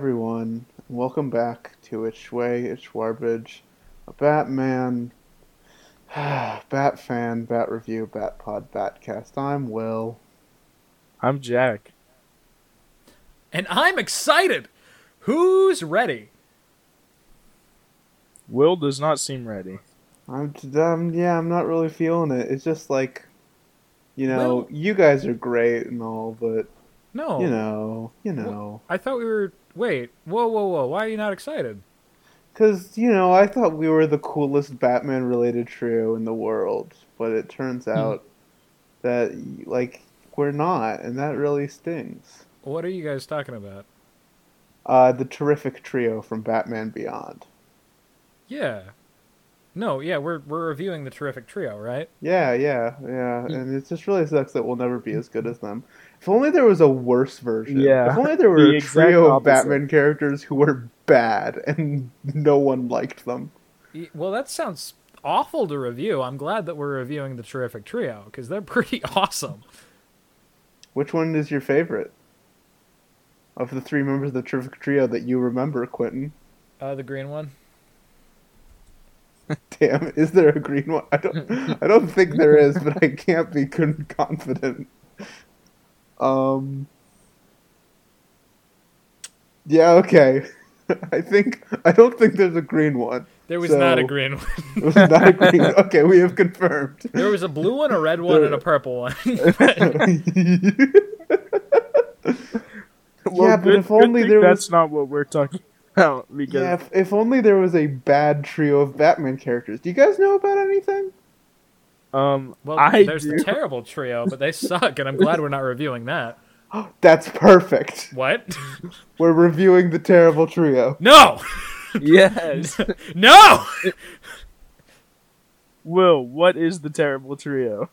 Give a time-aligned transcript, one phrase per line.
[0.00, 0.66] everyone.
[0.90, 3.60] Welcome back to It's Way, It's Shwarbage,
[4.06, 5.10] a Batman,
[6.14, 9.38] Bat fan, Bat review, Bat pod, Batcast.
[9.38, 10.18] I'm Will.
[11.22, 11.92] I'm Jack.
[13.50, 14.68] And I'm excited.
[15.20, 16.28] Who's ready?
[18.50, 19.78] Will does not seem ready.
[20.28, 22.50] I'm, um, yeah, I'm not really feeling it.
[22.50, 23.24] It's just like,
[24.14, 26.66] you know, Well- you guys are great and all, but
[27.14, 27.40] No.
[27.40, 29.54] you know, you know, I thought we were.
[29.76, 30.10] Wait.
[30.24, 30.86] Whoa, whoa, whoa.
[30.86, 31.82] Why are you not excited?
[32.56, 37.32] because you know, I thought we were the coolest Batman-related trio in the world, but
[37.32, 38.24] it turns out
[39.02, 39.36] that
[39.66, 40.00] like
[40.36, 42.44] we're not, and that really stings.
[42.62, 43.84] What are you guys talking about?
[44.86, 47.44] Uh, the terrific trio from Batman Beyond.
[48.48, 48.82] Yeah.
[49.74, 52.08] No, yeah, we're we're reviewing the terrific trio, right?
[52.22, 55.58] Yeah, yeah, yeah, and it just really sucks that we'll never be as good as
[55.58, 55.84] them.
[56.20, 57.80] If only there was a worse version.
[57.80, 59.44] Yeah, If only there were the a trio of opposite.
[59.44, 63.52] Batman characters who were bad and no one liked them.
[64.14, 64.94] Well, that sounds
[65.24, 66.22] awful to review.
[66.22, 69.62] I'm glad that we're reviewing the terrific trio because they're pretty awesome.
[70.94, 72.12] Which one is your favorite
[73.56, 76.32] of the three members of the terrific trio that you remember, Quentin?
[76.80, 77.52] Uh, the green one.
[79.78, 81.04] Damn, is there a green one?
[81.12, 81.78] I don't.
[81.82, 84.88] I don't think there is, but I can't be confident.
[86.20, 86.86] Um.
[89.66, 89.92] Yeah.
[89.92, 90.46] Okay.
[91.12, 91.64] I think.
[91.84, 93.26] I don't think there's a green one.
[93.48, 94.46] There was not a green one.
[94.76, 95.60] It was not a green.
[95.78, 96.98] Okay, we have confirmed.
[97.12, 99.14] there was a blue one, a red one, and a purple one.
[103.32, 105.60] Yeah, but if only thing there was- That's not what we're talking
[105.96, 109.80] about because yeah, if, if only there was a bad trio of Batman characters.
[109.80, 111.12] Do you guys know about anything?
[112.16, 113.36] Um well, I there's do.
[113.36, 116.38] the terrible trio, but they suck, and I'm glad we're not reviewing that.
[117.00, 118.10] That's perfect.
[118.14, 118.56] What?
[119.18, 120.96] We're reviewing the terrible trio.
[121.00, 121.40] No!
[122.00, 122.78] yes.
[123.14, 123.64] No!
[125.84, 127.88] Will, what is the terrible trio?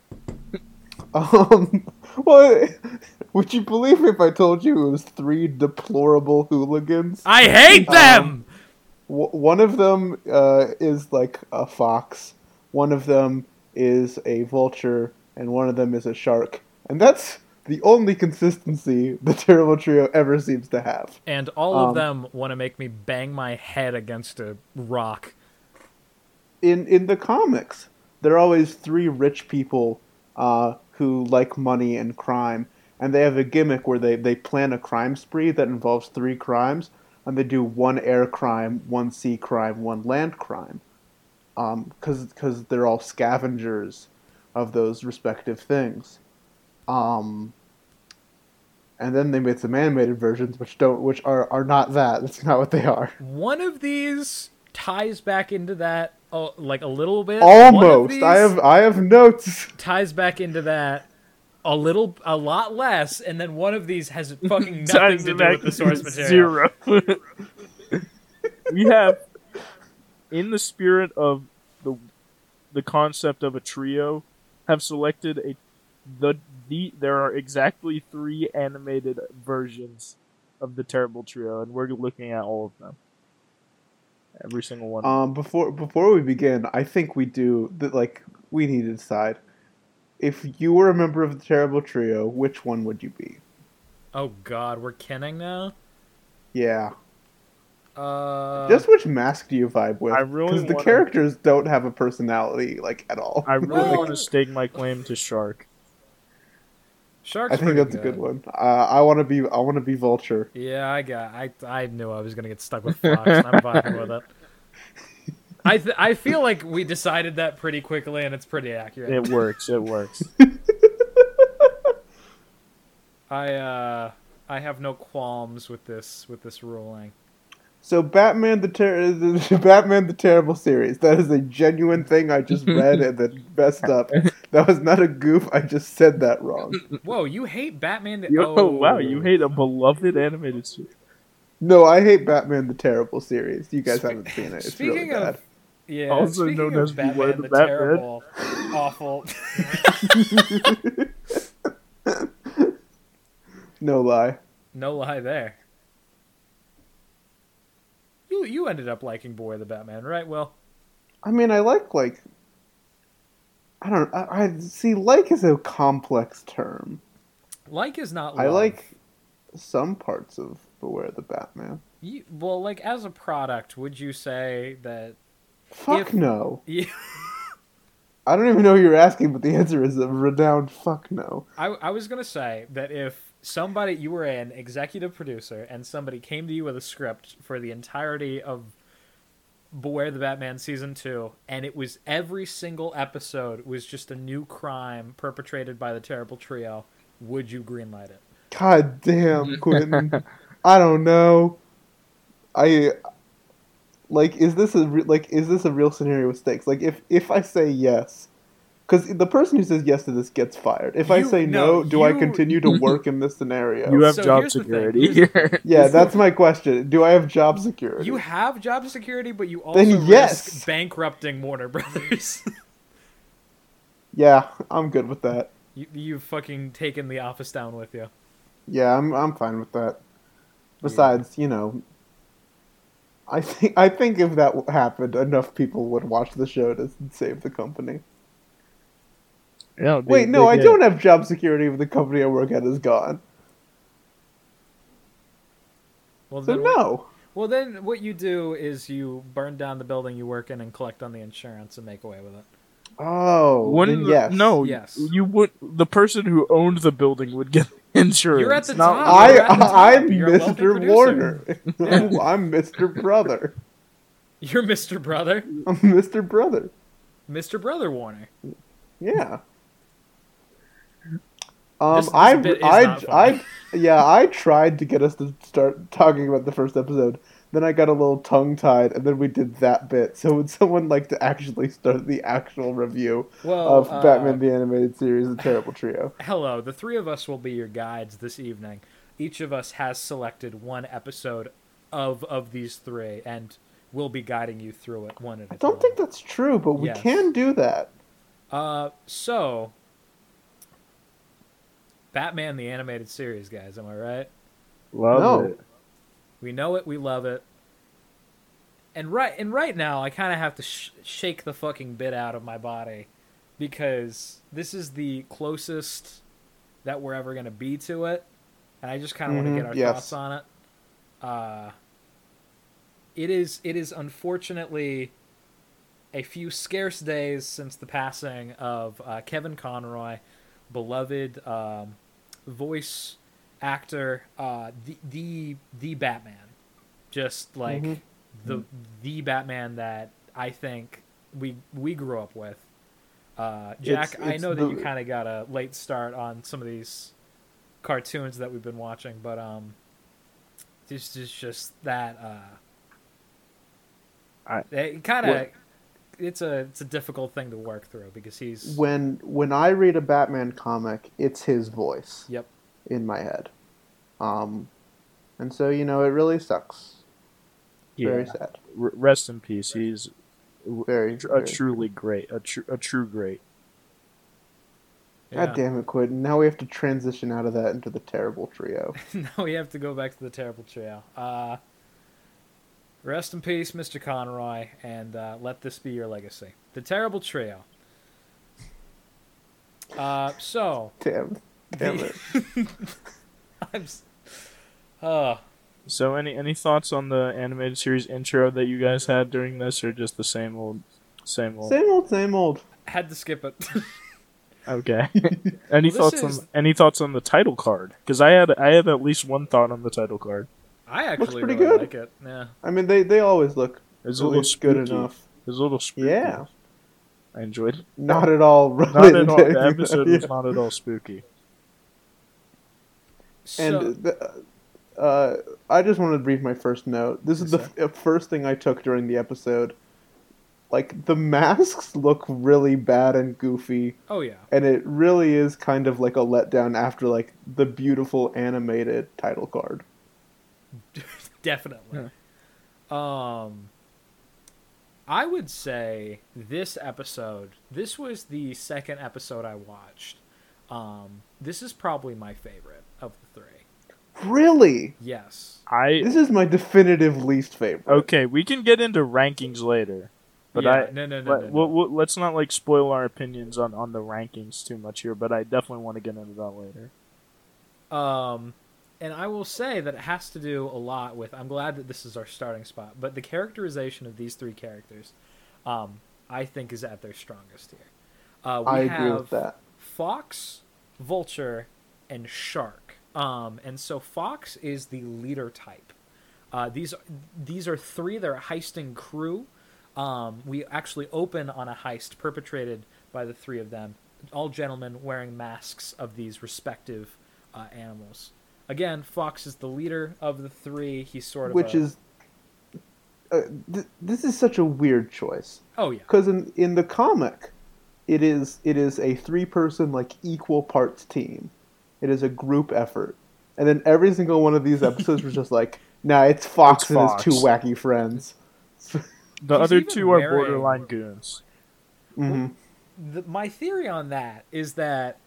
[1.14, 1.86] Um,
[2.18, 2.68] well,
[3.32, 7.22] would you believe me if I told you it was three deplorable hooligans?
[7.24, 8.44] I hate them!
[9.08, 12.34] W- one of them uh, is like a fox,
[12.72, 16.62] one of them is a vulture, and one of them is a shark.
[16.88, 21.20] And that's the only consistency the terrible trio ever seems to have.
[21.26, 25.34] and all Um, of them want to make me bang my head against a rock.
[26.62, 27.88] in in the comics,
[28.22, 30.00] there are always three rich people
[30.36, 32.66] uh, who like money and crime,
[33.00, 36.36] and they have a gimmick where they, they plan a crime spree that involves three
[36.36, 36.90] crimes,
[37.26, 40.80] and they do one air crime, one sea crime, one land crime,
[41.54, 44.08] because because they're all scavengers
[44.54, 46.18] of those respective things.
[46.86, 47.52] Um,
[48.98, 52.20] and then they made some animated versions, which don't, which are, are not that.
[52.20, 53.12] That's not what they are.
[53.18, 57.42] One of these ties back into that, oh, like a little bit.
[57.42, 58.22] Almost.
[58.22, 59.68] I have I have notes.
[59.78, 61.10] ties back into that
[61.66, 65.48] a little, a lot less, and then one of these has fucking nothing to do
[65.48, 66.68] with the source material.
[66.86, 67.02] Zero.
[68.72, 69.18] we have
[70.34, 71.44] in the spirit of
[71.84, 71.96] the
[72.72, 74.24] the concept of a trio
[74.66, 75.56] have selected a
[76.20, 76.34] the
[76.68, 80.16] the there are exactly three animated versions
[80.60, 82.96] of the terrible trio and we're looking at all of them
[84.44, 87.94] every single one Um, before before we begin, I think we do that.
[87.94, 89.38] Like we need to decide
[90.18, 93.38] if you were a member of the terrible trio, which one would you be?
[94.12, 95.74] Oh God, we're kenning now.
[96.52, 96.90] Yeah,
[97.96, 100.12] Uh, just which mask do you vibe with?
[100.14, 103.44] I really because the wanna- characters don't have a personality like at all.
[103.46, 105.68] i really Well- want to stake my claim to shark
[107.22, 107.54] sharks.
[107.54, 108.42] I think that's a good one.
[108.46, 108.50] Uh,
[108.90, 110.50] I want to be I want to be Vulture.
[110.54, 111.32] Yeah, I got.
[111.34, 113.20] I I knew I was gonna get stuck with Fox.
[113.24, 114.22] and I'm vibing with it.
[115.64, 119.10] I th- I feel like we decided that pretty quickly, and it's pretty accurate.
[119.10, 120.22] it works it works
[123.30, 124.10] I uh
[124.48, 127.12] I have no qualms with this with this ruling.
[127.86, 131.00] So Batman the, ter- the Batman the Terrible series.
[131.00, 134.10] That is a genuine thing I just read and then messed up.
[134.52, 135.46] That was not a goof.
[135.52, 136.72] I just said that wrong.
[137.04, 138.22] Whoa, you hate Batman?
[138.22, 140.94] The- Yo, oh wow you hate a beloved animated series
[141.60, 143.70] No, I hate Batman the Terrible series.
[143.70, 144.54] You guys Spe- haven't seen it.
[144.64, 145.40] It's speaking really of-
[145.86, 146.08] Yeah.
[146.08, 147.66] Also speaking known of as Batman the, the Batman.
[147.68, 148.22] terrible,
[148.72, 149.26] awful.
[153.82, 154.38] no lie.
[154.72, 155.56] No lie there.
[158.34, 160.26] You you ended up liking Beware the Batman, right?
[160.26, 160.52] Well,
[161.22, 162.20] I mean, I like like.
[163.80, 164.12] I don't.
[164.12, 164.94] I, I see.
[164.94, 167.00] Like is a complex term.
[167.70, 168.36] like is not.
[168.38, 168.96] I like
[169.54, 171.80] some parts of Beware the Batman.
[172.00, 175.14] You, well, like as a product, would you say that?
[175.70, 176.62] Fuck If- no.
[176.66, 176.86] Yeah,
[178.26, 181.46] I don't even know who you're asking, but the answer is a renowned fuck no.
[181.58, 186.18] I, I was gonna say that if somebody you were an executive producer and somebody
[186.18, 188.64] came to you with a script for the entirety of
[189.78, 194.44] Beware the Batman season two, and it was every single episode was just a new
[194.44, 196.84] crime perpetrated by the terrible trio,
[197.20, 198.20] would you greenlight it?
[198.56, 200.22] God damn, Quentin.
[200.64, 201.58] I don't know.
[202.54, 202.92] I
[204.10, 206.68] like is this a re- like is this a real scenario with stakes?
[206.68, 208.28] Like if if I say yes,
[208.86, 210.96] because the person who says yes to this gets fired.
[210.96, 213.90] If I say no, no, do I continue to work in this scenario?
[213.92, 214.92] You have So job here's the thing.
[214.92, 215.60] security here.
[215.64, 216.90] yeah, that's my question.
[216.90, 218.04] Do I have job security?
[218.06, 220.54] You have job security, but you also Then yes.
[220.54, 222.42] risk bankrupting Warner Brothers.
[224.14, 225.50] yeah, I'm good with that.
[225.74, 228.08] you, you've fucking taken the office down with you.
[228.68, 230.00] Yeah, I'm I'm fine with that.
[230.82, 231.82] Besides, you know,
[233.28, 237.42] I think I think if that happened, enough people would watch the show to save
[237.42, 238.00] the company.
[239.78, 242.62] Yeah, they- Wait, no, I don't have job security if the company I work at
[242.64, 243.20] is gone.
[246.30, 247.06] Well, So then what- no.
[247.34, 250.72] Well, then what you do is you burn down the building you work in and
[250.72, 252.44] collect on the insurance and make away with it.
[252.96, 254.32] Oh, Wouldn't then yes.
[254.32, 254.96] no, Yes.
[255.10, 255.50] you would.
[255.60, 258.40] The person who owned the building would get insurance.
[258.40, 259.14] You're at the not- top.
[259.16, 259.74] I, at the top.
[259.74, 260.86] I, I'm You're Mr.
[260.88, 261.40] Warner.
[261.80, 262.18] Yeah.
[262.22, 263.02] I'm Mr.
[263.02, 263.54] Brother.
[264.38, 265.02] You're Mr.
[265.02, 266.26] Brother, I'm Mr.
[266.26, 266.70] Brother.
[267.30, 267.60] Mr.
[267.60, 268.28] Brother Warner.
[269.00, 269.38] Yeah.
[271.80, 273.40] Um, This- this I, I, I,
[273.72, 277.18] yeah, I tried to get us to start talking about the first episode.
[277.52, 280.16] Then I got a little tongue tied, and then we did that bit.
[280.16, 284.52] So would someone like to actually start the actual review Well, of uh, Batman the
[284.52, 286.12] Animated Series, The Terrible Trio?
[286.20, 288.80] Hello, the three of us will be your guides this evening.
[289.18, 291.50] Each of us has selected one episode
[291.92, 293.56] of of these three, and
[293.92, 295.80] we'll be guiding you through it one at a I don't time.
[295.80, 297.00] think that's true, but we Yes.
[297.00, 297.90] can do that.
[298.50, 299.72] Uh, so
[302.14, 303.76] Batman the animated series, guys.
[303.76, 304.28] Am I right?
[304.94, 305.40] Love No.
[305.48, 305.60] it.
[306.40, 306.86] We know it.
[306.86, 307.42] We love it.
[308.94, 312.14] And right and right now, I kind of have to sh- shake the fucking bit
[312.14, 313.08] out of my body
[313.58, 316.22] because this is the closest
[316.84, 318.24] that we're ever gonna be to it,
[318.82, 319.92] and I just kind of want Mhm, to get our yes.
[319.94, 320.44] thoughts on it.
[321.26, 321.70] Uh,
[323.16, 325.10] it is it is unfortunately
[326.12, 330.18] a few scarce days since the passing of uh, Kevin Conroy,
[330.72, 331.96] beloved um,
[332.46, 333.16] voice
[333.62, 336.48] actor, uh, the the the Batman,
[337.10, 338.00] just like Mhm.
[338.44, 338.64] the
[339.02, 341.02] the Batman that I think
[341.38, 342.58] we we grew up with.
[343.36, 346.14] Uh, Jack, It's- I it's know that the- you kind of got a late start
[346.14, 347.12] on some of these
[347.82, 349.74] cartoons that we've been watching, but um,
[350.86, 352.56] this is just that uh,
[354.46, 355.48] I- it kind of
[356.18, 359.96] it's a it's a difficult thing to work through because he's When when I read
[359.96, 362.46] a Batman comic, it's his voice yep
[362.86, 363.48] in my head.
[364.20, 364.68] Um,
[365.38, 366.96] and so you know, it really sucks.
[367.96, 368.08] Yeah.
[368.10, 368.58] Very sad.
[368.80, 369.72] R- rest in peace.
[369.72, 370.10] He's
[370.66, 371.14] Very.
[371.14, 373.40] a very- truly great, a true, a true great.
[375.32, 375.64] God yeah.
[375.64, 376.22] damn it, Quentin.
[376.22, 378.94] Now we have to transition out of that into the terrible trio.
[379.14, 381.02] now we have to go back to the terrible trio.
[381.16, 381.56] Uh,
[383.04, 384.00] rest in peace, Mr.
[384.00, 386.54] Conroy, and uh, let this be your legacy.
[386.72, 387.62] The terrible trio.
[389.96, 391.36] Uh, so, Damn.
[391.76, 392.16] Damn it.
[393.72, 393.84] I'm.
[395.02, 395.36] Uh,
[395.86, 399.84] So, any any thoughts on the animated series intro that you guys had during this,
[399.84, 400.80] or just the same old,
[401.24, 401.70] same old?
[401.70, 402.62] Same old, same old.
[402.86, 403.54] had to skip it.
[404.66, 405.08] Okay.
[405.70, 407.92] any Well, thoughts is- on any thoughts on the title card?
[408.00, 410.48] Because I had I had at least one thought on the title card.
[410.86, 411.80] I actually pretty really good.
[411.80, 412.12] like it.
[412.24, 412.46] Yeah.
[412.62, 414.92] I mean, they, they always look It was a at little least good spooky.
[414.92, 415.18] enough.
[415.46, 416.08] It was a little spooky.
[416.08, 416.44] Yeah.
[417.34, 417.84] I enjoyed it.
[417.96, 419.36] Not at all Not at all.
[419.36, 421.22] The episode that- was not at all spooky.
[423.44, 424.42] So, And the,
[424.98, 425.36] uh,
[425.68, 427.24] I just wanted to read my first note.
[427.26, 429.74] This is the f- first thing I took during the episode.
[430.70, 434.34] Like the masks look really bad and goofy, oh yeah.
[434.50, 439.46] and it really is kind of like a letdown after like the beautiful animated title
[439.46, 439.84] card.
[441.44, 442.10] Definitely.
[442.90, 443.68] Um
[445.06, 450.16] I would say this episode, this was the second episode I watched.
[450.70, 453.50] Um this is probably my favorite of the three.
[454.24, 455.58] Really, Yes.
[455.68, 457.86] I this is my definitive least favorite.
[457.86, 458.26] okay.
[458.26, 460.10] We can get into rankings later,
[460.52, 461.52] but yeah, I no no no, But no, no.
[461.52, 465.14] we'll, we'll, let's not like spoil our opinions on, on the rankings too much here.
[465.14, 466.90] But I definitely want to get into that later.
[467.90, 468.54] Um
[469.04, 471.34] and I will say that it has to do a lot with.
[471.34, 475.12] I'm glad that this is our starting spot, but the characterization of these three characters,
[475.66, 477.80] um, I think, is at their strongest here.
[478.42, 479.58] Uh, we I agree have with that.
[479.76, 480.62] Fox,
[480.98, 481.66] Vulture,
[482.08, 482.96] and Shark.
[483.14, 485.92] Um, and so Fox is the leader type.
[486.50, 486.94] Uh, these
[487.36, 488.16] these are three.
[488.16, 489.44] They're a heisting crew.
[489.98, 493.96] Um, we actually open on a heist perpetrated by the three of them,
[494.32, 497.18] all gentlemen wearing masks of these respective
[497.52, 498.30] uh, animals.
[498.68, 501.02] Again, Fox is the leader of the three.
[501.04, 501.96] He's sort of Which a- is.
[503.32, 503.42] Uh,
[503.72, 505.60] th- this is such a weird choice.
[505.78, 507.50] oh yeah because in in the comic
[508.06, 511.50] it is it is a three person like equal parts team
[512.02, 513.16] it is a group effort
[513.56, 516.90] and then every single one of these episodes was just like nah it's fox It's
[516.90, 517.24] and Fox.
[517.24, 518.34] his two wacky friends
[518.92, 519.00] The
[519.58, 521.42] He's other two are borderline goons.
[522.14, 522.48] hmm
[523.12, 525.18] the, my theory on that is that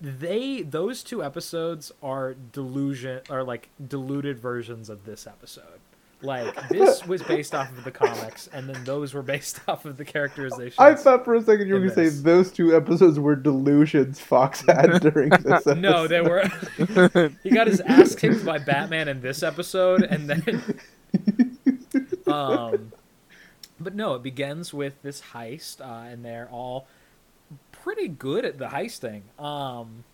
[0.00, 5.80] they those two episodes are delusion or like diluted versions of this episode.
[6.22, 9.96] Like this was based off of the comics, and then those were based off of
[9.96, 10.76] the characterization.
[10.78, 14.20] i thought for a second you were going to say those two episodes were delusions
[14.20, 15.78] fox had during this episode.
[15.78, 16.44] no, they were.
[17.42, 20.80] he got his ass kicked by Batman in this episode, and then,
[22.26, 22.92] um,
[23.78, 26.86] but no, it begins with this heist, uh, and they're all
[27.82, 29.22] pretty good at the heisting.
[29.42, 30.04] Um,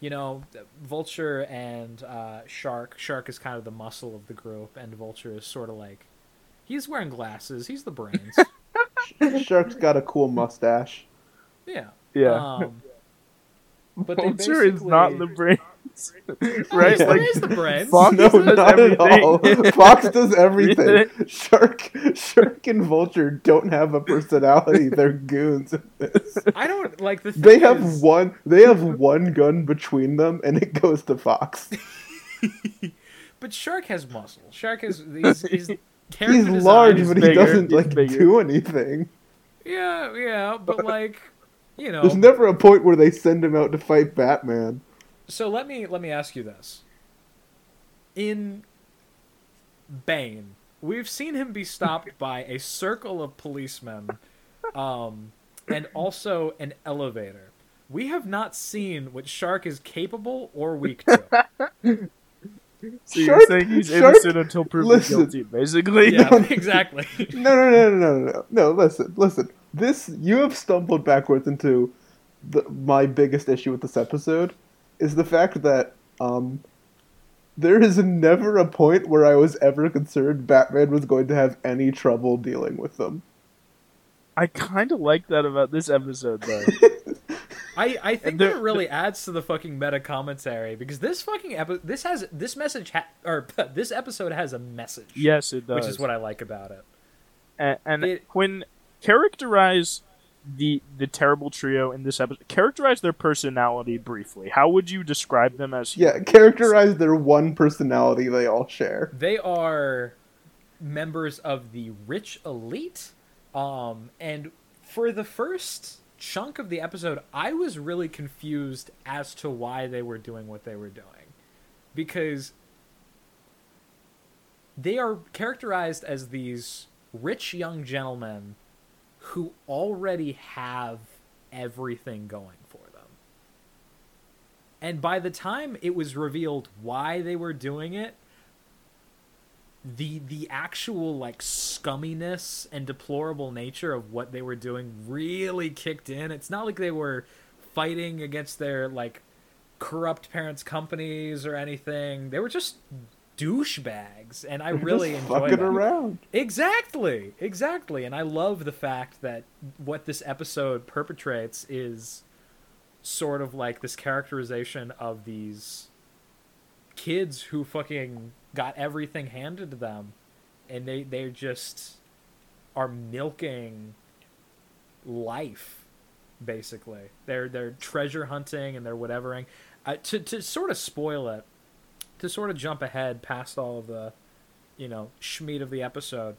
[0.00, 0.42] you know,
[0.82, 2.98] Vulture and uh, Shark.
[2.98, 6.06] Shark is kind of the muscle of the group, and Vulture is sort of like
[6.64, 7.66] he's wearing glasses.
[7.66, 8.36] He's the brains.
[9.44, 11.06] shark's got a cool mustache
[11.66, 11.88] yeah.
[12.12, 12.56] Yeah.
[12.56, 12.82] Um,
[13.96, 15.58] but they Vulture is not the basically-
[15.94, 16.72] brains.
[16.72, 16.98] right?
[16.98, 17.88] There Like is the brains.
[17.90, 19.22] Fox no, does not at everything.
[19.24, 19.38] all.
[19.72, 21.08] Fox does everything.
[21.26, 24.88] Shark, Shark, and Vulture don't have a personality.
[24.88, 25.74] They're goons.
[26.54, 27.32] I don't like the.
[27.32, 28.34] Thing They have is- one.
[28.46, 31.70] They have one gun between them, and it goes to Fox.
[33.40, 34.42] But Shark has muscle.
[34.50, 35.70] Shark has he's, he's
[36.18, 38.18] He's large, is- but he doesn't he's like bigger.
[38.18, 39.08] do anything.
[39.66, 40.56] yeah, yeah.
[40.56, 41.20] But like,
[41.76, 42.00] you know.
[42.02, 44.80] There's never a point where they send him out to fight Batman.
[45.28, 46.82] So let me let me ask you this.
[48.14, 48.62] In
[50.06, 54.10] Bane, we've seen him be stopped by a circle of policemen,
[54.74, 55.32] um,
[55.68, 57.50] and also an elevator.
[57.90, 61.48] We have not seen what Shark is capable or weak to.
[63.06, 65.18] So you're saying he's Shark- innocent until proven listen.
[65.20, 66.12] guilty, basically.
[66.14, 67.06] Yeah, exactly.
[67.32, 68.70] No, no, no, no, no, no, no.
[68.72, 69.48] Listen, listen.
[69.72, 71.92] This you have stumbled backwards into
[72.50, 74.52] the, my biggest issue with this episode
[74.98, 76.60] is the fact that um,
[77.56, 81.56] there is never a point where I was ever concerned Batman was going to have
[81.64, 83.22] any trouble dealing with them.
[84.36, 86.64] I kind of like that about this episode, though.
[87.76, 91.56] I, I think that it really adds to the fucking meta commentary because this fucking
[91.56, 95.10] epi- this has this message ha- or this episode has a message.
[95.14, 95.76] yes, it does.
[95.76, 96.84] which is what I like about it.
[97.58, 98.64] and, and It- when
[99.00, 100.02] characterize
[100.56, 104.50] the the terrible trio in this episode, characterize their personality briefly.
[104.50, 105.96] How would you describe them as?
[105.96, 109.10] Yeah, characterize their one personality they all share.
[109.16, 110.14] They are
[110.80, 113.12] members of the rich elite,
[113.54, 114.50] um, and
[114.82, 120.02] for the first chunk of the episode, I was really confused as to why they
[120.02, 121.32] were doing what they were doing,
[121.94, 122.52] because
[124.76, 128.56] they are characterized as these rich young gentlemen
[129.28, 130.98] who already have
[131.50, 133.08] everything going for them.
[134.82, 138.14] And by the time it was revealed why they were doing it,
[139.84, 146.08] the the actual like scumminess and deplorable nature of what they were doing really kicked
[146.08, 146.30] in.
[146.30, 147.26] It's not like they were
[147.74, 149.22] fighting against their like
[149.78, 152.30] corrupt parents' companies or anything.
[152.30, 152.76] They were just
[153.36, 155.62] douchebags, and I They're really enjoy fucking that.
[155.62, 156.18] around.
[156.32, 158.04] Exactly, exactly.
[158.04, 159.44] And I love the fact that
[159.78, 162.22] what this episode perpetrates is
[163.02, 165.88] sort of like this characterization of these
[166.96, 170.12] kids who fucking got everything handed to them
[170.70, 171.96] and they they just
[172.76, 173.94] are milking
[175.04, 175.84] life
[176.42, 177.10] basically.
[177.26, 179.46] They're they're treasure hunting and they're whatevering.
[179.86, 181.44] Uh, to to sort of spoil it,
[182.18, 184.12] to sort of jump ahead past all of the
[184.76, 186.36] you know schmeat of the episode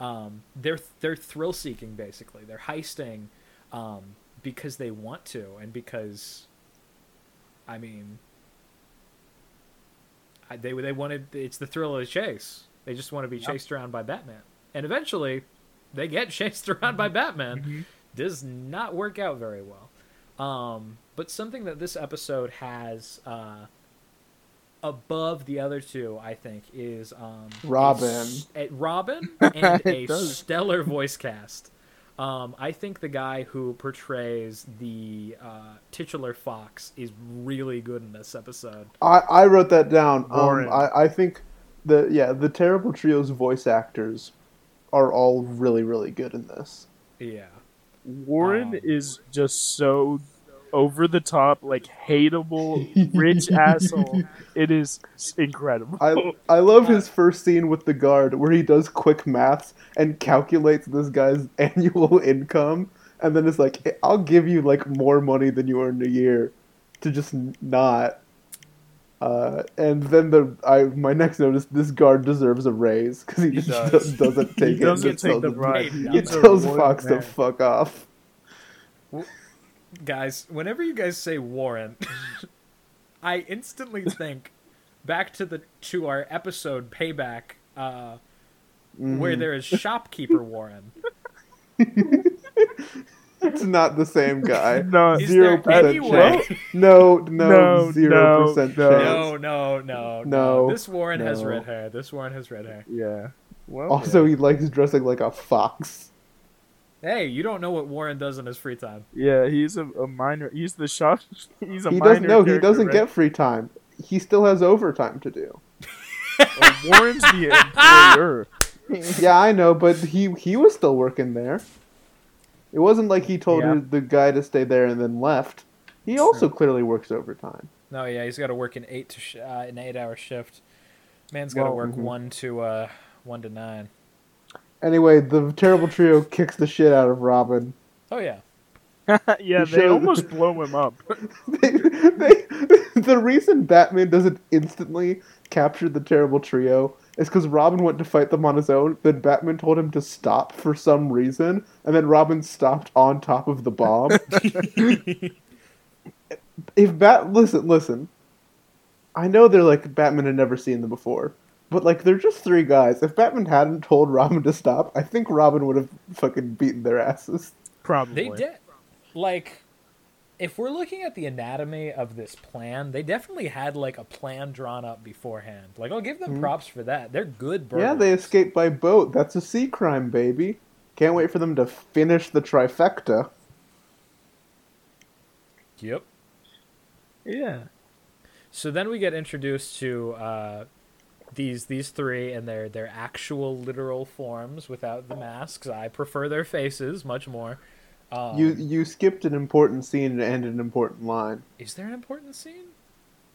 [0.00, 2.44] um, they're they're thrill seeking basically.
[2.44, 3.26] They're heisting
[3.72, 6.46] um, because they want to and because
[7.66, 8.20] I mean
[10.50, 12.64] I, they they wanted it's the thrill of the chase.
[12.84, 13.46] They just want to be Yep.
[13.50, 14.42] chased around by Batman.
[14.72, 15.42] And eventually
[15.92, 17.62] they get chased around by Batman.
[17.62, 17.84] Mhm.
[18.14, 19.90] does not work out very well.
[20.44, 23.66] Um, but something that this episode has uh,
[24.82, 28.08] above the other two, I think, is um, Robin.
[28.08, 30.36] a s- a- Robin and a does.
[30.36, 31.72] stellar voice cast.
[32.18, 38.12] Um, I think the guy who portrays the uh, titular fox is really good in
[38.12, 38.88] this episode.
[39.00, 40.24] I, I wrote that down.
[40.24, 40.68] Um, Warren.
[40.68, 41.42] I, I think
[41.84, 44.32] the yeah the Terrible Trio's voice actors
[44.92, 46.88] are all really really good in this.
[47.20, 47.46] Yeah.
[48.04, 50.18] Warren Um, is just so
[50.72, 54.22] over the top, like hateable, rich asshole.
[54.54, 55.00] It is
[55.36, 55.98] incredible.
[56.00, 60.18] I I love his first scene with the guard where he does quick maths and
[60.20, 65.20] calculates this guy's annual income, and then it's like, "Hey, I'll give you like more
[65.20, 66.52] money than you earn a year
[67.00, 68.20] to just not.
[69.20, 73.42] Uh, and then the I my next note is this guard deserves a raise because
[73.42, 74.12] he, He just does.
[74.16, 74.84] doesn't take he it.
[74.84, 75.90] doesn't take the tells him- bribe.
[75.92, 78.06] He He He's tells loyal Fox to fuck off.
[80.04, 81.96] Guys, whenever you guys say Warren,
[83.22, 84.52] I instantly think
[85.04, 87.42] back to the to our episode Payback,
[87.76, 88.18] uh,
[88.96, 89.38] where Mhm.
[89.38, 90.92] there is shopkeeper Warren.
[93.40, 94.82] It's not the same guy.
[94.82, 96.44] No, zero percent chance.
[96.74, 97.48] No, no,
[97.86, 98.90] No, zero no, percent no.
[98.90, 99.04] chance.
[99.04, 101.88] No, no, no, No, This Warren has red hair.
[101.88, 102.84] This Warren has red hair.
[102.90, 103.28] yeah.
[103.68, 106.10] Well, Also, he likes dressing like a fox.
[107.00, 109.04] Hey, you don't know what Warren does in his free time.
[109.14, 110.50] yeah, he's a, a minor.
[110.50, 111.20] He's the shop.
[111.60, 112.14] He's a He minor.
[112.14, 112.26] doesn't.
[112.28, 112.92] No, he doesn't right?
[112.92, 113.70] get free time.
[114.04, 115.60] He still has overtime to do.
[116.38, 118.46] Well, Warren's the employer.
[119.20, 121.60] yeah, I know, but he he was still working there.
[122.72, 123.80] It wasn't like he told Yeah.
[123.90, 125.64] the guy to stay there and then left.
[126.04, 127.68] He also clearly works overtime.
[127.90, 130.60] No, yeah, he's got to work an eight to sh- uh, an eight hour shift.
[131.32, 131.96] Man's got to Well, work mhm.
[131.98, 132.88] one to uh
[133.24, 133.88] one to nine.
[134.82, 137.72] Anyway, the terrible trio kicks the shit out of Robin.
[138.10, 138.38] Oh yeah.
[139.40, 140.94] yeah, they showed- almost blow him up.
[141.48, 142.44] they, they,
[142.94, 148.30] the reason Batman doesn't instantly capture the terrible trio is because Robin went to fight
[148.30, 148.98] them on his own.
[149.02, 153.48] Then Batman told him to stop for some reason, and then Robin stopped on top
[153.48, 154.10] of the bomb.
[156.76, 158.08] if Bat, listen, listen.
[159.14, 161.32] I know they're like Batman had never seen them before,
[161.70, 163.02] but like they're just three guys.
[163.02, 166.98] If Batman hadn't told Robin to stop, I think Robin would have fucking beaten their
[166.98, 167.52] asses.
[167.82, 168.30] Probably.
[168.30, 168.56] They did.
[169.14, 169.62] Like,
[170.38, 174.52] if we're looking at the anatomy of this plan, they definitely had like a plan
[174.52, 175.68] drawn up beforehand.
[175.76, 177.12] Like, I'll give them props for that.
[177.12, 177.78] They're good Hmm.
[177.78, 179.12] Yeah, they escaped by boat.
[179.12, 180.58] That's a sea crime, baby.
[180.96, 183.30] Can't wait for them to finish the trifecta.
[185.80, 186.02] Yep.
[187.24, 187.58] Yeah.
[188.50, 190.64] So then we get introduced to uh,
[191.38, 195.66] these these three and their their actual literal forms without the masks.
[195.68, 197.58] I prefer their faces much more.
[198.12, 201.42] Um, you you skipped an important scene and an important line.
[201.58, 202.66] is there an important scene?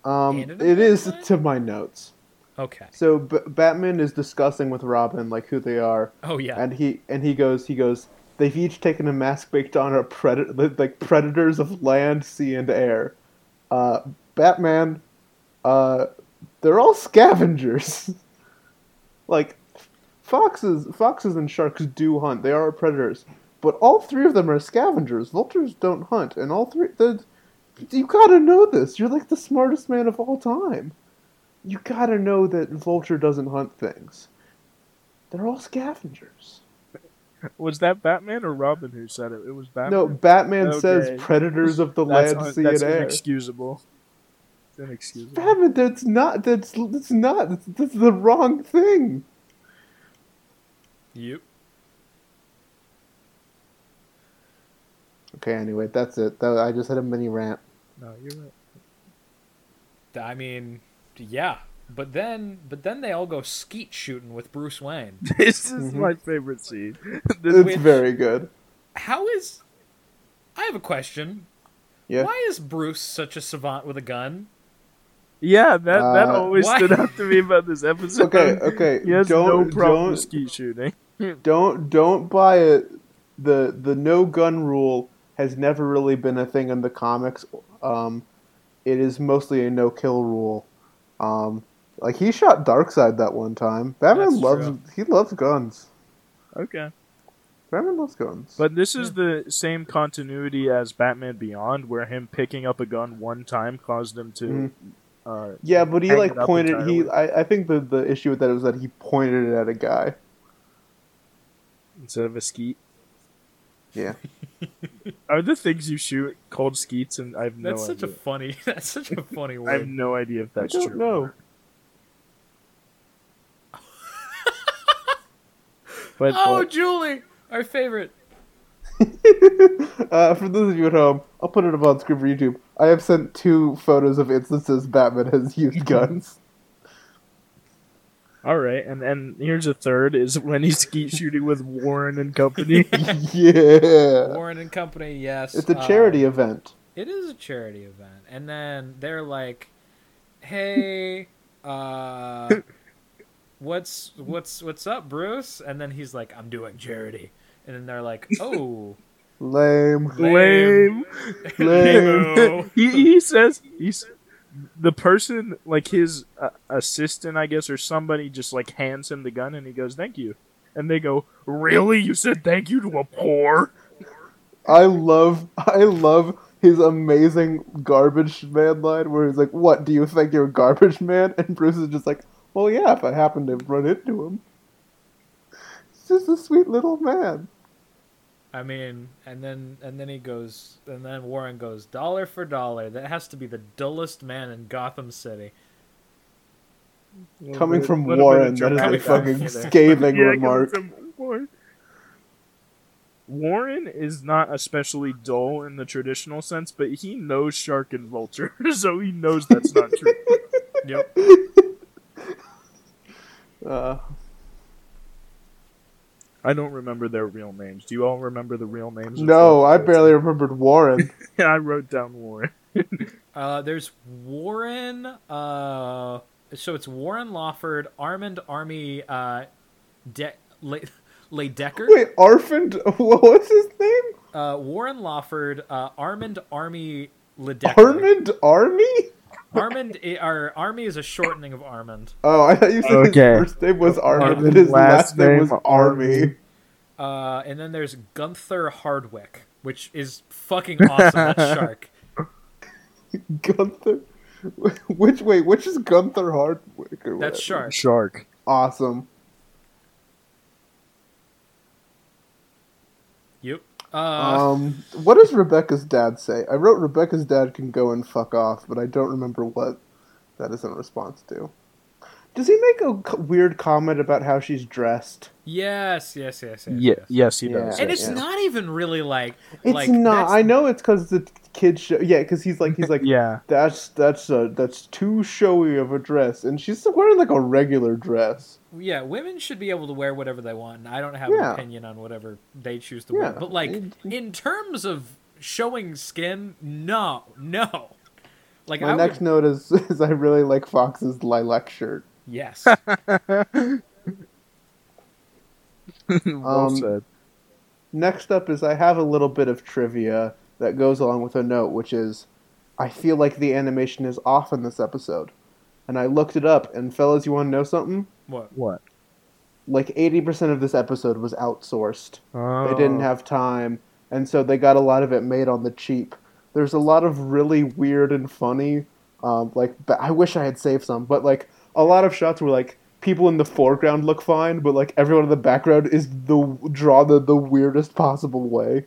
[0.06, 2.12] Um, an it is important to my notes.
[2.60, 2.86] Okay.
[2.92, 6.60] So B- Batman is discussing with Robin like who they are, Oh yeah.
[6.62, 10.04] and he and he goes he goes they've each taken a mask baked on are
[10.04, 13.14] predator like predators of land, sea, and air.
[13.72, 14.02] Uh,
[14.36, 15.02] Batman,
[15.64, 16.08] uh,
[16.64, 18.10] they're all scavengers.
[19.28, 19.56] like
[20.24, 22.42] foxes, foxes and sharks do hunt.
[22.42, 23.26] They are predators,
[23.62, 25.30] but all three of them are scavengers.
[25.30, 26.88] Vultures don't hunt, and all three.
[26.98, 27.24] The,
[27.92, 28.98] you gotta know this.
[28.98, 30.94] You're like the smartest man of all time.
[31.64, 34.28] You gotta know that Vulture doesn't hunt things.
[35.30, 36.62] They're all scavengers.
[37.58, 39.42] Was that Batman or Robin who said it?
[39.48, 39.92] It was Batman.
[39.92, 40.80] No, Batman Okay.
[40.80, 43.00] says predators of the that's, land, un- sea, that's and air.
[43.00, 43.82] That's inexcusable.
[44.76, 45.34] It's inexcusable.
[45.36, 46.44] Batman, that's not.
[46.44, 47.50] That's that's not.
[47.50, 49.24] That's, that's the wrong thing.
[51.14, 51.42] Yep.
[55.36, 56.40] Okay, anyway, that's it.
[56.40, 57.60] That, I just had a mini rant.
[58.00, 60.24] No, you're right.
[60.24, 60.82] I mean,
[61.18, 61.58] yeah.
[61.90, 65.18] But then, but then they all go skeet shooting with Bruce Wayne.
[65.38, 65.96] This is Mhm.
[65.96, 66.98] my favorite scene.
[67.44, 68.50] It's Which- very good.
[68.96, 69.62] How is?
[70.56, 71.48] I have a question.
[72.08, 72.24] Yeah.
[72.24, 74.48] Why is Bruce such a savant with a gun?
[75.44, 78.24] Yeah, that that Uh, always Why- stood out to me about this episode.
[78.34, 79.02] Okay, okay.
[79.04, 80.94] He has don't no problem don't skeet shooting.
[81.44, 82.90] don't don't buy it.
[83.38, 87.46] The the no gun rule has never really been a thing in the comics.
[87.82, 88.24] Um,
[88.86, 90.66] it is mostly a no kill rule.
[91.20, 91.64] Um,
[92.00, 93.96] like he shot Darkseid that one time.
[94.00, 94.80] Batman That's loves true.
[94.96, 95.88] he loves guns.
[96.56, 96.92] Okay.
[97.72, 98.56] Batman loves guns.
[98.58, 103.20] But this is the same continuity as Batman Beyond, where him picking up a gun
[103.20, 104.46] one time caused him to.
[104.46, 104.72] Mhm.
[105.26, 106.88] Uh, yeah, but he like pointed.
[106.88, 109.70] He I, I think the the issue with that was that he pointed it at
[109.70, 110.16] a guy
[112.02, 112.78] instead of a skeet.
[113.94, 114.14] Yeah.
[115.30, 117.20] Are the things you shoot called skeets?
[117.20, 117.70] And I've no.
[117.70, 118.00] That's idea.
[118.00, 118.56] such a funny.
[118.66, 119.70] That's such a funny word.
[119.70, 120.98] I have no idea if that's I don't true.
[120.98, 121.32] No.
[126.18, 128.12] But, oh, Julie, our favorite.
[130.12, 132.60] uh, for those of you at home, I'll put it up on screen for YouTube.
[132.78, 136.40] I have sent two photos of instances Batman has used guns.
[138.44, 142.36] all right, and and here's a third is when he's skeet shooting with Warren and
[142.36, 142.86] company.
[143.34, 144.28] yeah.
[144.36, 145.56] Warren and Company, yes.
[145.56, 146.74] It's a uh, charity event.
[146.96, 149.70] It is a charity event, and then they're like,
[150.42, 151.28] "Hey,
[151.64, 152.56] uh,
[153.60, 157.32] what's what's what's up, Bruce?" And then he's like, "I'm doing charity,"
[157.66, 158.96] and then they're like, "Oh,
[159.40, 160.12] Lame.
[160.18, 161.06] Lame.
[161.60, 162.70] No.
[162.76, 164.06] he, he says he's
[164.80, 169.32] the person like his uh, assistant, I guess, or somebody just like hands him the
[169.32, 170.36] gun and he goes, "Thank you,"
[170.76, 172.00] and they go, "Really?
[172.00, 173.72] You said thank you to a poor?"
[174.68, 180.08] I love I love his amazing garbage man line where he's like, What, do you
[180.08, 181.36] think you're a garbage man?
[181.38, 182.22] And Bruce is just like,
[182.54, 184.42] Well yeah, if I happen to run into him.
[186.14, 187.48] He's just a sweet little man.
[188.54, 192.90] I mean," and then and then he goes, and then Warren goes, "Dollar for dollar,
[192.90, 195.52] that has to be the dullest man in Gotham City."
[197.54, 200.76] Coming Little from Warren, that is that a Coming dramatic from fucking scathing Yeah, remark.
[201.18, 201.48] Warren.
[203.28, 208.54] Warren is not especially dull in the traditional sense, but he knows Shark and Vulture,
[208.72, 210.14] so he knows that's not true.
[210.86, 211.18] Yep.
[213.66, 213.98] Uh,
[216.44, 217.86] I don't remember their real names.
[217.86, 219.22] Do you all remember the real names?
[219.22, 221.10] no, I and barely remembered Warren.
[221.38, 221.52] Vulture?
[221.52, 222.52] I wrote down Warren.
[223.36, 225.08] Uh, there's Warren.
[225.08, 226.20] Uh,
[226.54, 229.46] so it's Warren Lawford, Armand Army, uh,
[230.12, 230.82] De- Le-
[231.32, 231.88] Ledecker.
[231.90, 234.02] Wait, Arfand what's his name?
[234.36, 237.76] Uh, Warren Lawford, uh, Armand Army Ledecker.
[237.76, 238.86] Armand Army?
[239.54, 242.14] Armand, i- our Army is a shortening of Armand.
[242.24, 243.32] Oh, I thought you said Okay.
[243.40, 246.14] his first name was Armand and Armand, his last last name was name Army.
[246.22, 246.36] Army.
[247.00, 251.12] Uh, and then there's Gunther Hardwick, which is fucking awesome.
[251.14, 251.90] That's Shark.
[253.42, 254.00] Gunther.
[254.88, 257.06] Which wait, which is Gunther Hardwick?
[257.08, 257.72] Or That's whatever?
[257.72, 257.74] Shark.
[257.74, 258.28] Shark.
[258.46, 259.08] Awesome.
[263.42, 263.62] Yep.
[263.94, 263.98] Uh,
[264.54, 266.46] Um, what does Rebecca's dad say?
[266.52, 269.80] I wrote Rebecca's dad can go and fuck off, but I don't remember what
[270.40, 271.52] that is in response to.
[272.36, 275.30] Does he make a c- weird comment about how she's dressed?
[275.46, 276.80] yes, yes, yes, yes.
[276.80, 277.06] Yeah, yes.
[277.10, 277.60] yes, he Yeah.
[277.60, 277.80] does.
[277.80, 278.14] And it's Yeah.
[278.16, 280.30] not even really like It's like not.
[280.30, 282.00] I know it's because the kids show.
[282.00, 286.00] Yeah, because he's like he's like yeah, that's that's uh, that's too showy of a
[286.00, 288.60] dress, and she's wearing like a regular dress.
[288.78, 291.50] Yeah, women should be able to wear whatever they want, and I don't have Yeah.
[291.50, 293.32] an opinion on whatever they choose to wear.
[293.34, 297.90] But like It- in terms of showing skin, no, no.
[298.66, 302.04] Like My I next would, note is is I really like Fox's lilac shirt.
[302.28, 302.66] yes,
[306.26, 307.04] well Um, said.
[307.92, 311.44] Next up is I have a little bit of trivia that goes along with a
[311.44, 312.28] note, which is
[312.80, 315.32] I feel like the animation is off in this episode.
[315.88, 318.08] And I looked it up, and fellas, you want to know something?
[318.28, 318.50] what?
[318.58, 318.82] What?
[319.68, 322.20] Like 80% of this episode was outsourced.
[322.34, 322.68] Oh.
[322.68, 323.80] They didn't have time,
[324.12, 326.16] and so they got a lot of it made on the cheap.
[326.54, 328.86] There's a lot of really weird and funny,
[329.24, 332.42] um, like, but I wish I had saved some, but like, a lot of shots
[332.42, 336.10] were like, people in the foreground look fine, but like, everyone in the background is
[336.10, 338.86] the drawn the, the weirdest possible way.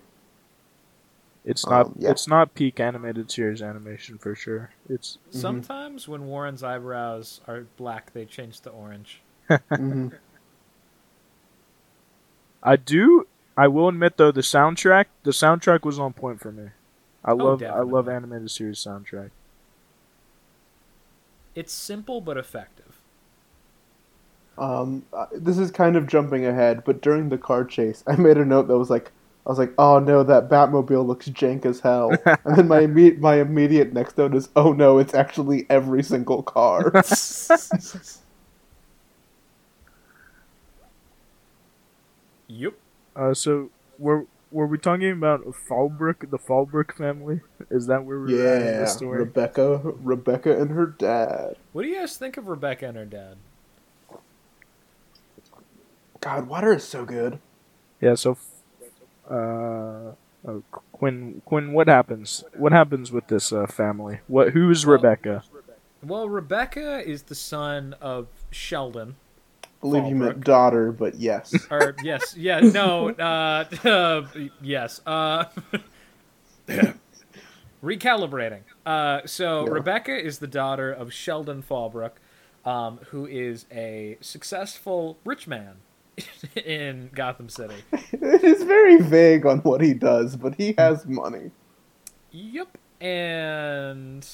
[1.47, 1.87] It's not.
[1.87, 2.11] Um, yeah.
[2.11, 4.71] It's not peak animated series animation for sure.
[4.89, 9.23] It's Sometimes when Warren's eyebrows are black, they change to orange.
[9.49, 10.09] hmm
[12.63, 13.29] I do.
[13.57, 15.07] I will admit though, the soundtrack.
[15.23, 16.71] The soundtrack was on point for me.
[17.25, 17.63] I love.
[17.63, 19.31] I love animated series soundtrack.
[21.55, 22.99] It's simple but effective.
[24.59, 28.45] Um, this is kind of jumping ahead, but during the car chase, I made a
[28.45, 29.13] note that was like,
[29.47, 32.11] I was like, "Oh no, that Batmobile looks jank as hell,"
[32.45, 36.43] and then my imme- my immediate next note is, "Oh no, it's actually every single
[36.43, 36.93] car."
[42.49, 42.75] Yep.
[43.15, 47.41] Uh, so were were we talking about Fallbrook, the Fallbrook family?
[47.71, 49.19] Is that where we were at in yeah, the story?
[49.19, 51.57] Rebecca, Rebecca and her dad.
[51.73, 53.37] What do you guys think of Rebecca and her dad?
[56.21, 57.39] God, water is so good.
[58.01, 58.15] Yeah.
[58.15, 58.39] So,
[59.31, 60.13] uh,
[60.47, 60.63] oh,
[60.93, 62.45] Quinn, Quinn, what happens?
[62.55, 64.21] What happens with this uh, family?
[64.27, 64.51] What?
[64.51, 65.43] Who's Well- Rebecca?
[66.03, 69.17] Well, Rebecca is the son of Sheldon.
[69.65, 71.55] I believe you meant daughter, but yes.
[71.71, 74.27] Or yes, yeah, no, uh, uh
[74.63, 75.01] yes.
[75.07, 75.47] Uh
[77.83, 78.63] recalibrating.
[78.85, 79.73] Uh so Yeah.
[79.73, 82.13] Rebecca is the daughter of Sheldon Fallbrook,
[82.65, 85.77] um, who is a successful rich man.
[86.57, 87.77] in Gotham City.
[88.13, 91.51] It is very vague on what he does, but he has money.
[92.31, 92.79] Yep.
[93.01, 94.27] And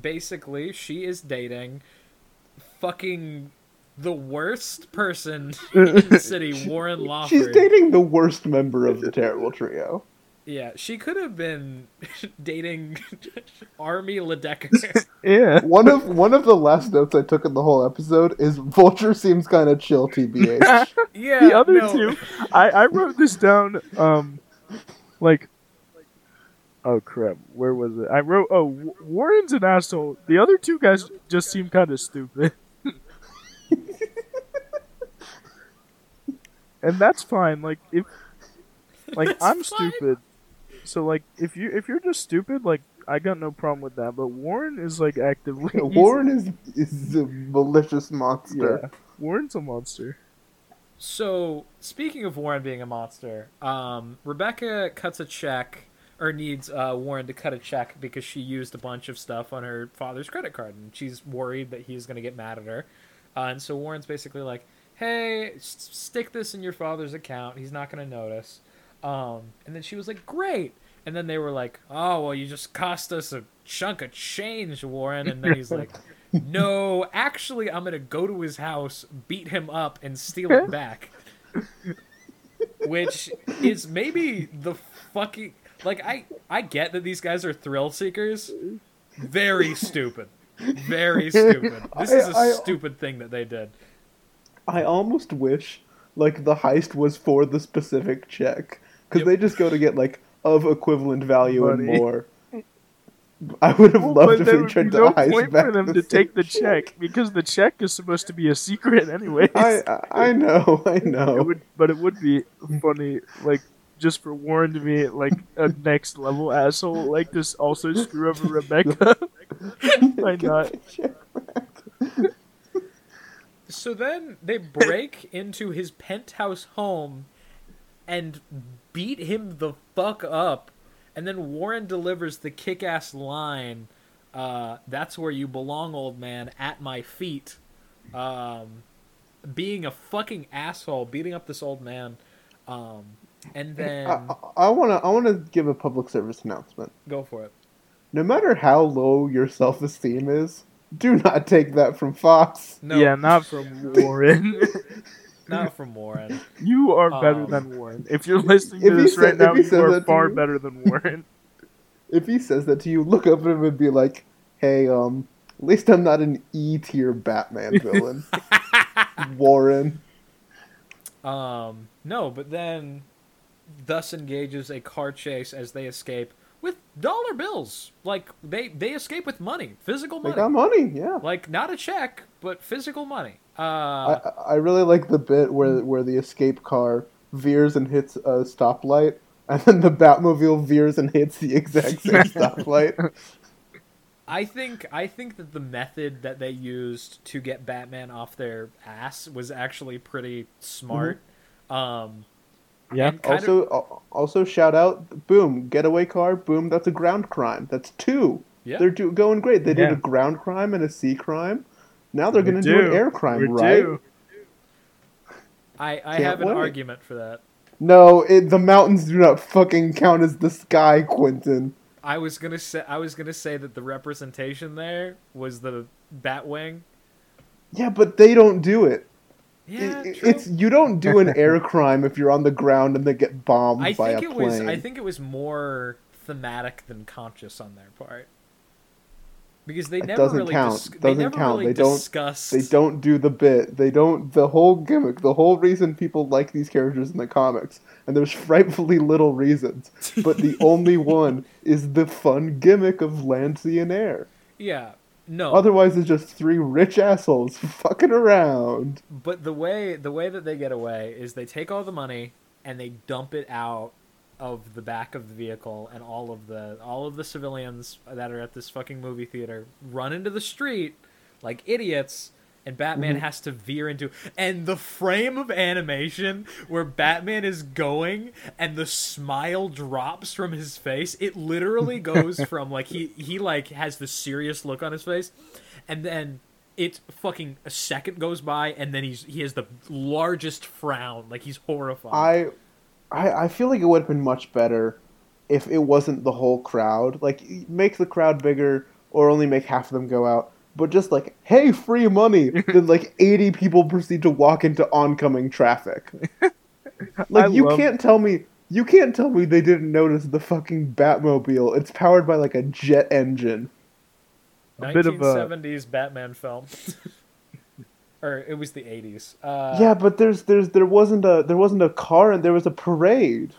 [0.00, 1.82] basically, she is dating
[2.80, 3.50] fucking
[3.96, 7.30] the worst person in the city, Warren Lawford.
[7.30, 10.04] She's dating the worst member of the terrible trio.
[10.48, 11.88] Yeah, she could have been
[12.42, 12.96] dating
[13.78, 15.04] Army Ledecker.
[15.22, 15.60] Yeah.
[15.64, 19.12] One of one of the last notes I took in the whole episode is Vulture
[19.12, 20.86] seems kind of chill, tbh.
[21.12, 21.92] yeah, the other no.
[21.92, 22.16] two,
[22.52, 23.82] I, I wrote this down.
[23.96, 24.38] Um,
[25.20, 25.48] like,
[26.84, 28.06] oh crap, where was it?
[28.10, 30.16] I wrote, oh, Warren's an asshole.
[30.28, 32.52] The other two guys just seem kind of stupid,
[36.80, 37.60] and that's fine.
[37.60, 38.06] Like if,
[39.14, 39.90] like That's I'm fine.
[39.90, 40.18] stupid,
[40.88, 44.16] so like if you if you're just stupid, like I got no problem with that.
[44.16, 48.80] But Warren is like actively he's- Warren is is a malicious monster.
[48.82, 50.16] Yeah, Warren's a monster.
[51.00, 55.84] So, speaking of Warren being a monster, um, Rebecca cuts a check,
[56.18, 59.52] or needs uh, Warren to cut a check because she used a bunch of stuff
[59.52, 62.64] on her father's credit card, and she's worried that he's going to get mad at
[62.64, 62.84] her.
[63.36, 67.58] Uh, and so Warren's basically like, "Hey, s- stick this in your father's account.
[67.58, 68.58] He's not going to notice."
[69.02, 70.74] Um, and then she was like, "Great."
[71.06, 74.82] And then they were like, "Oh, well, you just cost us a chunk of change,
[74.84, 75.90] Warren." And then he's like,
[76.32, 81.10] "No, actually, I'm gonna go to his house, beat him up, and steal it back."
[82.86, 83.30] Which
[83.62, 84.74] is maybe the
[85.14, 88.50] fucking like I I get that these guys are thrill seekers.
[89.16, 90.28] Very stupid.
[90.58, 91.82] Very stupid.
[91.98, 93.70] This is a I- I- stupid thing that they did.
[94.66, 95.80] I almost wish
[96.16, 99.26] like the heist was for the specific check because Yep.
[99.26, 102.26] they just go to get like of equivalent value and more.
[103.62, 105.50] I would have Well, loved but if they would tried be to no heist point
[105.50, 108.32] back for them the to take the same check because the check is supposed to
[108.32, 109.50] be a secret anyway.
[109.54, 110.98] I I I know I
[111.34, 111.44] It know.
[111.44, 112.44] would, but it would be
[112.80, 113.62] funny, like
[113.98, 118.46] just for Warren to be like a next level asshole, like this also screw over
[118.46, 119.16] Rebecca.
[120.16, 120.74] Why not?
[123.68, 127.26] So then they break into his penthouse home
[128.06, 128.40] and
[128.98, 130.72] beat him the fuck up.
[131.14, 133.86] And then Warren delivers the kick ass line
[134.34, 137.58] uh, That's where you belong, old man, at my feet.
[138.12, 138.82] Um,
[139.54, 142.16] being a fucking asshole, beating up this old man.
[142.66, 143.04] Um,
[143.54, 144.08] and then.
[144.08, 146.90] I, I wanna I wanna give a public service announcement.
[147.08, 147.52] go for it.
[148.12, 150.64] No matter how low your self esteem is,
[150.96, 152.80] do not take that from Fox.
[152.82, 154.60] No, Yeah, not from Warren.
[155.48, 156.40] not from Warren.
[156.62, 158.06] you are better Um, than Warren.
[158.10, 160.34] If you're listening If to this said- right now, he you are that far you-
[160.34, 161.24] better than Warren.
[162.10, 164.24] If he says that to you, look up at him and be like,
[164.56, 168.24] "Hey, um, at least I'm not an E tier Batman villain."
[169.36, 170.00] Warren.
[171.24, 173.02] Um, no, but then
[173.84, 176.32] thus engages a car chase as they escape
[176.62, 177.92] with dollar bills.
[178.04, 180.40] Like they they escape with money, physical They money.
[180.40, 181.18] got money, yeah.
[181.22, 183.38] Like not a check, but physical money.
[183.58, 183.62] Uh,
[184.38, 188.44] I I really like the bit where where the escape car veers and hits a
[188.44, 189.16] stoplight,
[189.48, 193.12] and then the Batmobile veers and hits the exact same stoplight.
[194.26, 198.70] I think I think that the method that they used to get Batman off their
[198.84, 201.22] ass was actually pretty smart.
[201.70, 202.26] Um,
[202.90, 203.12] Yeah.
[203.24, 206.68] Also, of, also shout out, boom, getaway car, boom.
[206.70, 207.68] That's a ground crime.
[207.70, 208.44] That's two.
[208.64, 208.78] yeah.
[208.78, 209.64] They're do- going great.
[209.64, 211.66] They did a ground crime and a sea crime.
[212.12, 213.82] Now they're going to do an air crime, We right?
[213.82, 214.00] do.
[215.78, 216.56] I I have an wait.
[216.56, 217.40] argument for that.
[217.80, 221.74] No, it, the mountains do not fucking count as the sky, Quentin.
[222.02, 225.86] I was gonna say I was gonna say that the representation there was the
[226.22, 226.80] Batwing.
[227.72, 229.06] Yeah, but they don't do it.
[229.66, 230.28] Yeah, It- true.
[230.30, 233.44] it's you don't do an air crime if you're on the ground and they get
[233.44, 234.46] bombed I by think a it plane.
[234.48, 238.26] was I think it was more thematic than conscious on their part.
[239.68, 240.72] Because they It never doesn't really count.
[240.72, 241.58] dis- they Doesn't never count.
[241.60, 243.76] really They don't- discussed They don't do the bit.
[243.76, 244.32] They don't.
[244.32, 245.20] The whole gimmick.
[245.20, 249.90] The whole reason people like these characters in the comics, and there's frightfully little reasons,
[250.24, 254.26] but the only one is the fun gimmick of land, sea, and air.
[254.58, 254.92] Yeah.
[255.30, 255.52] No.
[255.52, 259.02] Otherwise, it's just three rich assholes fucking around.
[259.10, 262.32] But the way the way that they get away is they take all the money
[262.64, 263.92] and they dump it out
[264.40, 268.30] of the back of the vehicle and all of the all of the civilians that
[268.30, 270.94] are at this fucking movie theater run into the street
[271.42, 272.30] like idiots
[272.66, 273.24] and Batman Mm-hmm.
[273.24, 278.86] has to veer into and the frame of animation where Batman is going and the
[278.86, 284.06] smile drops from his face it literally goes from like he he like has the
[284.06, 285.32] serious look on his face
[285.88, 286.40] and then
[286.76, 291.42] it fucking a second goes by and then he's he has the largest frown, like
[291.42, 292.12] he's horrified.
[292.14, 292.46] I,
[293.10, 294.98] I, I feel like it would have been much better
[295.48, 297.22] if it wasn't the whole crowd.
[297.22, 300.52] Like, make the crowd bigger, or only make half of them go out.
[300.76, 302.50] But just like, hey, free money!
[302.66, 306.10] then like eighty people proceed to walk into oncoming traffic.
[307.30, 308.44] Like, I you love- can't tell me.
[308.70, 311.76] You can't tell me they didn't notice the fucking Batmobile.
[311.76, 313.70] It's powered by like a jet engine.
[314.80, 316.66] a bit of a- 1970s Batman film.
[318.22, 319.34] or it was the 80s.
[319.42, 322.66] Uh, yeah, but there's there's there wasn't a there wasn't a car and there was
[322.66, 323.54] a parade.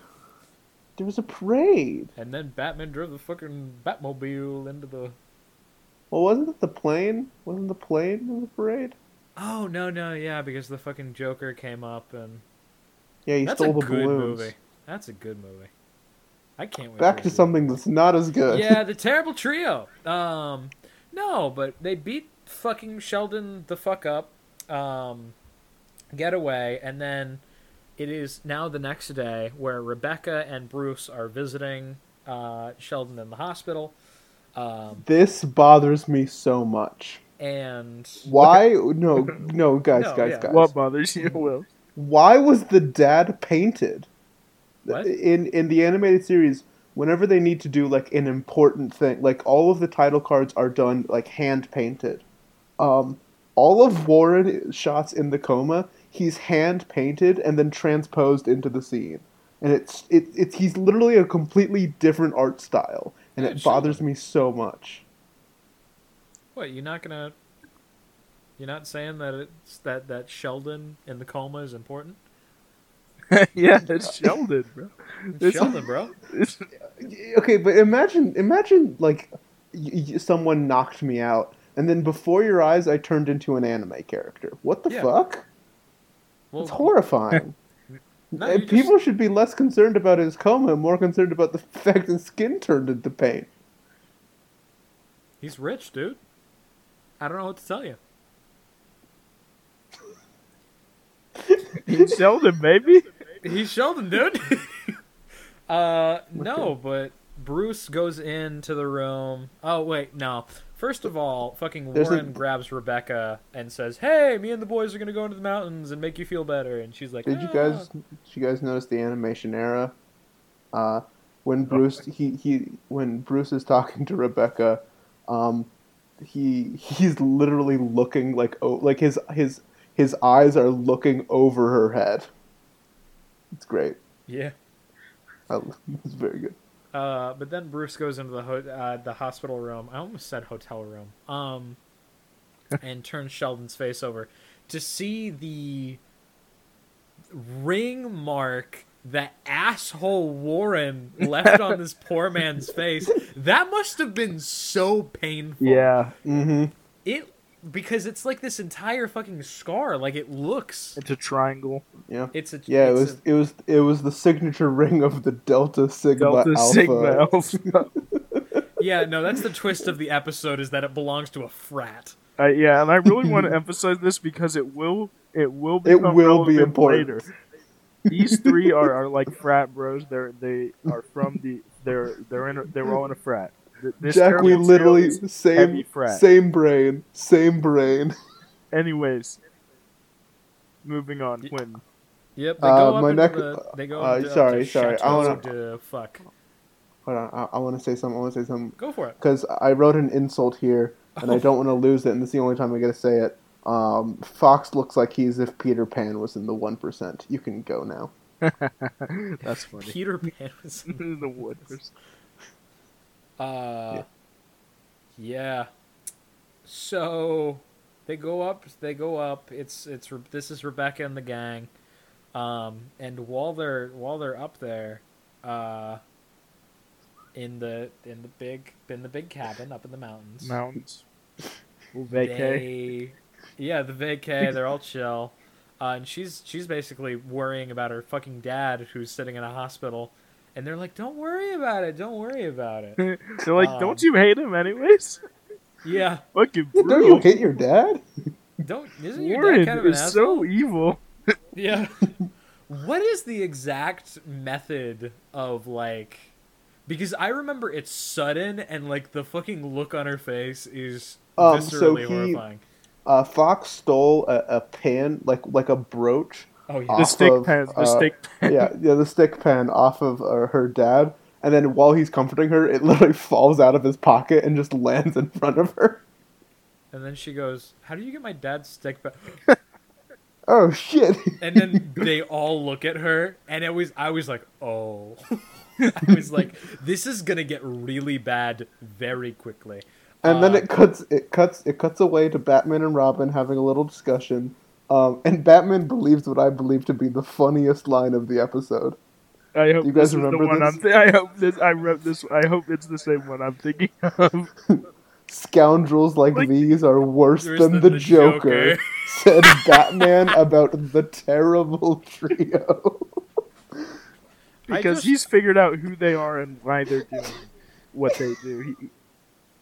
[0.98, 2.10] There was a parade.
[2.18, 5.12] And then Batman drove the fucking Batmobile into the.
[6.10, 7.32] Well, wasn't it the plane?
[7.46, 8.96] Wasn't the plane in the parade?
[9.38, 12.42] Oh no no yeah because the fucking Joker came up and
[13.26, 14.40] Yeah, he that's a stole the good balloons.
[14.40, 14.54] movie.
[14.86, 15.70] That's a good movie.
[16.58, 16.98] I can't wait.
[17.00, 18.60] Back for to something that's not as good.
[18.60, 19.88] yeah, the terrible trio.
[20.06, 20.72] Um,
[21.14, 24.30] no, but they beat fucking Sheldon the fuck up.
[24.70, 25.34] Um,
[26.16, 27.40] get away, and then
[27.98, 33.30] it is now the next day where Rebecca and Bruce are visiting uh, Sheldon in
[33.30, 33.94] the hospital.
[34.56, 37.20] Um, This bothers me so much.
[37.40, 38.70] and Why?
[38.70, 39.18] No,
[39.54, 40.40] no, guys, No, guys, yeah.
[40.40, 40.54] guys.
[40.54, 41.66] What bothers you, Will?
[41.96, 44.08] Why was the dad painted?
[44.86, 45.06] What?
[45.06, 46.64] In in the animated series,
[46.96, 50.54] whenever they need to do like an important thing, like all of the title cards
[50.56, 52.24] are done like hand painted.
[52.80, 53.20] Um,
[53.62, 58.82] all of Warren shots in the coma, he's hand painted and then transposed into the
[58.82, 59.20] scene,
[59.62, 63.72] and it's it, it's he's literally a completely different art style, and Yeah, it sure.
[63.74, 65.04] bothers me so much.
[66.54, 67.32] what you're not gonna?
[68.58, 72.16] You're not saying that it's that that Sheldon in the coma is important?
[73.54, 74.90] yeah, it's Sheldon, bro.
[75.36, 76.10] It's- Sheldon, bro.
[76.34, 76.60] it's-
[77.38, 79.30] Okay, but imagine, imagine like
[79.74, 83.64] y- y- someone knocked me out, and then before your eyes, I turned into an
[83.64, 84.52] anime character.
[84.64, 85.02] What the Yeah.
[85.02, 85.46] fuck?
[86.52, 87.54] Well, It's horrifying.
[88.32, 91.54] no, And just- People should be less concerned about his coma, and more concerned about
[91.54, 93.48] the fact his skin turned into paint.
[95.40, 96.18] He's rich, dude.
[97.22, 97.96] I don't know what to tell you.
[101.86, 103.04] He's Sheldon, baby.
[103.44, 104.40] He's Sheldon, dude.
[105.70, 109.50] uh, no, but Bruce goes into the room.
[109.64, 110.46] Oh wait, no.
[110.80, 114.66] First of all, fucking There's a- Warren grabs Rebecca and says, "Hey, me and the
[114.66, 117.26] boys are gonna go into the mountains and make you feel better." And she's like,
[117.26, 117.90] Did you "Ah." guys?
[117.90, 119.92] Did you guys notice the animation era?
[120.72, 121.02] Uh,
[121.44, 124.80] when Bruce he, he when Bruce is talking to Rebecca,
[125.28, 125.66] um,
[126.24, 129.60] he he's literally looking like oh like his his
[129.96, 132.28] his eyes are looking over her head.
[133.52, 133.98] It's great.
[134.28, 134.52] Yeah.
[135.50, 135.60] I,
[136.06, 136.56] it's very good.
[136.94, 139.90] Uh, but then Bruce goes into the ho- uh, the hospital room.
[139.92, 141.14] I almost said hotel room.
[141.28, 141.78] Um,
[142.82, 144.28] and turns Sheldon's face over
[144.70, 145.98] to see the
[147.32, 153.10] ring mark that asshole Warren left on this poor man's face.
[153.36, 155.66] That must have been so painful.
[155.66, 156.66] Yeah, Mm-hmm.
[157.06, 157.34] It
[157.72, 159.98] because it's like this entire fucking scar.
[159.98, 160.98] Like it looks.
[160.98, 161.84] it's a triangle.
[162.08, 162.28] Yeah.
[162.34, 165.32] It's a Yeah, it was a- it was it was the signature ring of the
[165.32, 166.74] Delta Sigma Delta Alpha.
[166.74, 167.12] Sigma
[167.82, 167.90] Alpha.
[168.82, 169.06] yeah.
[169.06, 172.16] No, that's the twist of the episode is that it belongs to a frat.
[172.40, 175.96] Uh, yeah, and I really want to emphasize this because it will it will It
[176.02, 177.08] will be important.
[177.10, 177.22] later.
[178.06, 180.06] These three are, are like frat bros.
[180.10, 183.52] They're they are from the they're they're in a, they're all in a frat.
[183.82, 185.84] Th- This Jack, we literally same
[186.18, 188.16] same brain, same brain.
[188.74, 189.40] Anyways,
[190.86, 191.42] moving on.
[191.42, 191.76] Y- Quinn.
[192.36, 193.64] Yep, they Uh, go up my into neck- the.
[193.76, 196.20] They go uh, to, sorry, to sorry, I wanna- de fuck.
[197.06, 198.18] Hold on, I, I want to say something.
[198.18, 199.16] I want to say something Go for it.
[199.18, 201.40] because I wrote an insult here, and I Oh.
[201.46, 202.12] don't want to lose it.
[202.12, 203.38] And this is the only time I get to say it.
[203.66, 207.26] Um, Fox looks like he's if Peter Pan was in the one percent.
[207.30, 208.12] You can go now.
[209.42, 209.86] That's funny.
[209.92, 210.86] Peter Pan was.
[210.86, 211.58] In the wood.
[213.40, 214.04] Uh,
[215.18, 215.68] yeah.
[216.66, 217.60] So
[218.06, 218.66] they go up.
[218.82, 219.52] They go up.
[219.52, 221.68] It's it's this is Rebecca and the gang.
[222.36, 225.02] Um, and while they're while they're up there,
[225.44, 225.98] uh,
[227.36, 231.04] in the in the big in the big cabin up in the mountains, Mountains.
[231.96, 233.12] Vacay.
[233.58, 235.32] yeah the vacay they're all chill
[235.82, 240.12] uh, and she's she's basically worrying about her fucking dad who's sitting in a hospital
[240.60, 244.02] and they're like don't worry about it don't worry about it They're like, Um, don't
[244.04, 245.22] you hate him anyways?
[245.86, 248.02] yeah Fucking Don't you hate your dad?
[248.64, 251.00] don't isn't your Warren dad kind of an is asshole so evil.
[251.56, 251.88] yeah
[252.68, 256.20] what is the exact method of like
[256.88, 261.62] because i remember it's sudden and like the fucking look on her face is Um,
[261.62, 262.60] so viscerally he- horrifying
[263.06, 266.46] uh, Fox stole a, a pin, like like a brooch.
[266.70, 266.98] Oh yeah.
[266.98, 267.66] The stick of, pen.
[267.66, 268.54] The uh, stick pen.
[268.54, 272.50] yeah, yeah, the stick pen off of uh, her dad, and then while he's comforting
[272.50, 276.02] her, it literally falls out of his pocket and just lands in front of her.
[276.92, 279.12] And then she goes, "How do you get my dad's stick pen?"
[280.52, 281.16] Oh shit!
[281.44, 285.16] And then they all look at her, and it was I was like, "Oh."
[285.80, 289.82] I was like, "This is gonna get really bad very quickly."
[290.24, 293.58] and then Uh, it cuts, it cuts, it cuts away to Batman and Robin having
[293.58, 294.56] a little discussion.
[294.90, 298.96] Um, and Batman believes what I believe to be the funniest line of the episode.
[299.56, 300.76] I hope You guys this is the remember one this?
[300.76, 300.82] I'm.
[300.82, 301.58] Th- I hope this.
[301.60, 302.26] I wrote this.
[302.32, 304.50] I hope it's the same one I'm thinking of.
[305.28, 308.82] Scoundrels like, Like- these are worse Worse than, than the, the Joker, Joker.
[309.24, 313.08] said Batman about the terrible trio.
[314.66, 317.24] because just- he's figured out who they are and why they're doing
[317.94, 318.76] what they do.
[318.80, 318.88] He,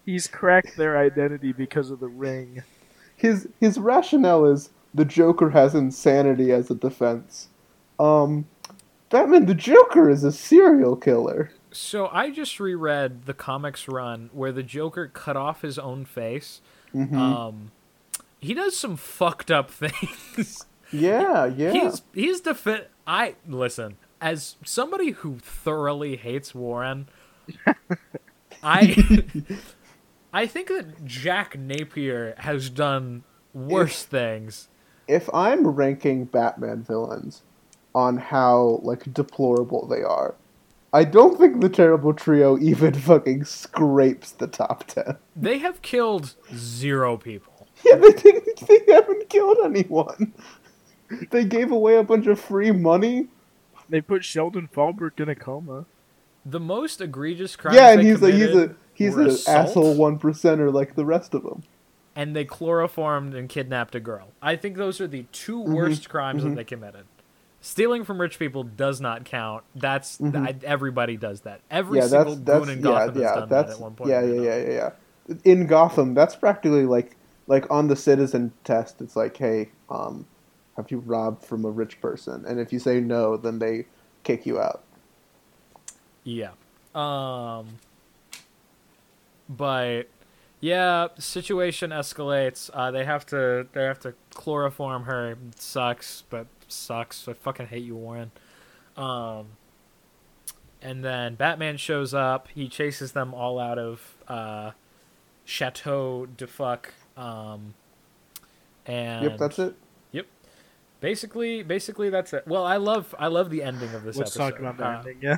[0.06, 2.64] he's cracked their identity because of the ring.
[3.18, 7.48] his his rationale is the Joker has insanity as a defense.
[8.00, 8.48] Um,
[9.10, 11.52] Batman, the Joker is a serial killer.
[11.72, 16.62] So I just reread the comics run where the Joker cut off his own face.
[16.94, 17.14] Mhm.
[17.16, 17.72] Um,
[18.40, 20.66] he does some fucked up things.
[20.92, 21.72] yeah, yeah.
[21.72, 27.08] He's he's defi- I listen as somebody who thoroughly hates Warren.
[28.64, 29.24] I
[30.34, 33.24] I think that Jack Napier has done
[33.54, 34.68] worse things.
[35.08, 37.42] If I'm ranking Batman villains
[37.96, 40.36] on how like deplorable they are,
[40.94, 45.18] I don't think the Terrible Trio even fucking scrapes the top ten.
[45.36, 47.54] They have killed zero people.
[47.86, 50.34] Yeah, they think they haven't killed anyone.
[51.30, 53.28] They gave away a bunch of free money.
[53.88, 55.86] They put Sheldon Fallbrook in a coma.
[56.44, 60.18] The most egregious crimes yeah, and they he's a he's a he's an asshole one
[60.18, 61.62] percenter like the rest of them.
[62.18, 64.30] And they chloroformed and kidnapped a girl.
[64.42, 65.74] I think those are the 2 Mm-hmm.
[65.74, 67.06] worst crimes that they committed.
[67.62, 69.64] Stealing from rich people does not count.
[69.76, 71.62] That's I, everybody does that.
[71.70, 72.14] Every Mm-hmm.
[72.14, 74.10] yeah, single that's goon in yeah, Gotham has yeah, done that at one point.
[74.10, 74.70] yeah, yeah, yeah, yeah,
[75.30, 75.36] yeah.
[75.46, 77.16] In Gotham, that's practically like
[77.46, 79.00] like on the citizen test.
[79.00, 80.26] It's like, hey, um,
[80.76, 82.46] have you robbed from a rich person?
[82.48, 83.86] And if you say no, then they
[84.24, 84.82] kick you out.
[86.24, 86.52] Yeah.
[86.96, 87.68] Um
[89.50, 90.04] but
[90.60, 92.70] yeah, situation escalates.
[92.74, 95.32] Uh, they have to they have to chloroform her.
[95.32, 97.28] It sucks, but sucks.
[97.28, 98.32] I fucking hate you, Warren.
[98.96, 99.48] Um
[100.82, 102.48] and then Batman shows up.
[102.54, 104.72] He chases them all out of uh
[105.46, 106.94] Chateau de Fuck.
[107.16, 107.74] Um
[108.86, 109.76] and yep, that's it.
[110.12, 110.26] Yep.
[111.00, 112.48] Basically, basically that's it.
[112.48, 114.52] Well, I love I love the ending of this Let's episode.
[114.52, 115.18] talk about the Uh, ending.
[115.22, 115.38] Yeah.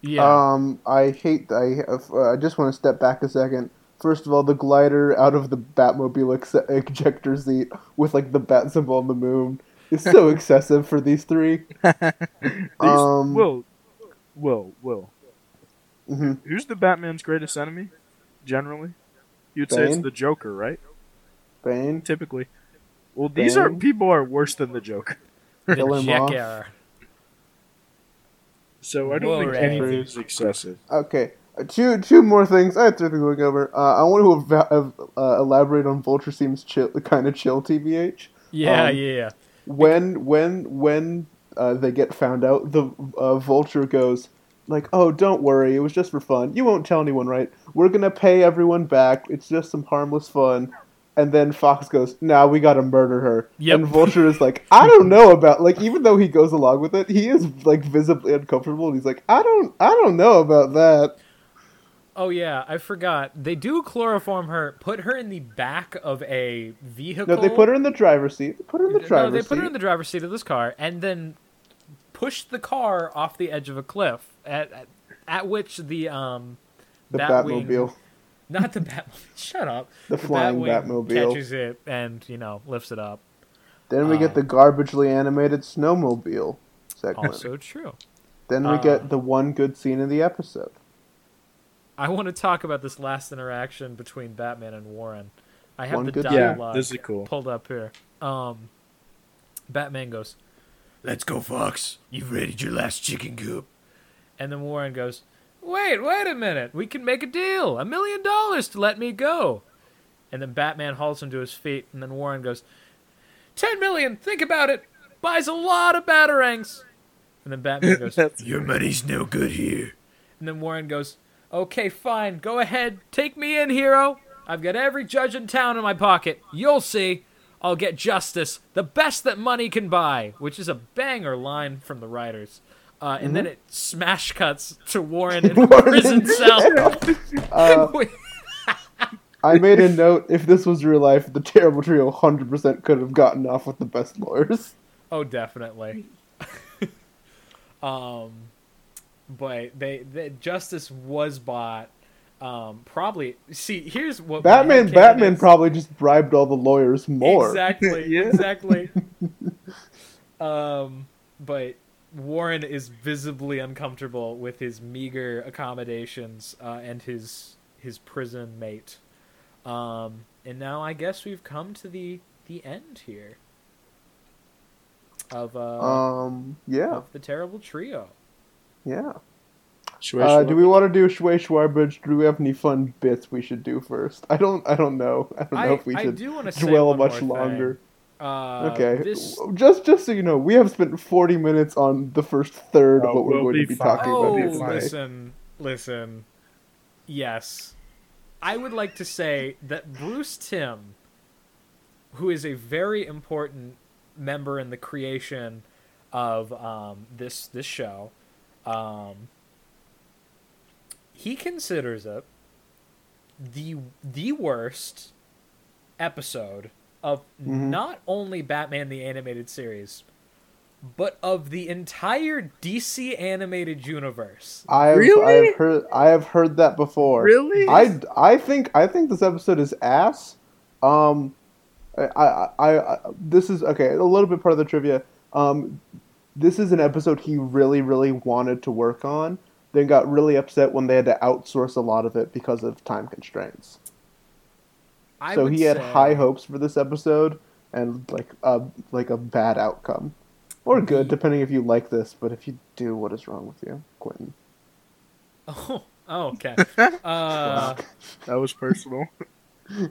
[0.00, 0.52] Yeah.
[0.52, 1.50] Um, I hate.
[1.50, 3.70] I uh, I just want to step back a second.
[3.98, 8.38] First of all, the glider out of the Batmobile ex- ejector seat with like the
[8.38, 11.62] bat symbol on the moon is so excessive for these three.
[11.82, 13.64] These- um, Will,
[14.36, 15.10] Will, Will.
[16.08, 16.38] mhm.
[16.44, 17.88] Who's the Batman's greatest enemy?
[18.44, 18.92] Generally,
[19.54, 20.78] you'd say it's the Joker, right?
[21.64, 22.00] Bane.
[22.00, 22.46] Typically.
[23.16, 25.18] Well, these are people are worse than the Joker.
[25.66, 26.66] the kill him off.
[28.80, 30.78] So I don't think Whoa, anything's excessive.
[30.90, 31.32] Okay,
[31.64, 32.76] two two more things.
[32.76, 33.70] I have three things going over.
[33.74, 37.62] Uh, I want to ev- uh, elaborate on Vulture seems chill, kind of chill.
[37.62, 38.28] Tbh.
[38.50, 39.30] Yeah, Um, yeah.
[39.66, 44.28] when when when uh, they get found out, the uh, vulture goes
[44.68, 46.54] like, "Oh, don't worry, it was just for fun.
[46.54, 47.50] You won't tell anyone, right?
[47.74, 49.26] We're gonna pay everyone back.
[49.28, 50.72] It's just some harmless fun."
[51.16, 53.74] And then Fox goes, "Nah, we gotta murder her." Yep.
[53.80, 56.94] And Vulture is like, "I don't know about like." Even though he goes along with
[56.94, 58.86] it, he is like visibly uncomfortable.
[58.86, 61.16] And he's like, "I don't, I don't know about that."
[62.18, 63.30] Oh yeah, I forgot.
[63.40, 67.26] They do chloroform her, put her in the back of a vehicle.
[67.28, 68.58] No, they put her in the driver's seat.
[68.58, 69.08] They put her in the driver's.
[69.08, 69.24] Seat.
[69.26, 69.48] No, they seat.
[69.48, 71.36] put her in the driver's seat of this car, and then
[72.12, 74.32] push the car off the edge of a cliff.
[74.44, 74.88] At at,
[75.28, 76.58] at which the um,
[77.12, 77.94] the Batwing- Batmobile.
[78.48, 79.06] not the bat.
[79.36, 79.88] Shut up.
[80.08, 81.30] The flying Batwing Batmobile.
[81.30, 83.20] catches it and you know lifts it up.
[83.90, 86.56] Then we get the garbagely animated snowmobile
[86.96, 87.28] segment.
[87.28, 87.94] Also true.
[88.48, 90.72] then we uh, get the one good scene in the episode.
[91.98, 95.30] I want to talk about this last interaction between Batman and Warren.
[95.76, 97.26] I have One the good- Yeah, dialogue this is cool.
[97.26, 97.92] pulled up here.
[98.22, 98.68] Um,
[99.68, 100.36] Batman goes,
[101.02, 101.98] "Let's go, Fox.
[102.10, 103.66] You've raided your last chicken coop."
[104.38, 105.22] And then Warren goes,
[105.60, 106.72] "Wait, wait a minute.
[106.74, 107.78] We can make a deal.
[107.78, 109.62] A million dollars to let me go."
[110.30, 112.62] And then Batman hauls him to his feet, and then Warren goes,
[113.56, 114.16] Ten million.
[114.16, 114.84] Think about it.
[115.20, 116.84] Buys a lot of batarangs."
[117.44, 119.94] And then Batman goes, "Your money's no good here."
[120.38, 121.16] And then Warren goes,
[121.52, 122.38] "Okay, fine.
[122.38, 122.98] Go ahead.
[123.10, 124.18] Take me in, hero.
[124.46, 126.42] I've got every judge in town in my pocket.
[126.52, 127.24] You'll see.
[127.60, 132.00] I'll get justice, the best that money can buy, which is a banger line from
[132.00, 132.60] the writers.
[133.00, 136.96] Uh, and then it smash cuts to Warren in a Warren prison cell.
[137.52, 138.04] Uh,
[139.42, 140.26] I made a note.
[140.28, 143.84] If this was real life, the Terrible Trio 100% could have gotten off with the
[143.84, 144.74] best lawyers.
[145.10, 146.06] Oh, definitely.
[147.82, 148.32] um,
[149.28, 151.90] but they, they justice was bought.
[152.40, 153.36] Um, probably.
[153.50, 155.38] See, here's what Batman, Batman is.
[155.40, 157.48] probably just bribed all the lawyers more.
[157.48, 158.06] Exactly.
[158.08, 158.22] Yeah.
[158.22, 158.90] Exactly.
[160.40, 161.08] um,
[161.40, 161.74] but
[162.14, 168.98] Warren is visibly uncomfortable with his meager accommodations uh, and his his prison mate.
[169.66, 173.36] Um, and now I guess we've come to the the end here
[175.30, 178.08] of uh Um, yeah, of the terrible trio.
[178.88, 179.12] Yeah.
[180.00, 182.02] Schway Uh, do we want to do Schway Schwarbridge?
[182.04, 184.24] Do we have any fun bits we should do first?
[184.30, 184.66] I don't.
[184.68, 185.28] I don't know.
[185.36, 187.78] I don't know I, if we I should do want to say dwell much longer.
[188.20, 189.02] Uh, okay.
[189.02, 193.04] This, Just, just so you know, we have spent forty minutes on the first third
[193.04, 193.96] Oh, of what we're we'll going to be fine.
[193.96, 194.68] talking oh, about That'd here be fine.
[194.68, 194.80] today.
[194.80, 196.24] listen, listen.
[197.06, 197.74] Yes,
[198.42, 200.94] I would like to say that Bruce Timm,
[202.14, 203.76] who is a very important
[204.16, 205.62] member in the creation
[206.12, 208.10] of um, this this show,
[208.68, 209.28] um,
[211.12, 212.24] he considers it
[213.40, 215.12] the the worst
[215.98, 216.70] episode
[217.02, 217.70] of Mhm.
[217.70, 220.02] not only Batman the animated series,
[220.96, 224.64] but of the entire DC animated universe.
[224.68, 225.48] I've, Really?
[225.48, 225.84] I've heard.
[225.92, 227.22] I have heard that before.
[227.24, 227.66] Really?
[227.68, 230.36] I, I think I think this episode is ass.
[230.82, 231.34] Um,
[231.96, 233.94] I, I, I, I this is okay.
[233.94, 235.02] A little bit part of the trivia.
[235.32, 235.80] Um,
[236.38, 239.38] this is an episode he really, really wanted to work on.
[239.72, 242.82] Then got really upset when they had to outsource a lot of it because of
[242.84, 243.78] time constraints.
[245.20, 247.38] I so he had say- high hopes for this episode
[247.72, 248.62] and like a
[248.92, 250.14] like a bad outcome,
[250.64, 252.14] or good depending if you like this.
[252.18, 254.32] But if you do, what is wrong with you, Quentin?
[255.48, 256.54] Oh, oh, okay.
[257.04, 257.74] Uh,
[258.26, 259.06] That was personal.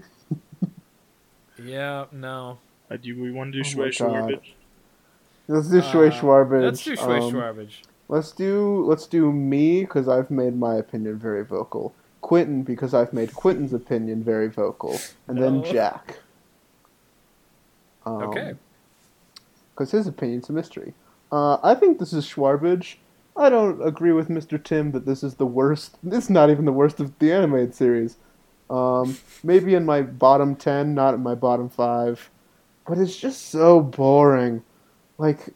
[1.63, 2.59] yeah, no.
[2.89, 4.29] Uh, do we want to do Oh my Schway Schway God.
[4.31, 4.51] bitch?
[5.47, 6.63] Let's do Schway Uh, Shwarbage.
[6.63, 7.81] Let's do Schway Um, Shwarbage.
[8.09, 11.93] Let's do let's do me because I've made my opinion very vocal.
[12.21, 16.19] Quentin because I've made Quentin's opinion very vocal, and then Jack.
[18.05, 18.53] Um, Okay.
[19.73, 20.93] Because his opinion's a mystery.
[21.31, 22.95] Uh, I think this is Shwarbage.
[23.35, 24.61] I don't agree with Mr.
[24.61, 25.97] Timm that this is the worst.
[26.01, 28.17] This is not even the worst of the animated series.
[28.69, 32.29] Um, maybe in my bottom ten, not in my bottom five.
[32.87, 34.63] But it's just so boring.
[35.17, 35.53] Like,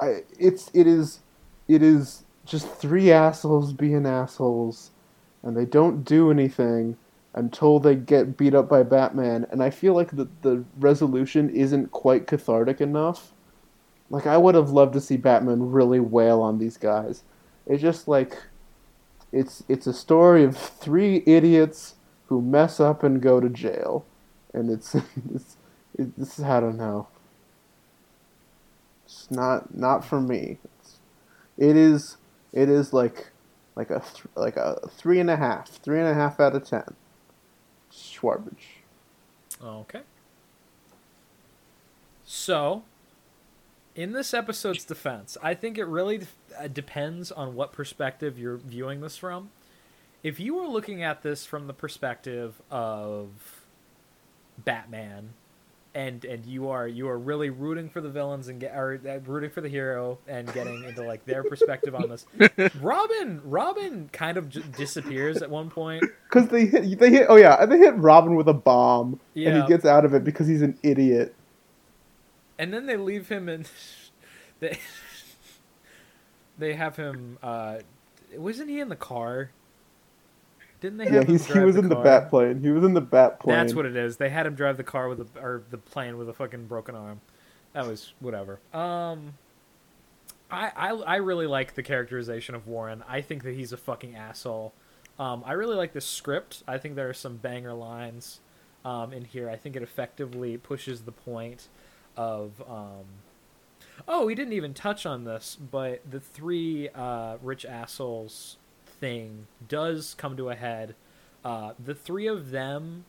[0.00, 1.20] I it's it is
[1.68, 4.90] it is just three assholes being assholes,
[5.42, 6.96] and they don't do anything
[7.34, 9.46] until they get beat up by Batman.
[9.50, 13.32] And I feel like the the resolution isn't quite cathartic enough.
[14.10, 17.22] Like I would have loved to see Batman really wail on these guys.
[17.66, 18.36] It's just like
[19.32, 21.94] it's it's a story of three idiots
[22.26, 24.04] who mess up and go to jail,
[24.52, 24.94] and it's
[25.34, 25.56] it's
[25.98, 27.08] it's I don't know.
[29.30, 30.58] Not not for me.
[30.64, 30.98] It's,
[31.58, 32.16] it is
[32.52, 33.30] it is like
[33.74, 36.64] like a th- like a three and a half, three and a half out of
[36.64, 36.94] ten.
[37.90, 38.80] Shwarbage.
[39.62, 40.00] Okay.
[42.24, 42.82] So,
[43.94, 46.26] in this episode's defense, I think it really
[46.58, 49.50] uh, depends on what perspective you're viewing this from.
[50.22, 53.66] If you were looking at this from the perspective of
[54.56, 55.34] Batman,
[55.94, 59.18] and and you are you are really rooting for the villains and get or uh,
[59.30, 62.26] rooting for the hero and getting into like their perspective on this,
[62.80, 66.02] Robin Robin kind of j- disappears at one point.
[66.28, 67.26] Because they hit, they hit.
[67.28, 70.46] Oh yeah, they hit Robin with a bomb, and he gets out of it because
[70.48, 71.34] he's an idiot.
[72.58, 73.68] and then they leave him and
[74.60, 74.78] they
[76.58, 77.78] they have him uh
[78.36, 79.50] wasn't he in the car
[80.82, 82.60] didn't they have Yeah, he was in the bat plane.
[82.60, 83.56] He was in the bat plane.
[83.56, 86.18] that's what it is they had him drive the car with a or the plane
[86.18, 87.20] with a fucking broken arm
[87.72, 89.34] that was whatever um
[90.50, 93.02] I, I I really like the characterization of Warren.
[93.08, 94.74] I think that he's a fucking asshole.
[95.18, 96.62] Um, I really like the script.
[96.68, 98.40] I think there are some banger lines
[98.84, 99.48] um, in here.
[99.48, 101.68] I think it effectively pushes the point
[102.18, 103.04] of um,
[104.08, 108.56] Oh, we didn't even touch on this, but the three uh, rich assholes
[109.02, 110.94] thing does come to a head.
[111.44, 113.04] Uh, the three of them,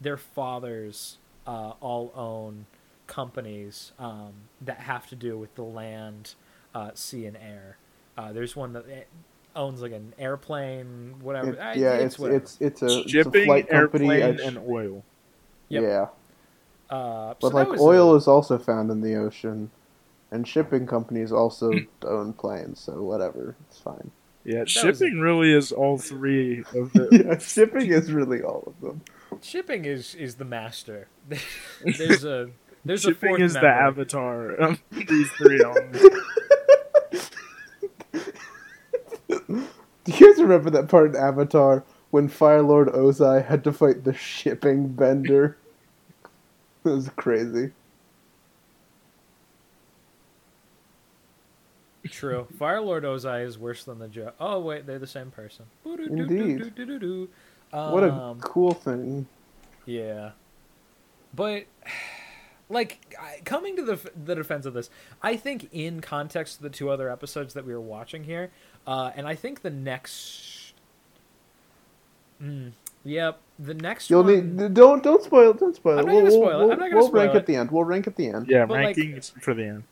[0.00, 2.66] their fathers, uh, all own
[3.08, 4.32] companies um,
[4.62, 6.34] that have to do with the land,
[6.74, 7.76] uh, sea, and air.
[8.16, 8.86] Uh, there's one that
[9.56, 11.54] owns like an airplane, whatever.
[11.54, 12.38] It- Uh, yeah, it's whatever.
[12.38, 14.06] it's it's a, it's a flight company.
[14.06, 15.04] airplane, and oil.
[15.68, 15.82] Yep.
[15.82, 16.06] Yeah,
[16.90, 19.70] uh, so but that like oil a- is also found in the ocean,
[20.30, 22.80] and shipping companies also own planes.
[22.80, 24.10] So whatever, it's fine.
[24.44, 27.08] Yeah, was shipping really is all three of the.
[27.26, 29.02] yeah, shipping is really all of them.
[29.42, 31.08] shipping is is the master.
[31.98, 32.50] there's a
[32.84, 36.04] there's a shipping fourth is the avatar of these three elements.
[40.04, 44.04] Do you guys remember that part in Avatar when Fire Lord Ozai had to fight
[44.04, 45.56] the shipping bender?
[46.84, 47.72] It was crazy.
[52.14, 52.46] True.
[52.58, 54.32] Fire Lord Ozai is worse than the Joe.
[54.38, 55.66] Oh wait, they're the same person.
[55.84, 56.58] Indeed.
[56.58, 57.28] Boo-doo-doo-doo-doo-doo.
[57.70, 59.26] What a Um, cool thing.
[59.84, 60.30] Yeah,
[61.34, 61.64] but
[62.70, 64.90] like coming to the the defense of this,
[65.22, 68.50] I think in context of the two other episodes that we were watching here,
[68.86, 70.72] uh, and I think the next,
[72.40, 72.72] mm,
[73.04, 74.56] yep, the next You'll one.
[74.56, 76.00] need don't don't spoil it, don't spoil it.
[76.02, 76.62] I'm not we'll, gonna we'll- spoil it.
[76.62, 77.38] I'm not gonna we'll spoil rank it.
[77.38, 77.70] at the end.
[77.70, 78.46] We'll rank at the end.
[78.48, 79.82] Yeah, But, like- ranking is for the end.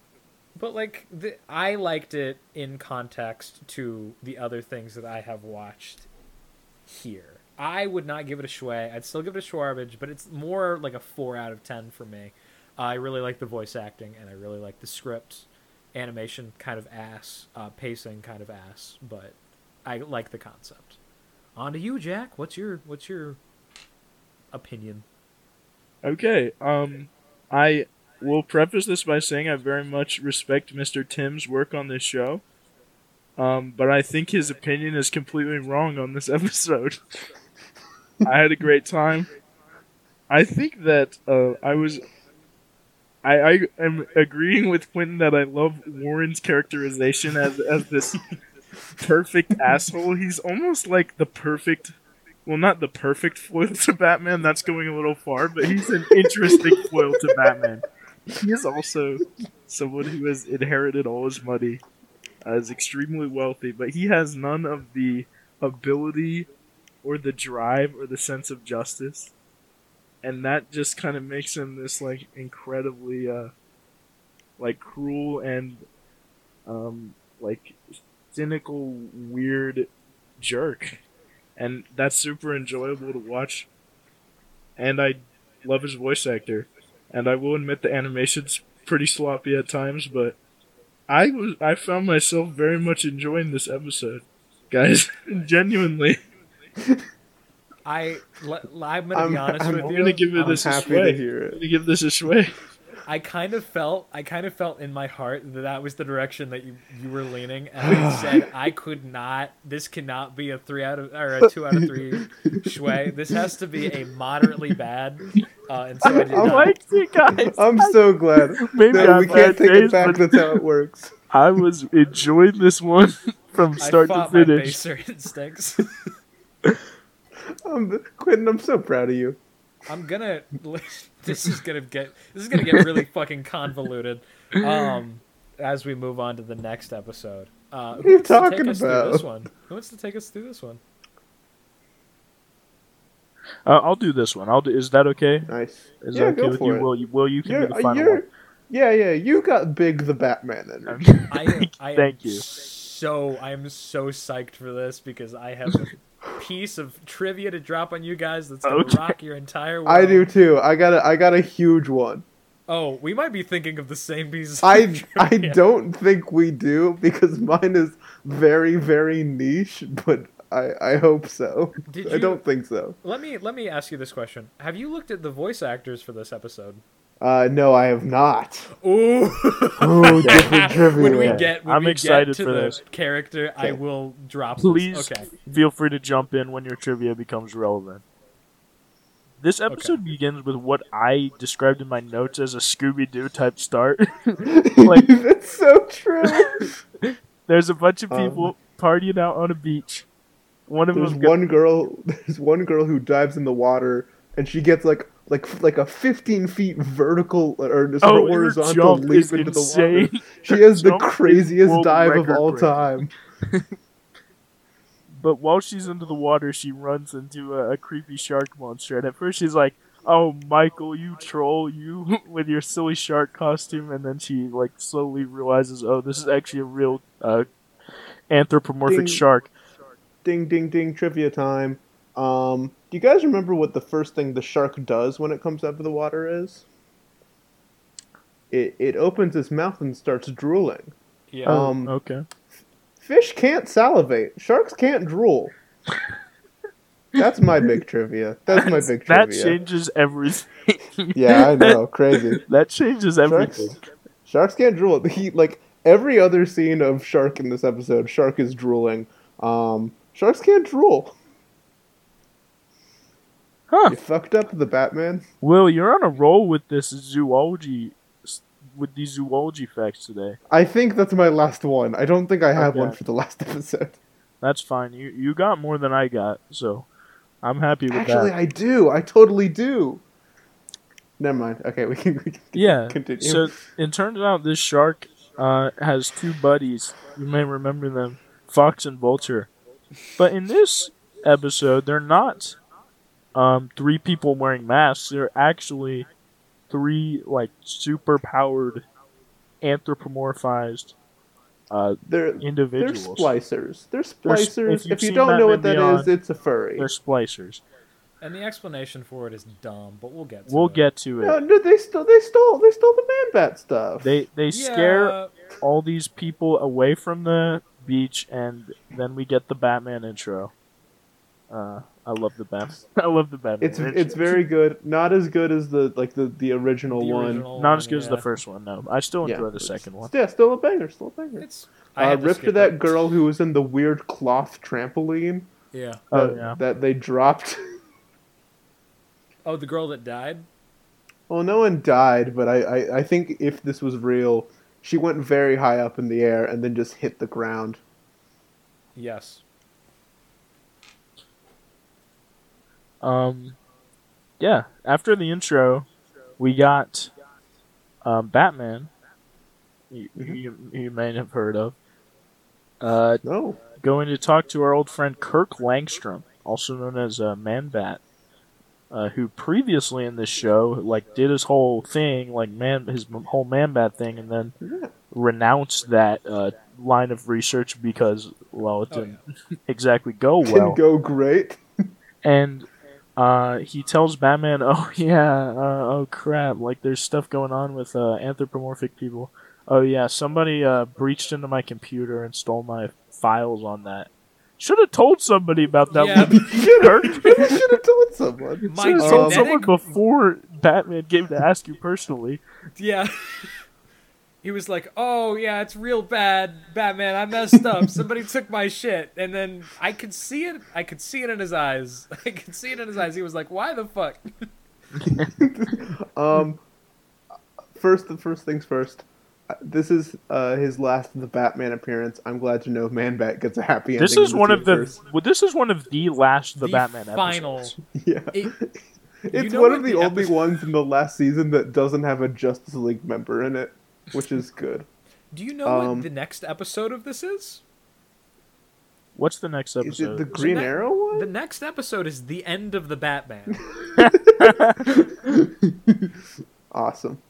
[0.63, 5.43] But like, the, I liked it in context to the other things that I have
[5.43, 6.03] watched
[6.87, 7.41] here.
[7.59, 8.95] I would not give it a Schway.
[8.95, 11.91] I'd still give it a Shwarbage, but it's more like a four out of ten
[11.91, 12.31] for me.
[12.79, 15.47] I really like the voice acting, and I really like the script.
[15.97, 19.33] Animation kind of ass, uh, pacing kind of ass, but
[19.85, 20.97] I like the concept.
[21.57, 22.39] On to you, Jack.
[22.39, 23.35] What's your what's your
[24.53, 25.03] opinion?
[26.05, 27.09] Okay, um,
[27.51, 27.87] I
[28.23, 31.09] will preface this by saying I very much respect Mr.
[31.09, 32.41] Timm's work on this show.
[33.39, 36.99] Um, but I think his opinion is completely wrong on this episode.
[38.27, 39.27] I had a great time.
[40.29, 42.01] I think that uh, I was.
[43.25, 48.17] I, I am agreeing with Quentin that I love Warren's characterization as as this
[48.97, 50.17] perfect asshole.
[50.17, 51.93] He's almost like the perfect
[52.47, 54.43] well, not the perfect foil to Batman.
[54.43, 57.83] That's going a little far, but he's an interesting foil to Batman.
[58.41, 59.19] He is also
[59.67, 61.81] someone who has inherited all his money,
[62.47, 65.27] uh, is extremely wealthy, but he has none of the
[65.61, 66.47] ability,
[67.05, 69.31] or the drive, or the sense of justice,
[70.23, 73.49] and that just kind of makes him this like incredibly, uh,
[74.59, 75.77] like cruel and,
[76.67, 77.75] um, like
[78.31, 79.89] cynical, weird
[80.41, 80.99] jerk.
[81.57, 83.67] And that's super enjoyable to watch.
[84.79, 85.15] And I
[85.65, 86.67] love his voice actor,
[87.13, 90.35] and I will admit the animation's pretty sloppy at times, but
[91.09, 94.23] I was I found myself very much enjoying this episode,
[94.71, 95.11] guys.
[95.47, 96.19] Genuinely,
[97.85, 100.65] I le- I'm gonna be I'm- honest I'm with I'm gonna give it I'm this
[100.67, 101.13] a happy sway.
[101.13, 101.55] to hear it.
[101.55, 102.49] I'm gonna give this a sway.
[103.05, 106.05] I kind of felt I kind of felt in my heart that that was the
[106.05, 109.51] direction that you you were leaning, and I said I could not.
[109.65, 112.13] This cannot be a three out of or a two out of three
[112.63, 113.15] Schway.
[113.15, 115.19] This has to be a moderately bad.
[115.71, 116.55] Uh, and so I did I not.
[116.55, 117.55] liked it, guys.
[117.59, 120.17] I'm so glad Maybe that on we can't bad take days, it back.
[120.17, 121.13] That's how it works.
[121.31, 123.09] I was enjoying this one
[123.49, 124.65] from I start to fought my finish.
[124.65, 125.81] baser instincts.
[127.65, 129.37] Um, Quentin, I'm so proud of you.
[129.91, 130.43] I'm gonna.
[131.25, 132.13] This is gonna get.
[132.35, 134.21] This is gonna get really fucking convoluted.
[134.55, 135.21] Um,
[135.59, 137.49] as we move on to the next episode.
[137.73, 139.13] Uh, who are you wants to take talking us through about?
[139.13, 139.47] this one?
[139.69, 140.79] Who wants to take us through this one?
[143.67, 144.49] Uh, I'll do this one.
[144.49, 144.71] I'll do.
[144.77, 145.43] Is that okay?
[145.49, 145.93] Nice.
[146.03, 146.77] Is yeah, that okay go with for you?
[146.77, 146.83] it.
[146.83, 147.09] Will you?
[147.09, 148.23] Will you can You're, do the final one?
[148.71, 149.13] yeah, yeah.
[149.13, 151.13] You got big the Batman energy.
[151.31, 151.71] I am.
[151.81, 152.43] I am Thank you.
[152.43, 155.87] So I am so psyched for this because I have a
[156.41, 158.97] piece of trivia to drop on you guys that's gonna Okay.
[158.97, 159.89] rock your entire world.
[159.89, 160.59] I do too.
[160.61, 162.25] I got a, I got a huge one.
[162.69, 164.63] Oh, we might be thinking of the same piece.
[164.63, 170.93] of I I don't think we do because mine is very very niche, but I
[170.93, 171.73] I hope so.
[171.91, 172.95] Did I you- don't think so.
[173.05, 176.03] Let me let me ask you this question: Have you looked at the voice actors
[176.03, 176.77] for this episode?
[177.21, 178.61] Uh, no, I have not.
[178.85, 179.31] Ooh.
[179.81, 181.03] Oh, different trivia.
[181.03, 182.83] when we get when I'm we excited get to for the this.
[182.91, 184.59] character, I will drop.
[184.59, 185.13] Please This.
[185.13, 185.29] Okay.
[185.53, 188.03] feel free to jump in when your trivia becomes relevant.
[189.41, 193.59] This episode begins with what I described in my notes as a Scooby Doo type
[193.61, 194.01] start.
[194.77, 196.23] like- That's so true.
[197.49, 200.07] There's a bunch of Um, people partying out on a beach.
[200.73, 201.99] One of There's one girl.
[202.07, 204.09] There's one girl who dives in the water,
[204.39, 208.95] and she gets like like like a 15 feet vertical or just Oh, her horizontal
[208.97, 210.09] leap into the insane.
[210.13, 210.25] water.
[210.41, 213.11] She has the craziest dive of all time.
[215.21, 218.97] But while she's under the water, she runs into a, a creepy shark monster.
[218.97, 223.93] And at first, she's like, "Oh, Michael, you troll, you with your silly shark costume."
[223.93, 227.45] And then she like slowly realizes, "Oh, this is actually a real uh,
[228.31, 229.07] anthropomorphic Ding.
[229.07, 229.49] shark.
[230.25, 231.79] Ding ding ding trivia time.
[232.17, 235.65] Um, do you guys remember what the first thing the shark does when it comes
[235.65, 236.67] out of the water is?
[238.51, 240.93] It it opens its mouth and starts drooling.
[241.31, 241.47] Yeah.
[241.47, 242.25] Um, Okay.
[243.01, 244.35] Fish can't salivate.
[244.39, 245.51] Sharks can't drool.
[247.13, 248.37] That's my big trivia.
[248.45, 249.27] That's my big trivia.
[249.27, 250.49] That changes everything.
[251.17, 252.45] Yeah, I know, crazy.
[252.51, 253.77] that changes Sharks, everything.
[254.25, 255.03] sharks can't drool.
[255.09, 259.07] He like every other scene of shark in this episode, shark is drooling.
[259.41, 261.17] Um, sharks can't drool.
[263.67, 263.89] Huh.
[263.91, 265.25] You fucked up the Batman.
[265.41, 267.93] Will, you're on a roll with this zoology,
[268.77, 270.37] with these zoology facts today.
[270.51, 271.95] I think that's my last one.
[271.95, 273.91] I don't think I have one for the last episode.
[274.41, 274.93] That's fine.
[274.93, 276.85] You you got more than I got, so
[277.43, 278.39] I'm happy with Actually, that.
[278.39, 278.91] I do.
[278.91, 280.01] I totally do.
[281.19, 281.63] Never mind.
[281.65, 282.89] Okay, we can, we can Yeah.
[282.91, 283.23] continue.
[283.23, 283.47] So
[283.79, 285.07] it turns out this shark
[285.39, 286.93] uh, has two buddies.
[287.17, 289.49] You may remember them, Fox and Vulture.
[290.19, 290.91] But in this
[291.25, 292.57] episode, they're not
[293.35, 295.09] um, three people wearing masks.
[295.11, 296.07] They're actually
[296.71, 298.85] three like super powered,
[299.63, 300.95] anthropomorphized
[301.71, 303.05] uh, they're individuals.
[303.07, 303.89] they're splicers.
[303.91, 304.75] They're They're splicers.
[304.75, 306.77] if you've if you don't know what Batman that is, Beyond, it's a furry.
[306.77, 307.63] They're splicers.
[308.21, 310.75] and the explanation for it is dumb, but we'll get to We'll it.
[310.75, 311.27] get to it.
[311.27, 312.05] No, no, they stole.
[312.05, 312.59] They stole.
[312.59, 314.03] They stole the man bat stuff.
[314.03, 315.29] They they scare
[315.63, 320.53] all these people away from the beach, and then we get the Batman intro.
[321.51, 322.77] Uh, I love the Batman.
[322.97, 323.69] I love the Batman.
[323.69, 324.01] It's intro.
[324.01, 324.85] it's very good.
[324.87, 327.27] Not as good as the like the the original the one.
[327.27, 328.65] original not one, as good as the first one.
[328.65, 330.11] No, I still Yeah, enjoy the second one.
[330.13, 330.89] Yeah, still a banger.
[330.89, 331.41] Still a banger.
[331.41, 332.79] It's I Uh, had to rip to skip that it.
[332.79, 335.97] girl who was in the weird cloth trampoline Yeah.
[336.11, 336.55] Oh, that, yeah.
[336.59, 337.59] that they dropped.
[339.45, 340.39] Oh, the girl that died.
[341.29, 344.47] well, no one died, but I, I, I think if this was real,
[344.83, 347.79] she went very high up in the air and then just hit the ground.
[348.95, 349.41] Yes.
[353.01, 353.57] Um,
[354.39, 354.65] yeah.
[354.85, 355.87] After the intro,
[356.39, 357.11] we got
[358.05, 358.89] um, Batman.
[359.91, 360.37] You, Mhm.
[360.37, 361.75] you, you may have heard of.
[362.81, 363.57] Uh, No.
[363.81, 368.01] going to talk to our old friend Kirk Langstrom, also known as uh, Man Bat,
[368.93, 373.25] uh, who previously in this show like did his whole thing, like man his m-
[373.25, 374.89] whole Man Bat thing, and then Yeah.
[375.11, 379.19] renounced that uh, line of research because well, it Oh, didn't
[379.69, 381.59] exactly go Didn't well, go great.
[382.25, 382.65] and.
[383.15, 386.59] Uh, he tells Batman, "Oh yeah, uh, oh crap!
[386.59, 389.31] Like there's stuff going on with uh, anthropomorphic people.
[389.69, 394.09] Oh yeah, somebody uh, breached into my computer and stole my files on that.
[394.63, 396.07] Should have told somebody about that.
[396.07, 396.25] Yeah.
[396.83, 397.03] Kirk.
[397.25, 398.73] you should have told someone.
[398.77, 402.39] My Should have told someone before Batman came to ask you personally.
[402.77, 403.09] Yeah.
[404.45, 407.17] he was like, "Oh yeah, it's real bad, Batman.
[407.17, 407.91] I messed up.
[407.91, 410.63] Somebody took my shit." And then I could see it.
[410.77, 412.07] I could see it in his eyes.
[412.25, 413.17] I could see it in his eyes.
[413.17, 414.17] He was like, "Why the fuck?"
[416.17, 416.61] Um,
[417.75, 419.03] first, the first things first.
[419.61, 422.21] This is uh, his last of the Batman appearance.
[422.25, 424.03] I'm glad to know Man Bat gets a happy ending.
[424.05, 424.73] This is in one of the.
[424.73, 425.01] universe.
[425.13, 427.59] Well, this is one of the last the, The Batman final.
[427.59, 427.81] episodes.
[428.07, 428.53] Yeah, It-
[429.25, 432.23] it's one of the, the only episode- ones in the last season that doesn't have
[432.23, 433.73] a Justice League member in it,
[434.13, 434.85] which is good.
[435.33, 437.63] Do you know Um, what the next episode of this is?
[439.17, 440.13] What's the next Is episode?
[440.15, 441.19] it the Green that- Arrow one?
[441.21, 443.57] The next episode is the end of the Batman.
[446.75, 447.21] Awesome.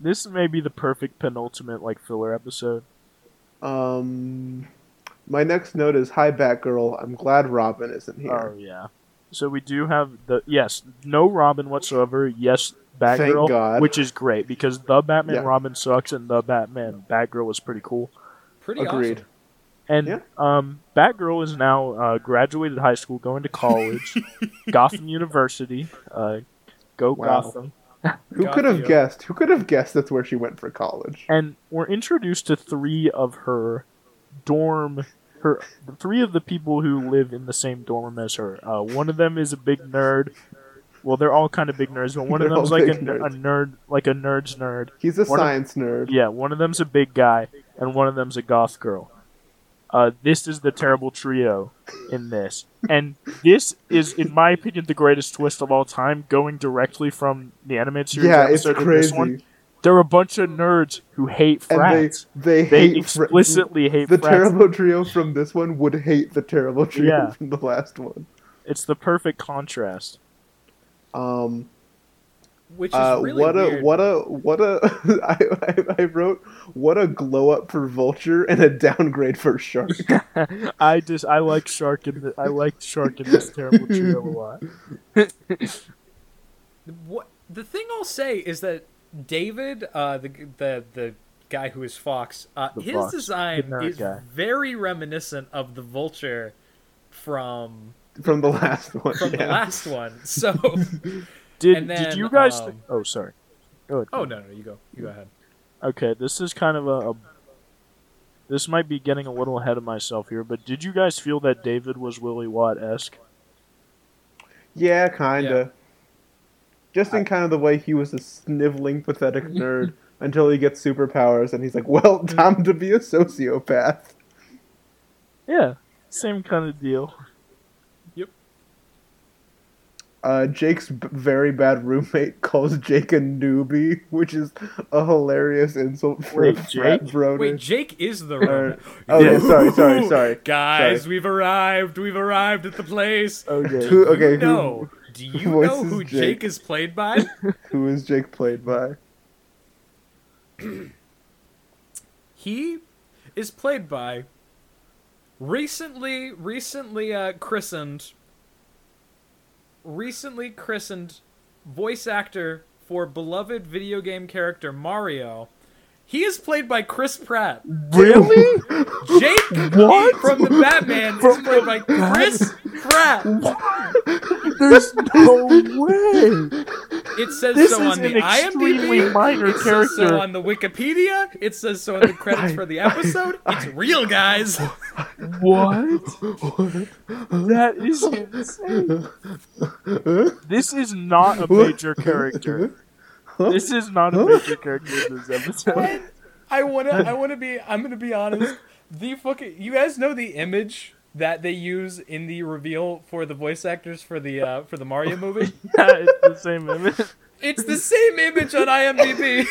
[0.00, 2.82] This may be the perfect penultimate like filler episode.
[3.62, 4.68] Um,
[5.26, 7.02] my next note is Hi Batgirl.
[7.02, 8.52] I'm glad Robin isn't here.
[8.54, 8.86] Oh yeah.
[9.30, 12.26] So we do have the yes, no Robin whatsoever.
[12.28, 13.82] Yes, Batgirl, God.
[13.82, 15.42] which is great because the Batman Yeah.
[15.42, 18.10] Robin sucks and the Batman Batgirl was pretty cool.
[18.60, 19.18] Pretty Agreed.
[19.18, 19.26] awesome.
[19.90, 20.18] And Yeah.
[20.36, 24.16] um, Batgirl is now uh, graduated high school, going to college,
[24.70, 25.88] Gotham University.
[26.10, 26.40] Uh,
[26.96, 27.42] go Wow.
[27.42, 27.72] Gotham!
[28.32, 29.24] Who could have guessed?
[29.24, 31.26] Who could have guessed that's where she went for college?
[31.28, 33.84] And we're introduced to three of her
[34.44, 35.04] dorm.
[35.40, 35.60] Her
[35.98, 38.58] three of the people who live in the same dorm as her.
[38.66, 40.32] Uh, one of them is a big nerd.
[41.04, 43.74] Well, they're all kind of big nerds, but one of them's like a, a nerd,
[43.88, 44.88] like a nerd's nerd.
[44.98, 46.08] He's a One of- science nerd.
[46.10, 47.46] Yeah, one of them's a big guy,
[47.78, 49.10] and one of them's a goth girl.
[49.90, 51.72] Uh, this is the terrible trio
[52.12, 56.24] in this, and this is, in my opinion, the greatest twist of all time.
[56.28, 59.44] Going directly from the animated series Yeah, it's episode to this one, crazy.
[59.82, 64.10] they're a bunch of nerds who hate And they they They, hate fr- explicitly hate
[64.10, 64.28] the frats.
[64.36, 67.30] terrible trio from this one would hate the terrible trio Yeah.
[67.30, 68.26] from the last one.
[68.66, 70.18] It's the perfect contrast.
[71.14, 71.70] Um,
[72.76, 73.80] which is Uh, really what weird.
[73.80, 74.80] a what a what a
[75.24, 75.38] I,
[75.98, 76.42] I, I wrote
[76.74, 79.90] what a glow up for Vulture and a downgrade for Shark.
[80.80, 84.30] I just I like Shark in the, I like Shark in this terrible trio a
[84.30, 84.62] lot.
[87.06, 88.84] what the thing I'll say is that
[89.26, 91.14] David, uh, the the the
[91.48, 93.12] guy who is Fox, uh, his Fox.
[93.12, 94.20] design is guy.
[94.30, 96.52] very reminiscent of the Vulture
[97.10, 99.14] from from the last one.
[99.14, 100.20] from the last one.
[100.24, 100.52] So,
[101.58, 102.60] Did And did you guys?
[102.60, 103.32] um, oh, sorry.
[103.88, 104.08] Go ahead.
[104.12, 105.28] oh no, no, you go, you go ahead.
[105.82, 107.14] Okay, this is kind of a, a.
[108.48, 111.40] This might be getting a little ahead of myself here, but did you guys feel
[111.40, 113.18] that David was Willie Watt esque?
[114.74, 115.42] Yeah, kinda.
[115.50, 115.66] Yeah.
[116.94, 120.82] Just in kind of the way he was a sniveling, pathetic nerd until he gets
[120.82, 124.14] superpowers and he's like, "Well, time to be a sociopath."
[125.46, 125.74] Yeah,
[126.10, 127.14] same kind of deal.
[130.24, 134.52] Uh, Jake's b- very bad roommate calls Jake a newbie, which is
[134.90, 137.12] a hilarious insult for Wait, a frat Jake?
[137.12, 137.38] broder.
[137.38, 138.78] Wait, Jake is the Or- robot.
[139.08, 140.38] oh yeah, sorry, sorry, sorry.
[140.44, 141.14] Guys, Sorry.
[141.16, 141.98] we've arrived.
[141.98, 143.44] We've arrived at the place.
[143.46, 143.86] Okay.
[143.88, 146.10] Who, okay, who, No, do you know is who Jake?
[146.20, 147.24] Jake is played by?
[147.70, 148.96] who is Jake played by?
[152.34, 152.78] he
[153.36, 154.24] is played by
[155.38, 158.12] recently recently uh, christened
[159.88, 161.20] recently christened
[161.64, 165.48] voice actor for beloved video game character Mario.
[166.04, 167.62] He is played by Chris Pratt.
[167.66, 168.62] Really?
[169.18, 170.16] Jake What?
[170.16, 173.24] from the Batman is played by Chris Pratt.
[174.58, 175.44] There's no
[175.84, 176.64] way.
[177.18, 179.12] It says This so on the extremely IMDb.
[179.12, 180.08] minor it says character.
[180.08, 181.28] so on the Wikipedia.
[181.40, 183.40] It says so in the credits for the episode.
[183.48, 184.58] It's real, guys.
[185.40, 186.00] What?
[187.30, 189.08] That is insane.
[190.48, 192.72] This is not a major character.
[193.38, 196.02] This is not a major character in this episode.
[196.50, 198.56] I wanna, I wanna be, I'm gonna be honest.
[198.90, 203.34] The fucking, you guys know the image that they use in the reveal for the
[203.34, 205.52] voice actors for the uh, for the Mario movie.
[205.76, 207.00] Yeah, it's the same image.
[207.40, 209.46] It's the same image on IMDb.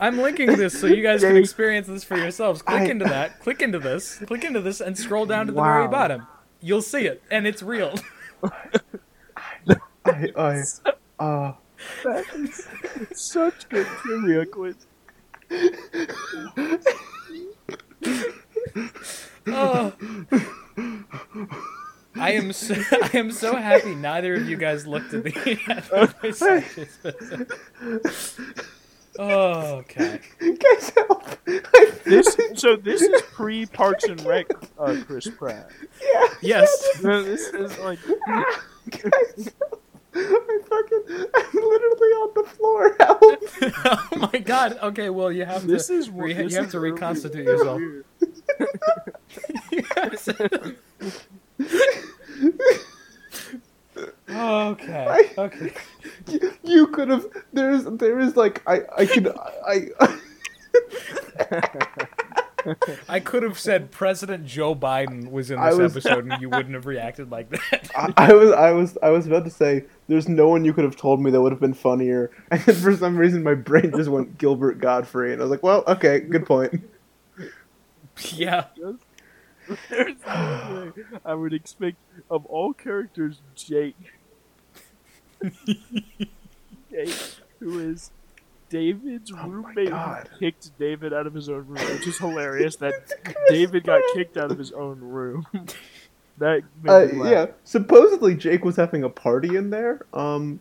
[0.00, 2.62] I'm linking this so you guys can experience this for yourselves.
[2.62, 3.40] Click I- into that.
[3.40, 4.18] Click into this.
[4.18, 6.26] Click into this and scroll down to the very bottom.
[6.60, 7.94] You'll see it, and it's real.
[10.04, 10.62] I, I,
[11.18, 11.52] uh,
[12.04, 12.66] That is
[13.14, 14.74] such good trivia quiz.
[19.50, 19.92] Oh.
[22.16, 25.88] I am so I am so happy neither of you guys looked at the, at
[25.88, 28.36] the voice actors.
[29.20, 30.20] Oh, okay.
[30.38, 31.24] guys help!
[32.04, 34.46] This so this is pre Parks and Rec
[34.78, 35.68] uh, Chris Pratt.
[36.00, 37.00] yeah, Yes.
[37.02, 37.98] No, this is like
[38.90, 39.50] guys,
[40.20, 41.02] I fucking,
[41.34, 42.96] I'm literally on the floor.
[43.00, 43.22] Help!
[44.12, 44.78] oh my god.
[44.82, 47.58] Okay, well you have this to is re- this you have to reconstitute weird.
[47.58, 47.80] yourself.
[54.30, 55.30] okay.
[55.38, 55.72] Okay.
[56.28, 57.26] You, you could have.
[57.52, 59.28] There's, there is like, I, I can,
[59.66, 60.18] I, I
[63.08, 66.74] I could have said President Joe Biden was in this was- episode and you wouldn't
[66.74, 67.90] have reacted like that.
[67.96, 70.84] I, I was, I was, I was about to say, there's no one you could
[70.84, 73.92] have told me that would have been funnier, and then for some reason my brain
[73.94, 76.82] just went Gilbert Gottfried, and I was like, well, okay, good point.
[78.32, 78.64] yeah.
[79.90, 81.96] There's no way I would expect
[82.30, 83.96] of all characters Jake.
[86.90, 87.14] Jake,
[87.60, 88.10] who is
[88.70, 89.92] David's Oh roommate
[90.38, 92.94] kicked David out of his own room, which is hilarious that
[93.48, 95.46] David got kicked out of his own room.
[96.38, 100.06] that Uh, yeah, supposedly Jake was having a party in there.
[100.12, 100.60] Um,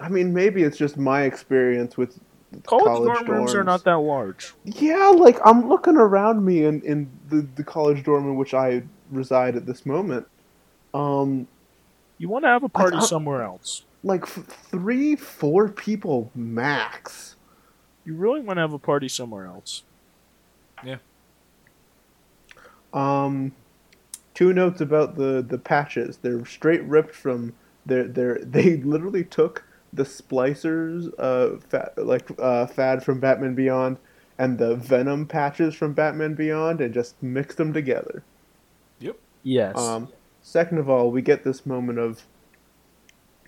[0.00, 2.18] I mean, maybe it's just my experience with
[2.66, 4.54] College, college dorm rooms are not that large.
[4.64, 8.82] Yeah, like I'm looking around me in, in the, the college dorm in which I
[9.10, 10.26] reside at this moment.
[10.92, 11.48] Um,
[12.18, 13.82] You want to have a party somewhere else.
[14.04, 17.34] Like three, four people max.
[18.04, 19.82] You really want to have a party somewhere else.
[20.84, 20.98] Yeah.
[22.92, 23.52] Um,
[24.34, 26.18] two notes about the the patches.
[26.18, 27.54] They're straight ripped from
[27.86, 28.38] their their.
[28.44, 33.96] They literally took the splicers, uh, fa- like uh, fad from Batman Beyond,
[34.38, 38.22] and the Venom patches from Batman Beyond, and just mixed them together.
[39.00, 39.16] Yep.
[39.42, 39.78] Yes.
[39.78, 40.08] Um,
[40.42, 42.24] second of all, we get this moment of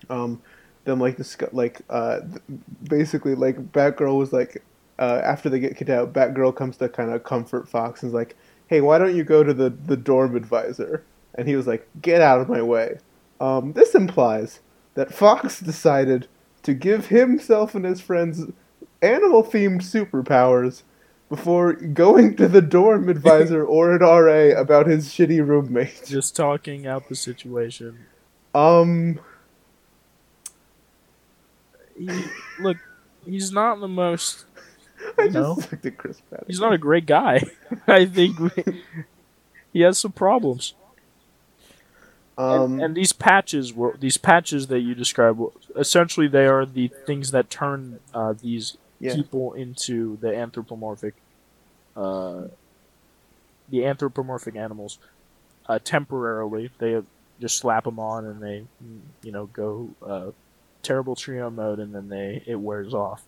[0.09, 0.41] um,
[0.85, 2.21] them like discuss, like uh,
[2.89, 4.63] basically like Batgirl was like
[4.99, 8.13] uh, after they get kicked out, Batgirl comes to kind of comfort Fox and is
[8.13, 8.35] like,
[8.67, 11.03] "Hey, why don't you go to the the dorm advisor?"
[11.35, 12.99] and he was like, "Get out of my way."
[13.39, 14.61] Um, this implies
[14.95, 16.27] that Fox decided
[16.63, 18.45] to give himself and his friends
[19.01, 20.81] animal-themed superpowers
[21.29, 26.03] before going to the dorm advisor or an RA about his shitty roommate.
[26.07, 28.05] Just talking out the situation.
[28.55, 29.19] Um,
[31.97, 32.09] He,
[32.59, 32.77] look,
[33.25, 34.45] he's not the most.
[35.17, 36.43] I just looked at Chris Pratt.
[36.47, 37.43] He's not a great guy.
[37.87, 38.49] I think we,
[39.73, 40.73] he has some problems.
[42.37, 45.41] Um, and, and these patches were these patches that you described.
[45.75, 49.15] Essentially, they are the things that turn uh, these yeah.
[49.15, 51.15] people into the anthropomorphic,
[51.95, 52.43] uh,
[53.69, 54.99] the anthropomorphic animals.
[55.67, 57.01] Uh, temporarily, they
[57.41, 58.63] just slap them on and they,
[59.21, 60.31] you know, go uh,
[60.83, 63.23] terrible trio mode, and then they it wears off.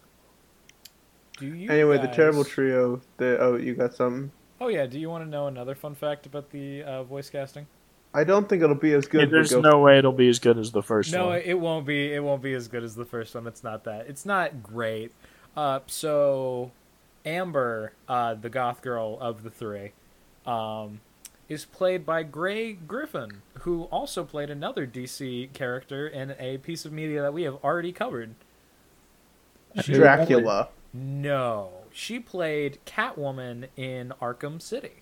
[1.39, 3.01] Do you Anyway, the terrible trio.
[3.17, 4.31] The oh, you got something?
[4.59, 4.85] Oh yeah.
[4.85, 7.67] Do you want to know another fun fact about the uh, voice casting?
[8.13, 9.21] I don't think it'll be as good.
[9.21, 11.35] Yeah, there's go- no way it'll be as good as the first No, one.
[11.35, 12.13] No, it won't be.
[12.13, 13.47] It won't be as good as the first one.
[13.47, 14.07] It's not that.
[14.07, 15.13] It's not great.
[15.55, 16.71] Uh, so
[17.25, 19.91] Amber, uh, the goth girl of the three,
[20.45, 20.99] um,
[21.49, 26.91] is played by Grey Griffin, who also played another DC character in a piece of
[26.93, 28.35] media that we have already covered.
[29.75, 30.69] Dracula.
[30.93, 35.01] No, she played Catwoman in Arkham City.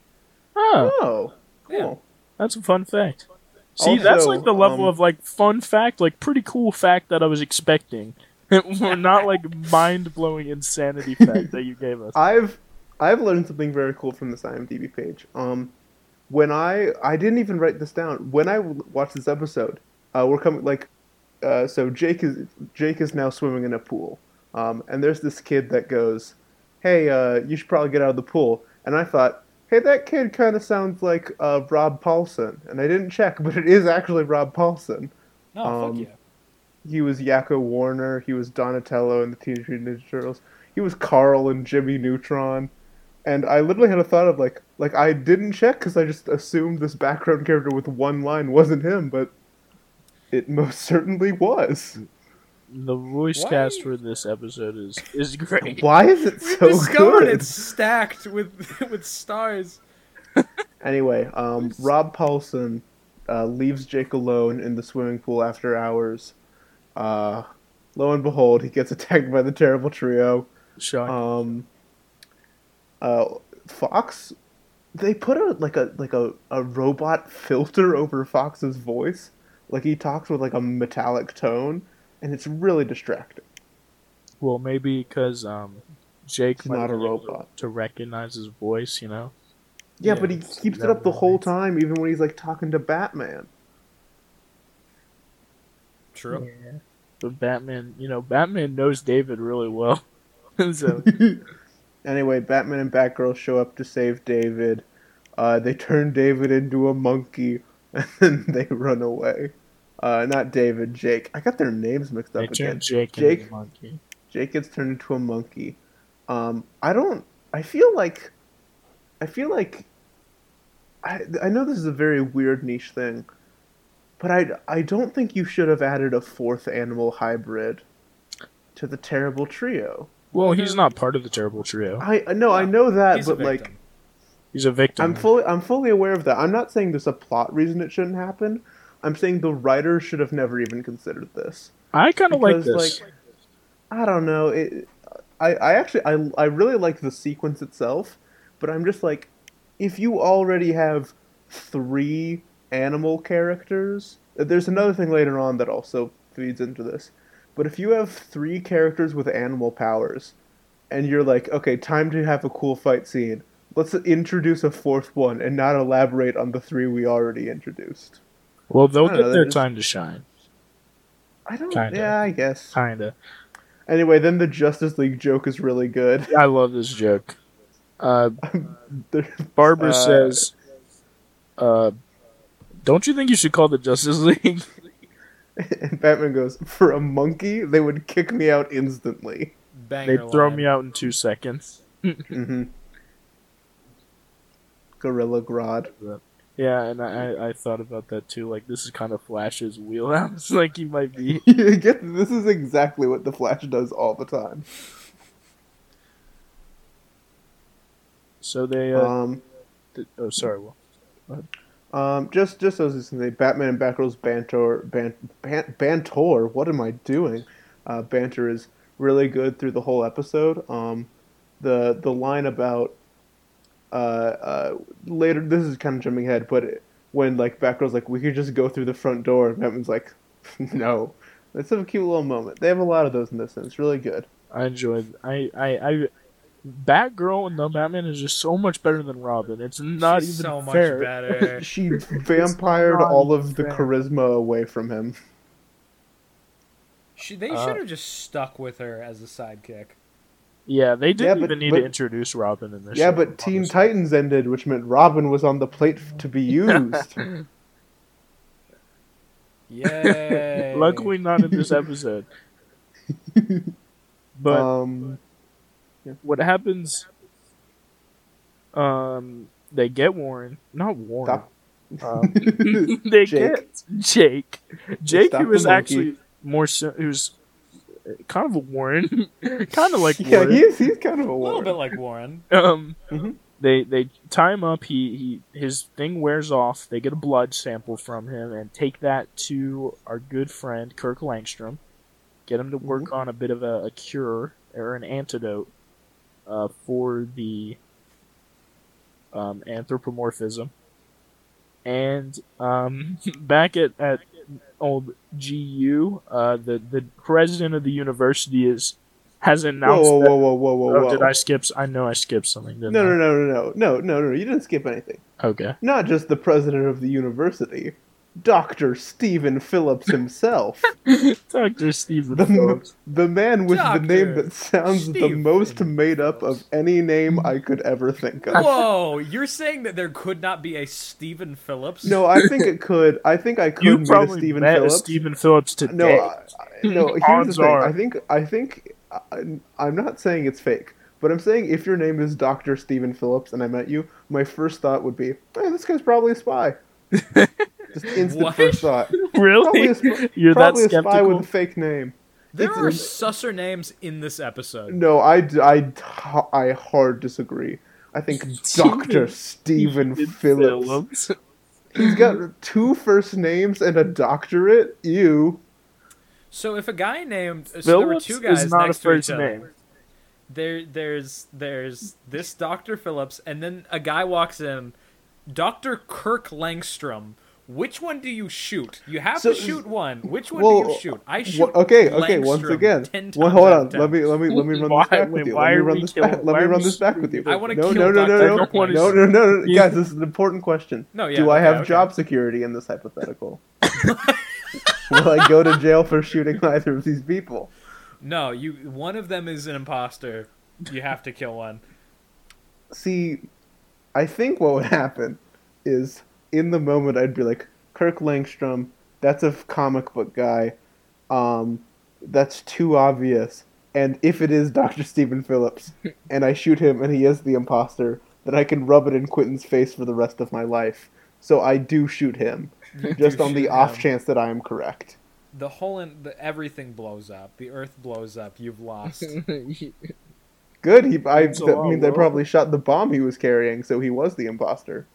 [0.56, 1.34] Oh, Oh,
[1.70, 1.82] Yeah.
[1.82, 2.02] cool.
[2.38, 3.28] that's a fun fact.
[3.76, 7.22] See, that's like the level um, of like fun fact, like pretty cool fact that
[7.22, 8.16] I was expecting.
[8.50, 9.41] Not like
[9.72, 12.14] mind blowing insanity fact that you gave us.
[12.16, 12.58] I've
[13.00, 15.28] I've learned something very cool from this IMDb page.
[15.36, 15.72] Um,
[16.30, 18.32] when I I didn't even write this down.
[18.32, 19.80] When I watched this episode,
[20.15, 20.88] uh, we're coming like,
[21.43, 24.19] uh, so Jake is Jake is now swimming in a pool.
[24.53, 26.36] Um, and there's this kid that goes,
[26.82, 30.05] "Hey, uh, you should probably get out of the pool." And I thought, "Hey, that
[30.05, 33.86] kid kind of sounds like uh, Rob Paulsen." And I didn't check, but it is
[33.86, 35.09] actually Rob Paulsen.
[35.55, 36.13] No, Um, fuck yeah.
[36.89, 38.21] He was Yakko Warner.
[38.21, 40.41] He was Donatello in the Teenage Mutant Ninja Turtles.
[40.73, 42.69] He was Carl in Jimmy Neutron.
[43.28, 46.30] And I literally had a thought of like, like I didn't check because I just
[46.30, 49.32] assumed this background character with one line wasn't him, but
[50.32, 51.99] it most certainly was.
[52.69, 55.82] The voice Why- cast for this episode is is great.
[55.84, 57.28] Why is it We so discovered good?
[57.36, 59.80] it's stacked with with stars.
[60.84, 62.82] Anyway, um, Rob Paulsen
[63.28, 66.34] uh, leaves Jake alone in the swimming pool after hours.
[66.95, 67.43] Uh,
[67.95, 70.45] lo and behold, he gets attacked by the terrible trio.
[70.78, 71.13] Shocking.
[71.15, 71.67] um
[73.02, 73.26] uh
[73.68, 74.34] fox
[74.95, 79.32] they put a like a like a, a robot filter over fox's voice
[79.70, 81.82] like he talks with like a metallic tone
[82.22, 83.43] and it's really distracting
[84.39, 85.82] well, maybe because um,
[86.28, 87.58] Jake He's not a be able to- robot.
[87.58, 89.02] to recognize his voice.
[89.02, 89.32] You know.
[90.00, 92.38] yeah, Yeah, but he keeps it up the whole makes- time even when he's like
[92.38, 93.48] talking to batman
[96.14, 96.50] True.
[97.20, 100.04] But Batman, you know, Batman knows David really well.
[100.72, 101.04] so
[102.08, 104.84] anyway batman and batgirl show up to save david
[105.38, 107.62] uh they turn david into a monkey
[107.93, 109.51] and then they run away
[110.01, 113.53] uh not david jake i got their names mixed up they again Jake, Jake- into
[113.53, 113.99] a monkey.
[114.30, 115.78] Jake gets turned into a monkey.
[116.28, 117.24] Um, I don't.
[117.53, 118.32] I feel like.
[119.22, 119.86] I feel like.
[121.03, 123.26] I I know this is a very weird niche thing,
[124.20, 127.82] but I I don't think you should have added a fourth animal hybrid
[128.76, 130.10] to the terrible trio.
[130.38, 131.99] Well, he's not part of the terrible trio.
[131.99, 133.77] I no, I know that, He's a but like victim.
[134.53, 135.03] He's a victim.
[135.03, 136.38] I'm fully I'm fully aware of that.
[136.38, 138.61] I'm not saying there's a plot reason it shouldn't happen.
[139.01, 141.71] I'm saying the writer should have never even considered this.
[141.91, 143.01] I kind of like because, this.
[143.01, 143.11] like,
[143.89, 144.49] I don't know.
[144.49, 144.88] It,
[145.39, 148.19] I, I actually, I, I really like the sequence itself,
[148.59, 149.29] but I'm just like,
[149.79, 151.13] if you already have
[151.49, 157.09] three animal characters, there's another thing later on that also feeds into this.
[157.58, 160.34] But if you have three characters with animal powers,
[160.91, 163.43] and you're like, okay, time to have a cool fight scene.
[163.76, 168.22] Let's introduce a fourth one and not elaborate on the three we already introduced.
[168.70, 170.24] well, they'll get know, their there's- time to shine.
[171.45, 171.72] I don't.
[171.74, 171.97] Kinda.
[171.97, 172.74] Yeah, I guess.
[172.74, 173.14] Kinda.
[173.88, 176.28] Anyway, then the Justice League joke is really good.
[176.36, 177.38] I love this joke.
[177.99, 178.32] Uh,
[179.55, 180.53] Barbara Uh, says,
[181.58, 181.91] uh,
[182.84, 184.62] "Don't you think you should call the Justice League?"
[185.82, 190.47] And Batman goes, "For a monkey, they would kick me out instantly." Banger They'd throw
[190.47, 190.58] line.
[190.58, 191.82] me out in two seconds.
[192.03, 192.64] hmm
[194.99, 195.91] Gorilla Grodd.
[196.55, 198.49] Yeah, and I, I thought about that too.
[198.49, 200.49] Like this is kind of Flash's wheelhouse.
[200.62, 201.39] like he might be.
[201.45, 204.64] Get this is exactly what the Flash does all the time.
[208.41, 208.93] So they.
[208.93, 209.41] Uh, Um,
[209.95, 210.60] th- oh, sorry.
[210.60, 211.43] Well,
[211.98, 216.45] Um, just just as I was Batman and Batgirl's banter, ban, ban, banter.
[216.45, 217.43] What am I doing?
[217.88, 218.68] Uh, banter is
[219.00, 220.64] really good through the whole episode.
[220.70, 221.10] Um,
[221.60, 222.93] the the line about
[223.91, 224.78] uh, uh,
[225.08, 225.39] later.
[225.39, 226.84] This is kind of jumping ahead, but
[227.14, 230.14] when like Batgirl's like, we could just go through the front door, and Batman's like,
[230.60, 231.16] no.
[231.56, 232.60] It's a cute little moment.
[232.60, 234.28] They have a lot of those in this, and it's really good.
[234.54, 235.16] I enjoyed.
[235.24, 236.08] I I I.
[236.86, 239.61] Batgirl and the Batman is just so much better than Robin.
[239.61, 240.99] It's not She's even so much fair.
[240.99, 241.61] better.
[241.63, 245.15] She vampired all of the charisma away from him.
[247.15, 249.88] She, they Uh, should have just stuck with her as a sidekick.
[250.65, 252.97] Yeah, they didn't Yeah, but- even need but- to introduce Robin in this.
[252.97, 253.74] Yeah, show, but Teen honestly.
[253.74, 257.15] Titans ended, which meant Robin was on the plate to be used.
[259.70, 260.74] Yay!
[260.78, 262.26] Luckily, not in this episode.
[264.39, 265.18] but um,
[266.22, 267.08] what happens?
[268.74, 271.41] Um, they get Warren, not Warren.
[271.97, 272.03] Stop.
[272.03, 272.34] Um,
[273.05, 273.30] they Jake.
[273.30, 274.60] get Jake.
[275.03, 277.32] Jake, Stop who the was actually more, si- who's
[278.28, 279.28] kind of a Warren,
[279.72, 280.51] kind of like yeah, Warren.
[280.51, 282.43] he's he's kind of a a little bit like Warren.
[282.51, 283.36] Um, Mhm.
[283.62, 284.84] they they tie him up.
[284.84, 286.88] He he his thing wears off.
[286.89, 291.20] They get a blood sample from him and take that to our good friend Kirk
[291.20, 291.78] Langstrom.
[292.45, 293.14] Get him to work Mm-hmm.
[293.14, 295.70] on a bit of a, a cure or an antidote
[296.48, 297.78] uh, for the
[299.34, 300.70] um, anthropomorphism.
[301.86, 304.20] And um, back at, at
[304.80, 308.95] old GU, uh, the the president of the university is
[309.39, 311.12] has announced whoa, whoa, whoa, whoa, whoa, Oh, whoa!
[311.12, 311.64] did I skip?
[311.76, 312.76] I know I skipped something.
[312.80, 313.10] Didn't No, I?
[313.10, 314.32] no, no, no, no, no, no, no!
[314.32, 315.20] You didn't skip anything.
[315.43, 315.76] Okay.
[315.82, 317.93] Not just the president of the university,
[318.43, 320.81] Doctor Stephen Phillips himself,
[321.49, 321.91] Dr.
[321.91, 322.93] Stephen the Phillips.
[323.07, 327.39] the man with the name that sounds the Stephen most made up of any name
[327.45, 328.55] I could ever think of.
[328.63, 329.17] Whoa!
[329.19, 332.03] You're saying that there could not be a Stephen Phillips?
[332.05, 333.19] No, I think it could.
[333.25, 334.95] I think I could You meet a probably Stephen met a Phillips.
[334.97, 335.93] Stephen Phillips today.
[335.95, 337.07] No, I, I- no.
[337.13, 337.71] Here's Odds the thing.
[337.71, 337.85] are.
[337.88, 339.43] I think I think I,
[339.79, 343.53] I'm not saying it's fake, but I'm saying if your name is Doctor Stephen Phillips
[343.53, 346.75] and I met you, my first thought would be, hey, this guy's probably a spy.
[348.02, 348.56] Just instant What?
[348.56, 349.12] first thought.
[349.36, 349.88] really?
[349.93, 352.14] Probably a, You're that probably a spy with a fake name.
[352.54, 354.93] there It's- are it's- susser names in this episode.
[354.93, 355.91] No, I, I,
[356.54, 357.80] I hard disagree.
[358.14, 358.43] I think
[358.76, 361.30] Doctor Stephen Phillips.
[361.95, 364.98] He's got two first names and a doctorate.
[365.04, 365.60] You.
[366.50, 369.16] So if a guy named so there were two guys is not next to each
[369.18, 369.50] first other.
[369.50, 369.70] name.
[370.50, 374.93] There, there's there's this Doctor Phillips, and then a guy walks in,
[375.52, 377.34] Doctor Kirk Langstrom.
[377.68, 379.01] Which one do you shoot?
[379.05, 380.20] You have So- to shoot one.
[380.22, 381.22] Which one Well, do you shoot?
[381.28, 381.76] I Wha- shoot.
[381.76, 382.39] okay, okay.
[382.39, 383.05] Once again,
[383.36, 383.89] well, hold on.
[383.89, 385.55] Let me let me let me run Why- this back with you.
[385.55, 386.43] why Let me are run we this killing- back.
[386.45, 387.43] Let me run this back with you.
[387.45, 388.38] I wanna no, kill no, no, Dr.
[388.47, 389.76] no, no, Kirk no, no, no, no, no.
[389.76, 391.05] Guys, this is an important question.
[391.13, 391.88] No, yeah, Do I okay, have okay.
[391.89, 393.59] job security in this hypothetical?
[395.11, 397.70] Will I go to jail for shooting either of these people?
[398.22, 398.74] No, you.
[398.89, 400.47] One of them is an imposter.
[400.91, 401.82] You have to kill one.
[402.93, 403.39] See,
[404.15, 405.38] I think what would happen
[405.86, 408.89] is in the moment I'd be like, Kirk Langstrom,
[409.22, 410.74] that's a comic book guy.
[411.30, 411.84] Um,
[412.22, 413.64] that's too obvious.
[413.93, 415.04] And if it is Dr.
[415.04, 415.93] Stephen Phillips,
[416.30, 419.28] and I shoot him and he is the imposter, then I can rub it in
[419.28, 421.10] Quentin's face for the rest of my life.
[421.39, 422.72] So I do shoot him,
[423.18, 424.02] just on the off him.
[424.02, 425.18] chance that I am correct.
[425.54, 427.58] The whole in, the, everything blows up.
[427.58, 428.60] The Earth blows up.
[428.60, 429.38] You've lost.
[430.82, 431.06] Good.
[431.06, 433.99] He, I, It's a that means I probably shot the bomb he was carrying, so
[433.99, 435.07] he was the imposter.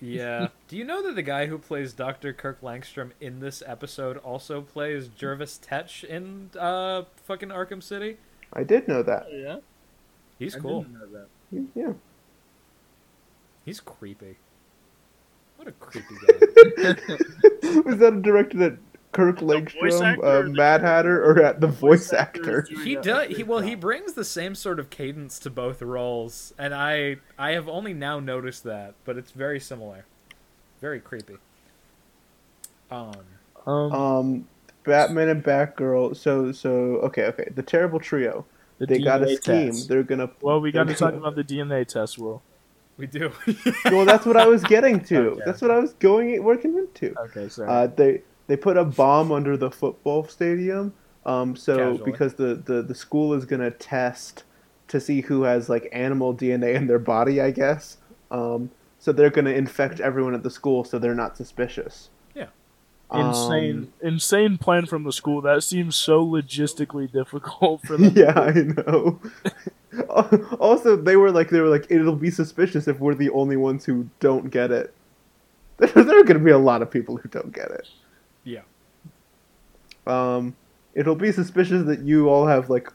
[0.00, 0.48] Yeah.
[0.68, 2.32] Do you know that the guy who plays Dr.
[2.32, 8.18] Kirk Langstrom in this episode also plays Jervis Tetch in uh fucking Arkham City?
[8.52, 9.26] I did know that.
[9.32, 9.56] yeah.
[10.38, 10.82] He's I cool.
[10.82, 11.28] didn't know that.
[11.74, 11.92] Yeah.
[13.64, 14.36] He's creepy.
[15.56, 16.94] What a creepy guy.
[17.84, 18.78] Was that a director at
[19.18, 22.66] Kirk voice Langstrom, uh, Mad Hatter, or at the voice actor?
[22.70, 26.54] is he does he well he brings the same sort of cadence to both roles
[26.58, 30.04] and I I have only now noticed that, but it's very similar.
[30.80, 31.36] Very creepy.
[32.90, 33.12] Um
[33.66, 34.48] Um, Um,
[34.84, 36.16] Batman and Batgirl.
[36.16, 36.70] So, so
[37.08, 37.48] okay, okay.
[37.54, 38.46] The terrible trio.
[38.78, 39.66] the they got a DNA scheme.
[39.72, 39.88] test.
[39.88, 40.30] They're gonna.
[40.40, 42.40] Well, we got to talk about the DNA test, Will.
[42.96, 43.32] we do.
[43.84, 45.18] Well, that's what I was getting to.
[45.32, 45.42] Okay.
[45.44, 47.14] That's what I was going working into.
[47.26, 47.68] Okay, sorry.
[47.68, 50.92] Uh, they they put a bomb under the football stadium.
[51.24, 52.10] Um, so Casually.
[52.10, 54.44] because the, the the school is gonna test
[54.88, 57.98] to see who has like animal DNA in their body, I guess.
[58.30, 62.08] Um, so they're gonna infect everyone at the school, so they're not suspicious.
[62.34, 62.46] Yeah.
[63.12, 65.42] insane, Um, insane plan from the school.
[65.42, 68.12] That seems so logistically difficult for them.
[68.16, 69.20] yeah, I know.
[70.58, 73.84] also, they were like, they were like, it'll be suspicious if we're the only ones
[73.84, 74.94] who don't get it.
[75.78, 77.88] there are going to be a lot of people who don't get it.
[78.48, 78.62] Yeah.
[80.06, 80.56] Um,
[80.94, 82.90] it'll be suspicious that you all have like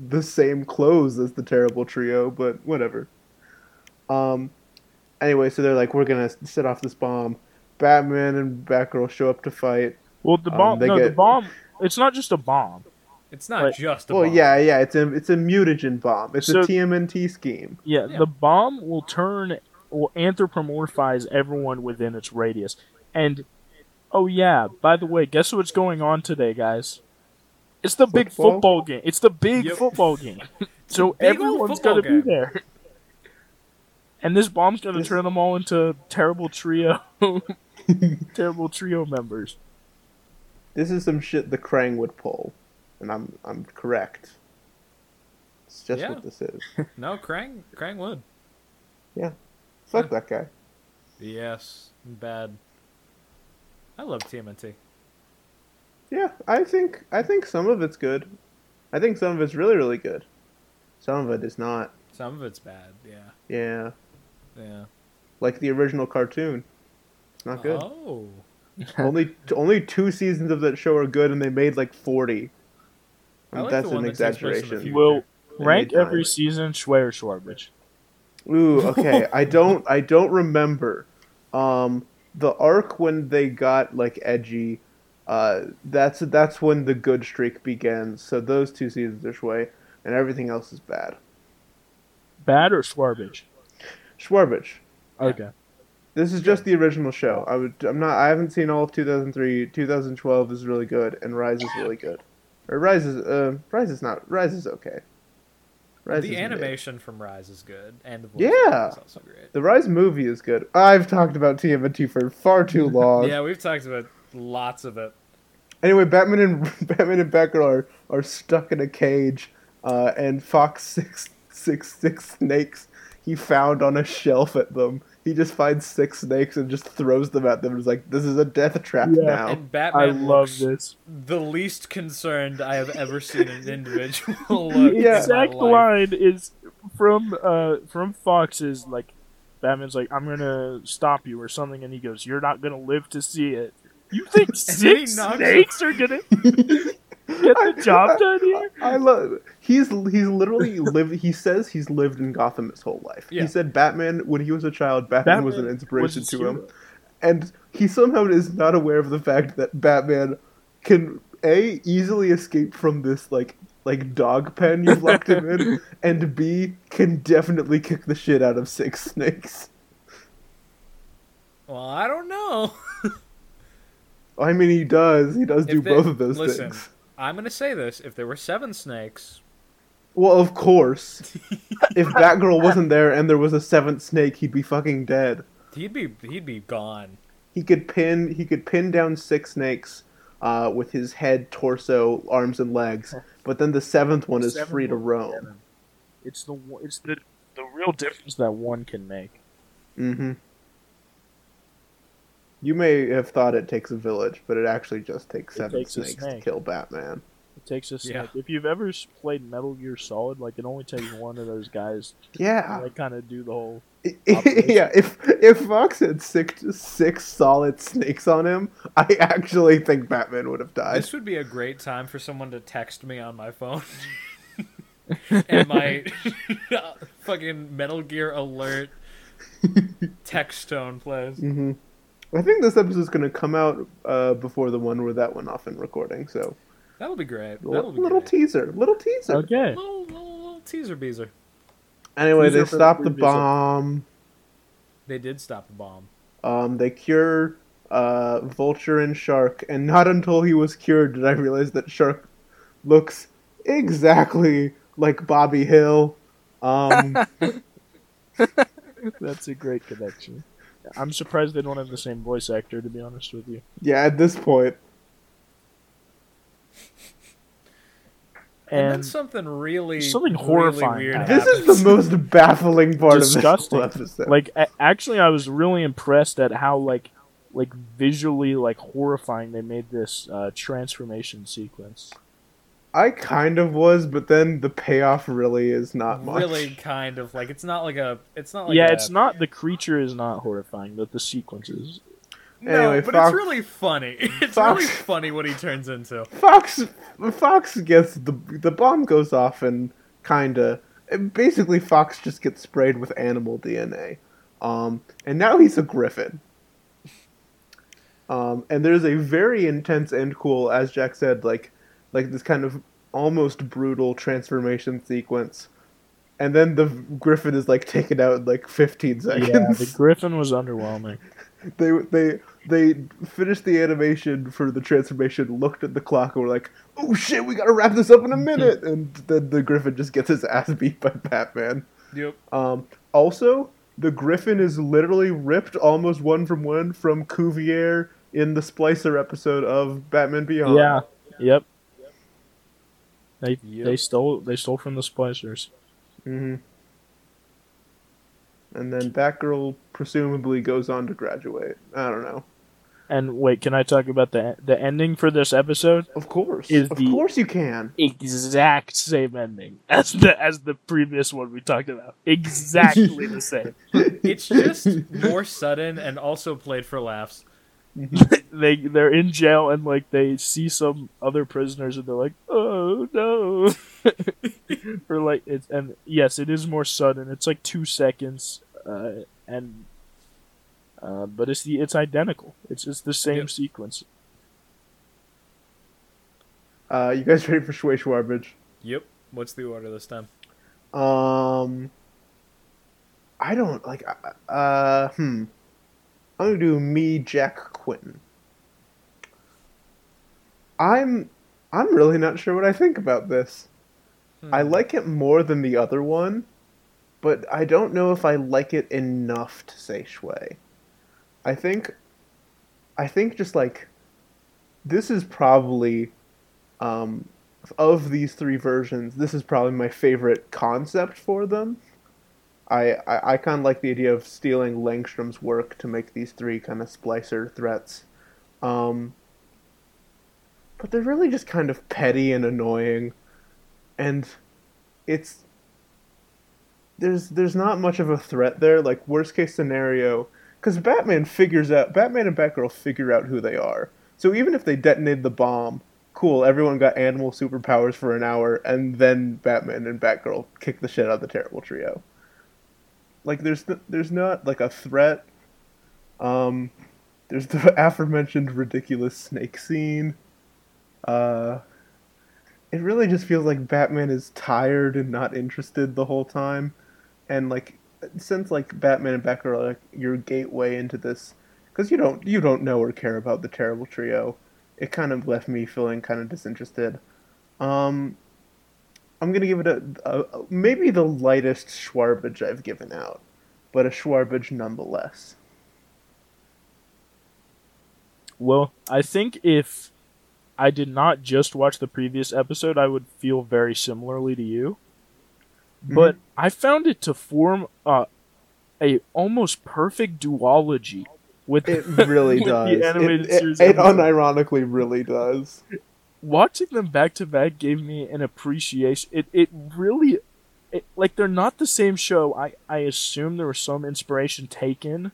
[0.00, 3.08] the same clothes as the terrible trio, but whatever.
[4.08, 4.50] Um,
[5.20, 7.36] anyway, so they're like, we're gonna set off this bomb.
[7.78, 9.96] Batman and Batgirl show up to fight.
[10.22, 10.78] Well, the Um, bomb.
[10.78, 11.46] they no, the bomb.
[11.80, 12.84] It's not just a bomb.
[13.30, 13.74] It's not Right.
[13.74, 14.32] just a Well, bomb.
[14.34, 16.34] yeah, yeah, it's a it's a mutagen bomb.
[16.34, 17.78] It's So- a TMNT scheme.
[17.84, 18.18] Yeah, Yeah.
[18.18, 19.58] the bomb will turn
[19.90, 22.76] will anthropomorphize everyone within its radius.
[23.14, 23.44] And
[24.16, 27.00] oh yeah, by the way, guess what's going on today, guys?
[27.82, 28.52] It's the big Football?
[28.52, 29.00] football game.
[29.04, 29.76] It's the big Yep.
[29.76, 30.40] football game.
[30.86, 32.62] so everyone's gonna be there.
[34.22, 37.00] And this bomb's gonna This- turn them all into terrible trio,
[38.34, 39.56] terrible trio members.
[40.74, 42.52] This is some shit the Krang would pull,
[43.00, 44.32] and I'm I'm correct.
[45.66, 46.10] It's just Yeah.
[46.10, 46.60] what this is.
[46.96, 48.22] No, Krang, Krang would.
[49.14, 49.32] Yeah,
[49.86, 50.46] fuck that guy.
[51.20, 52.56] Yes, bad.
[53.98, 54.74] I love TMNT.
[56.10, 58.28] Yeah, I think I think some of it's good.
[58.92, 60.24] I think some of it's really really good.
[61.00, 61.92] Some of it is not.
[62.12, 62.92] Some of it's bad.
[63.06, 63.90] Yeah, Yeah,
[64.56, 64.84] yeah.
[65.40, 66.64] like the original cartoon.
[67.34, 67.80] It's not good.
[67.82, 68.28] Oh,
[68.98, 72.50] only only two seasons of that show are good, and they made like forty.
[73.52, 74.80] I like that's the one an that takes place in the exaggeration.
[74.80, 74.94] future.
[74.94, 75.24] Will
[75.58, 77.68] rank every season Schway or Schwarbridge.
[78.48, 79.26] Ooh, okay.
[79.32, 81.06] I don't I don't remember.
[81.52, 82.06] Um
[82.36, 84.80] the arc when they got like edgy,
[85.26, 88.22] uh that's that's when the good streak begins.
[88.22, 89.68] So those two seasons are Schway
[90.04, 91.16] and everything else is bad.
[92.44, 93.42] Bad or Schwarbridge?
[94.18, 94.76] Shwarbage.
[95.20, 95.50] Okay.
[96.14, 97.44] This is just the original show.
[97.46, 99.66] I would I'm not I haven't seen all of 2003.
[99.66, 102.22] 2012 is really good and Rise is really good.
[102.68, 105.00] Or Rise is uh Rise is not Rise is okay.
[106.06, 108.88] Rise the animation from Rise is good, and the voice Yeah.
[108.90, 109.52] is also great.
[109.52, 110.68] The Rise movie is good.
[110.72, 113.28] I've talked about TMNT for far too long.
[113.28, 115.12] Yeah, we've talked about lots of it.
[115.82, 119.50] Anyway, Batman and Batman and Batgirl are, are stuck in a cage,
[119.82, 122.86] uh, and Fox six six six snakes
[123.24, 125.02] he found on a shelf at them.
[125.26, 127.72] He just finds six snakes and just throws them at them.
[127.72, 129.22] And is like, "This is a death trap Yeah.
[129.24, 130.96] now." And I Batman love looks this.
[131.26, 134.36] the least concerned I have ever seen an individual
[134.70, 134.94] look.
[134.94, 135.18] Yeah.
[135.18, 135.72] exact life.
[135.72, 136.52] line is
[136.96, 139.08] from uh from Fox is like
[139.60, 143.08] Batman's like I'm gonna stop you or something, and he goes, "You're not gonna live
[143.10, 143.74] to see it."
[144.12, 146.96] You think And then he six snakes are gonna get
[147.26, 148.70] the job done here?
[148.80, 149.40] I love.
[149.66, 151.14] He's he's literally lived.
[151.16, 153.26] He says he's lived in Gotham his whole life.
[153.30, 153.42] Yeah.
[153.42, 155.08] He said Batman when he was a child.
[155.10, 156.66] Batman, was an inspiration was to him,
[157.20, 160.38] and he somehow is not aware of the fact that Batman
[160.84, 166.34] can a easily escape from this like like dog pen you've locked him in, and
[166.36, 169.68] b can definitely kick the shit out of six snakes.
[171.66, 172.72] Well, I don't know.
[174.38, 175.34] I mean, he does.
[175.34, 176.88] He does do If they- both of those listen, things.
[177.18, 179.40] I'm gonna say this: if there were seven snakes,
[180.16, 181.20] Well, of course.
[181.94, 185.44] if Batgirl wasn't there and there was a seventh snake, he'd be fucking dead.
[185.74, 187.18] he'd be he'd be gone.
[187.54, 190.04] He could pin he could pin down six snakes
[190.40, 193.14] uh, with his head, torso, arms, and legs.
[193.44, 195.32] But then the seventh one is Seven free to roam.
[195.32, 195.54] seven.
[196.24, 197.18] It's the it's the
[197.54, 199.40] the real difference that one can make.
[199.98, 200.32] Mm-hmm.
[202.62, 205.78] You may have thought it takes a village, but it actually just takes It seven
[205.80, 207.20] takes a snakes to kill Batman.
[207.56, 208.14] It takes a snake.
[208.34, 208.40] Yeah.
[208.40, 212.14] If you've ever played Metal Gear Solid, like it only takes one of those guys
[212.38, 213.82] Yeah, to like, kind of do the whole.
[214.26, 214.90] yeah.
[214.94, 220.60] If if Fox had six six solid snakes on him, I actually think Batman would
[220.60, 220.98] have died.
[220.98, 223.82] This would be a great time for someone to text me on my phone.
[225.48, 226.04] and my
[227.20, 228.90] fucking Metal Gear alert
[230.24, 231.38] text tone plays.
[231.38, 231.72] hmm
[232.34, 235.48] I think this episode's going to come out uh, before the one where that went
[235.48, 236.26] off in recording.
[236.28, 236.56] So
[236.98, 237.62] That'll be great.
[237.64, 238.30] little, That'll be little great.
[238.30, 239.36] teaser, little teaser.
[239.36, 239.74] Okay.
[239.74, 241.30] little, little, little teaser beezer.
[242.16, 244.04] Anyway, Teaser they for the stop the bomb.
[245.06, 246.08] They did stop the bomb.
[246.42, 247.56] Um, they cure
[247.90, 252.28] uh, Vulture and Shark, and not until he was cured did I realize that Shark
[252.84, 253.28] looks
[253.64, 256.16] exactly like Bobby Hill.
[256.62, 257.16] Um,
[259.20, 260.42] That's a great connection.
[260.96, 263.60] I'm surprised they don't have the same voice actor, to be honest with you.
[263.82, 264.76] yeah, at this point,
[268.68, 271.40] And, then something really, something really horrifying weird happened.
[271.40, 273.80] this is the most baffling part disgusting.
[273.80, 274.28] of this whole episode.
[274.28, 277.10] Like, a- actually, I was really impressed at how like,
[277.54, 282.12] like visually like horrifying they made this uh, transformation sequence.
[282.92, 286.38] I kind of was, but then the payoff really is not much.
[286.40, 288.18] Really, kind of like it's not like a.
[288.34, 292.00] It's not like yeah, a- it's not the creature is not horrifying, but the sequences.
[292.60, 294.16] No, Anyway, but Fox- it's really funny.
[294.40, 296.24] It's Fox- really funny what he turns into.
[296.24, 296.84] Fox
[297.32, 299.90] Fox gets the the bomb goes off and
[300.24, 300.80] kinda
[301.32, 304.16] basically Fox just gets sprayed with animal DNA,
[304.62, 306.40] um, and now he's a griffin.
[308.28, 311.70] Um, and there's a very intense and cool, as Jack said, like
[312.12, 315.68] like this kind of almost brutal transformation sequence,
[316.40, 316.86] and then the
[317.20, 319.48] griffin is like taken out in like 15 seconds.
[319.48, 321.18] Yeah, the griffin was underwhelming.
[321.78, 322.94] they they they
[323.26, 327.44] finished the animation for the transformation, looked at the clock, and were like, "Oh shit,
[327.44, 330.44] we gotta wrap this up in a minute." and then the Griffin just gets his
[330.44, 331.84] ass beat by Batman.
[332.14, 332.34] Yep.
[332.52, 338.60] Um, also, the Griffin is literally ripped almost one from one from Cuvier in the
[338.60, 340.76] Splicer episode of Batman Beyond.
[340.76, 341.00] Yeah.
[341.38, 341.64] Yep.
[343.40, 343.84] They Yep.
[343.86, 345.68] they stole they stole from the splicers.
[346.24, 346.56] hmm
[348.76, 351.76] And then Batgirl presumably goes on to graduate.
[351.94, 352.44] I don't know.
[353.08, 356.06] And wait, can I talk about the the ending for this episode?
[356.16, 357.92] Of course, Is of the- course you can.
[357.96, 362.16] Exact same ending as the as the previous one we talked about.
[362.26, 363.74] Exactly the same.
[364.24, 367.44] It's just more sudden and also played for laughs.
[368.52, 373.08] They they're in jail and like they see some other prisoners and they're like, oh
[373.12, 373.72] no,
[375.08, 377.30] or like it's and yes, it is more sudden.
[377.30, 379.10] It's like two seconds, uh,
[379.46, 379.84] and
[381.02, 382.54] uh, but it's the it's identical.
[382.70, 383.50] It's just the same Yep.
[383.50, 384.04] sequence.
[386.90, 388.48] Uh, you guys ready for Schway Shwarbage?
[388.82, 389.04] Yep.
[389.32, 390.28] What's the order this time?
[390.94, 391.90] Um,
[393.40, 394.04] I don't like.
[394.06, 395.44] uh, Uh, hmm.
[396.38, 398.20] I'm gonna do me, Jack Quinton.
[400.78, 401.30] I'm,
[401.72, 403.68] I'm really not sure what I think about this.
[404.52, 404.68] I Hmm.
[404.70, 406.44] like it more than the other one,
[407.20, 410.56] but I don't know if I like it enough to say Schway.
[411.44, 411.94] I think,
[412.98, 413.88] I think just like,
[414.84, 416.12] this is probably,
[416.80, 417.28] um,
[417.78, 421.78] of these three versions, this is probably my favorite concept for them.
[422.68, 426.32] I, I, I kind of like the idea of stealing Langstrom's work to make these
[426.32, 428.04] three kind of splicer threats.
[428.62, 429.14] Um,
[430.78, 433.12] but they're really just kind of petty and annoying.
[433.98, 434.28] And
[435.06, 435.44] it's
[436.98, 438.80] there's there's not much of a threat there.
[438.80, 440.28] Like worst case scenario,
[440.60, 443.90] because Batman figures out Batman and Batgirl figure out who they are.
[444.16, 445.82] So even if they detonated the bomb,
[446.14, 450.88] cool, everyone got animal superpowers for an hour, and then Batman and Batgirl kick the
[450.88, 452.02] shit out of the terrible trio.
[453.24, 455.24] Like there's n- there's not like a threat.
[456.18, 456.70] Um,
[457.28, 460.16] there's the aforementioned ridiculous snake scene.
[461.06, 461.58] Uh,
[462.72, 466.74] it really just feels like Batman is tired and not interested the whole time,
[467.28, 467.78] and like
[468.16, 471.34] since like Batman and Batgirl are like your gateway into this,
[471.70, 474.36] because you don't you don't know or care about the terrible trio,
[474.76, 476.98] it kind of left me feeling kind of disinterested.
[477.60, 478.16] Um,
[479.20, 483.20] I'm gonna give it a, a maybe the lightest Shwarbage I've given out,
[483.72, 485.36] but a Shwarbage nonetheless.
[488.38, 489.90] Well, I think if
[490.58, 494.76] I did not just watch the previous episode, I would feel very similarly to you.
[495.82, 498.06] But I found it to form uh,
[498.80, 501.04] a almost perfect duology
[501.46, 502.78] with It really with does.
[502.78, 505.62] The animated it, it, series it unironically really does.
[506.22, 509.10] Watching them back to back gave me an appreciation.
[509.12, 510.18] It it really,
[510.72, 512.34] it, like they're not the same show.
[512.34, 515.12] I I assume there was some inspiration taken.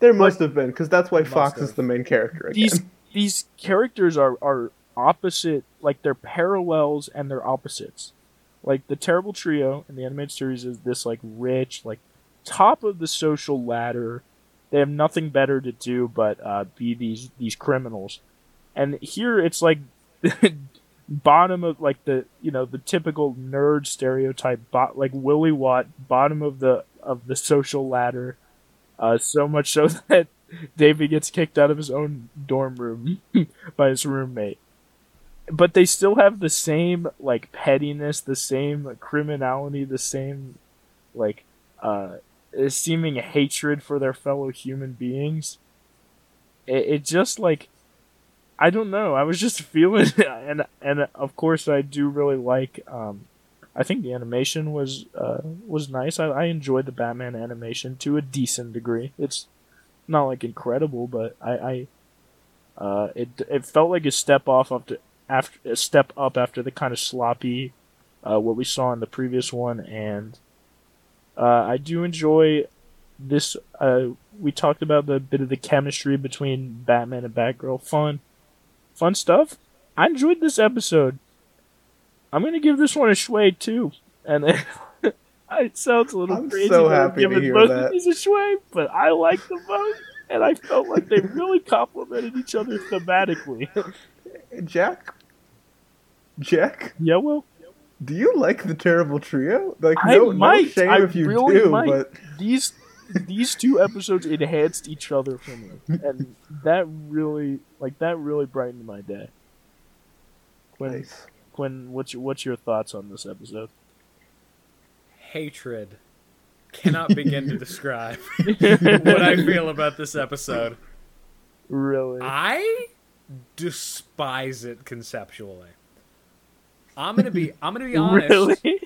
[0.00, 2.48] There must have been because that's why Fox is the main character.
[2.48, 2.54] Again.
[2.54, 2.82] these
[3.12, 8.12] these characters are are opposite like they're parallels and they're opposites
[8.62, 11.98] like the terrible trio in the animated series is this like rich like
[12.44, 14.22] top of the social ladder.
[14.70, 18.20] They have nothing better to do but uh, be these these criminals.
[18.76, 19.78] And here it's like
[21.08, 26.42] bottom of like the you know the typical nerd stereotype bot like willy watt bottom
[26.42, 28.36] of the of the social ladder.
[28.98, 30.28] Uh, so much so that
[30.76, 33.20] David gets kicked out of his own dorm room
[33.76, 34.58] by his roommate.
[35.50, 40.56] But they still have the same like pettiness, the same criminality, the same
[41.14, 41.44] like
[41.82, 42.16] uh
[42.68, 45.58] seeming hatred for their fellow human beings.
[46.66, 47.68] It, it just like
[48.58, 49.14] I don't know.
[49.14, 53.26] I was just feeling and and of course I do really like um
[53.74, 56.18] I think the animation was uh, was nice.
[56.18, 59.12] I, I enjoyed the Batman animation to a decent degree.
[59.18, 59.46] It's
[60.08, 61.86] not like incredible, but I, I
[62.76, 64.98] uh, it it felt like a step off after
[65.30, 67.72] after a step up after the kind of sloppy
[68.28, 70.38] uh, what we saw in the previous one, and
[71.36, 72.64] uh, I do enjoy
[73.18, 73.56] this.
[73.78, 74.08] Uh,
[74.38, 77.82] we talked about the bit of the chemistry between Batman and Batgirl.
[77.82, 78.20] Fun,
[78.94, 79.56] fun stuff.
[79.96, 81.18] I enjoyed this episode.
[82.32, 83.92] I'm gonna give this one a Schway too,
[84.24, 84.62] and then
[85.52, 86.68] it sounds a little I'm crazy.
[86.68, 87.86] so I'm happy to hear both that.
[87.86, 89.96] of these a Schway, but I like them both,
[90.28, 93.68] and I felt like they really complemented each other thematically.
[94.64, 95.14] Jack,
[96.40, 97.44] Jack, yeah, well,
[98.02, 99.76] do you like the terrible trio?
[99.80, 100.62] Like, I no, might.
[100.62, 101.86] no shame I if you really do, might.
[101.86, 102.72] but these
[103.26, 106.34] these two episodes enhanced each other for me, and
[106.64, 109.28] that really like that really brightened my day.
[110.76, 111.26] Quinn, nice.
[111.52, 113.68] Quinn, what's your what's your thoughts on this episode?
[115.18, 115.98] Hatred
[116.72, 120.76] cannot begin to describe what I feel about this episode.
[121.68, 122.20] really?
[122.22, 122.86] I
[123.56, 125.68] despise it conceptually.
[127.00, 128.28] I'm gonna be I'm gonna be honest.
[128.28, 128.80] Really?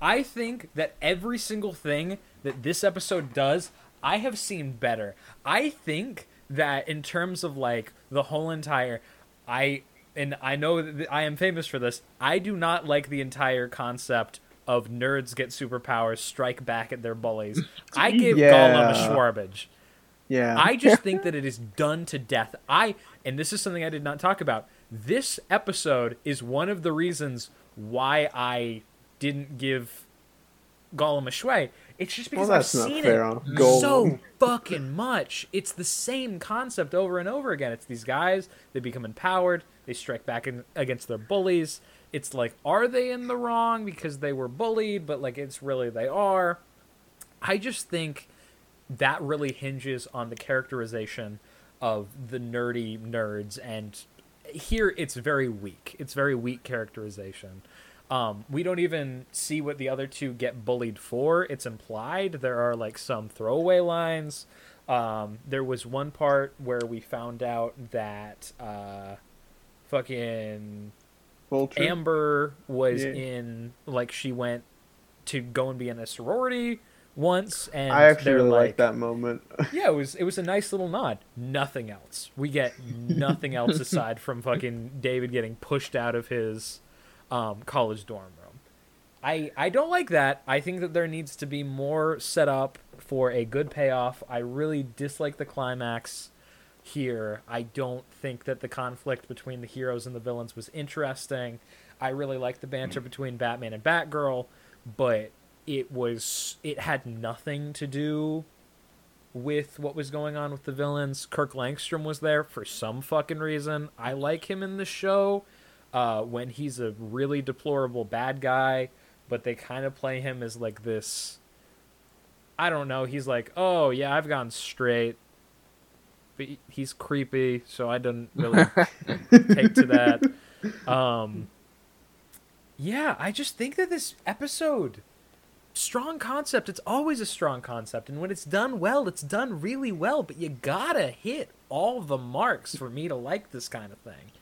[0.00, 3.70] I think that every single thing that this episode does,
[4.02, 5.14] I have seen better.
[5.44, 9.00] I think that in terms of like the whole entire,
[9.46, 9.82] I
[10.14, 12.02] and I know that I am famous for this.
[12.20, 17.14] I do not like the entire concept of nerds get superpowers, strike back at their
[17.14, 17.62] bullies.
[17.96, 19.08] I give Gollum a Yeah.
[19.08, 19.66] Shwarbage.
[20.28, 20.54] Yeah.
[20.58, 22.54] I just think that it is done to death.
[22.68, 24.68] I and this is something I did not talk about.
[24.90, 28.82] This episode is one of the reasons why I
[29.18, 30.06] didn't give
[30.96, 31.68] Gollum a Schway.
[31.98, 35.46] It's just because Well, I've seen fair it so fucking much.
[35.52, 37.72] It's the same concept over and over again.
[37.72, 41.80] It's these guys, they become empowered, they strike back in, against their bullies.
[42.12, 45.90] It's like, are they in the wrong because they were bullied, but like it's really
[45.90, 46.58] they are.
[47.42, 48.28] I just think
[48.88, 51.40] that really hinges on the characterization
[51.82, 54.02] of the nerdy nerds and
[54.52, 55.96] here it's very weak.
[55.98, 57.62] It's very weak characterization.
[58.10, 61.44] Um, we don't even see what the other two get bullied for.
[61.44, 62.32] It's implied.
[62.40, 64.46] There are like some throwaway lines.
[64.88, 69.16] Um, there was one part where we found out that uh,
[69.88, 70.92] fucking
[71.50, 71.82] Vulture.
[71.82, 73.12] Amber was Yeah.
[73.12, 74.64] in like she went
[75.26, 76.80] to go and be in a sorority
[77.18, 79.42] once, and I actually really like, like that moment.
[79.72, 81.18] yeah, it was it was a nice little nod.
[81.36, 82.30] Nothing else.
[82.36, 86.80] We get nothing else aside from fucking David getting pushed out of his
[87.30, 88.60] um, college dorm room.
[89.22, 90.42] I I don't like that.
[90.46, 94.22] I think that there needs to be more set up for a good payoff.
[94.28, 96.30] I really dislike the climax
[96.84, 97.42] here.
[97.48, 101.58] I don't think that the conflict between the heroes and the villains was interesting.
[102.00, 104.46] I really like the banter between Batman and Batgirl,
[104.96, 105.32] but
[105.68, 108.46] it was it had nothing to do
[109.34, 111.26] with what was going on with the villains.
[111.26, 113.90] Kirk Langstrom was there for some fucking reason.
[113.98, 115.44] I like him in the show
[115.92, 118.88] uh, when he's a really deplorable bad guy,
[119.28, 121.38] but they kind of play him as like this.
[122.58, 123.04] I don't know.
[123.04, 125.16] He's like, oh yeah, I've gone straight,
[126.38, 128.64] but he's creepy, so I didn't really
[129.30, 130.90] take to that.
[130.90, 131.48] Um,
[132.78, 135.02] yeah, I just think that this episode
[135.78, 139.92] strong concept it's always a strong concept and when it's done well it's done really
[139.92, 143.98] well but you gotta hit all the marks for me to like this kind of
[143.98, 144.32] thing.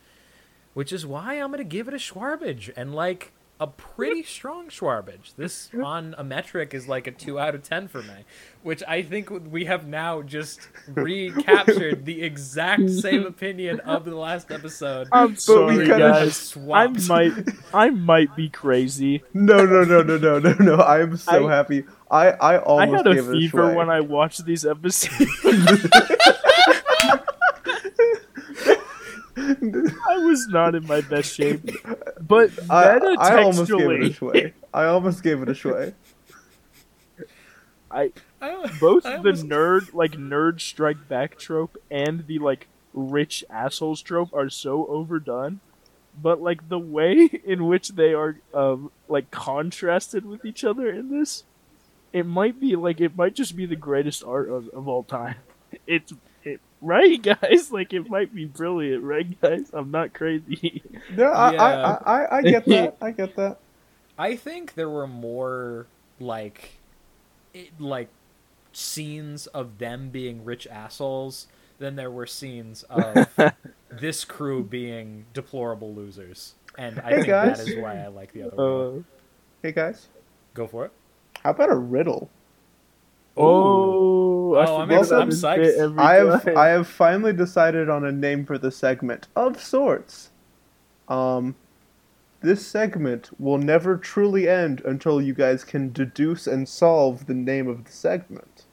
[0.73, 5.35] Which is why i'm gonna give it a shwarbage and like a pretty strong shwarbage
[5.35, 8.23] this on a metric is like a 2 out of 10 for me
[8.61, 14.51] which i think we have now just recaptured the exact same opinion of the last
[14.51, 16.55] episode um, I'm sorry, kinda guys.
[16.71, 17.33] I might
[17.73, 19.23] I might be crazy.
[19.33, 20.75] no, no, no, no, no, no, no.
[20.75, 21.83] I am so I- happy.
[22.09, 25.17] I, I I almost had a gave it a fever when I watched these episodes.
[30.09, 31.61] I was not in my best shape,
[32.21, 34.53] but I, I almost gave it a textually, Schway.
[34.73, 35.93] I almost gave it a Schway.
[37.89, 38.11] I
[38.41, 44.01] I both I the nerd like nerd strike back trope and the like rich assholes
[44.01, 45.59] trope are so overdone
[46.21, 51.09] but like the way in which they are um like contrasted with each other in
[51.09, 51.43] this
[52.13, 55.35] it might be like it might just be the greatest art of, of all time
[55.85, 56.17] it's it,
[56.81, 61.81] right guys like it might be brilliant right guys i'm not crazy No, I, Yeah.
[61.83, 62.97] I, I, I get that.
[63.01, 63.59] I get that.
[64.17, 65.89] I think there were more
[66.19, 66.81] like
[67.53, 68.11] it, like
[68.73, 71.47] scenes of them being rich assholes
[71.79, 73.37] than there were scenes of
[73.91, 76.55] this crew being deplorable losers.
[76.77, 77.41] And I Hey, think guys.
[77.41, 78.85] that is why I like the other one.
[78.85, 78.99] uh,
[79.61, 80.09] Hey guys,
[80.53, 80.93] Go for it.
[81.43, 82.31] how about a riddle?
[83.37, 85.99] Oh, I Oh, I'm ex- I'm psyched.
[85.99, 86.57] I have time.
[86.57, 90.31] I have finally decided on a name for the segment of sorts.
[91.07, 91.55] Um,
[92.41, 97.67] this segment will never truly end until you guys can deduce and solve the name
[97.67, 98.65] of the segment.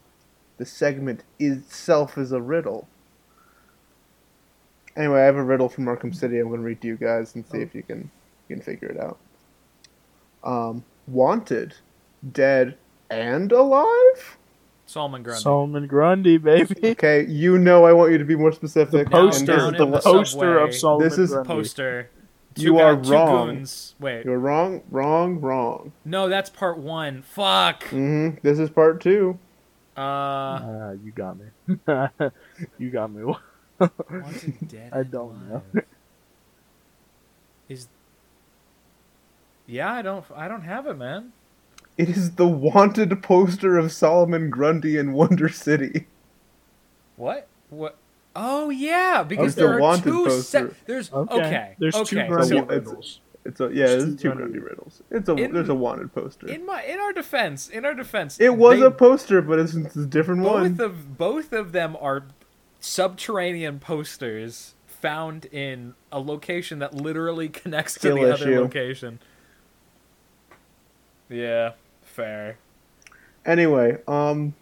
[0.59, 2.89] The segment itself is a riddle.
[4.97, 6.39] Anyway, I have a riddle from Arkham City.
[6.39, 8.11] I'm going to read to you guys and see if you can
[8.49, 9.19] you can figure it out.
[10.45, 11.75] Um, wanted,
[12.33, 12.77] dead,
[13.11, 14.37] and alive.
[14.95, 15.41] Solomon Grundy.
[15.43, 16.75] Solomon Grundy, baby.
[16.93, 19.07] Okay, you know I want you to be more specific.
[19.09, 20.63] The poster, this is the the poster subway.
[20.63, 21.49] of Solomon This is- Grundy.
[21.49, 22.11] poster.
[22.57, 23.47] You Two are guy- two wrong.
[23.57, 23.95] goons.
[23.99, 25.91] Wait, You're wrong, wrong, wrong.
[26.05, 27.23] no, that's part one.
[27.23, 27.83] Fuck.
[27.87, 28.37] Mm-hmm.
[28.43, 29.37] This is part two.
[29.97, 31.47] Uh, Ah, you got me.
[32.79, 33.35] you got me.
[34.69, 34.91] dead.
[34.93, 35.63] I don't know.
[37.69, 37.89] Is
[39.67, 40.25] yeah, I don't.
[40.37, 41.33] I don't have it, man.
[41.97, 46.07] It is the wanted poster of Solomon Grundy in Wonder City.
[47.17, 47.47] What?
[47.71, 47.97] What?
[48.35, 50.29] Oh yeah, because It's the there are two.
[50.43, 51.35] Se- there's Okay.
[51.37, 51.77] okay.
[51.79, 52.17] There's two.
[52.27, 53.21] Grundy so riddles.
[53.45, 54.43] It's a yeah, It's it's two two Grundy.
[54.55, 55.03] Grundy riddles.
[55.11, 56.49] It's a In- there's a wanted poster.
[56.49, 59.75] in my in our defense, in our defense, it was they- a poster, but it's,
[59.75, 60.81] it's a different both one.
[60.81, 62.25] of both of them are
[62.81, 69.21] subterranean posters found in a location that literally connects to Skill the other location.
[71.29, 71.73] Yeah,
[72.15, 72.59] fair.
[73.45, 74.55] Anyway, um,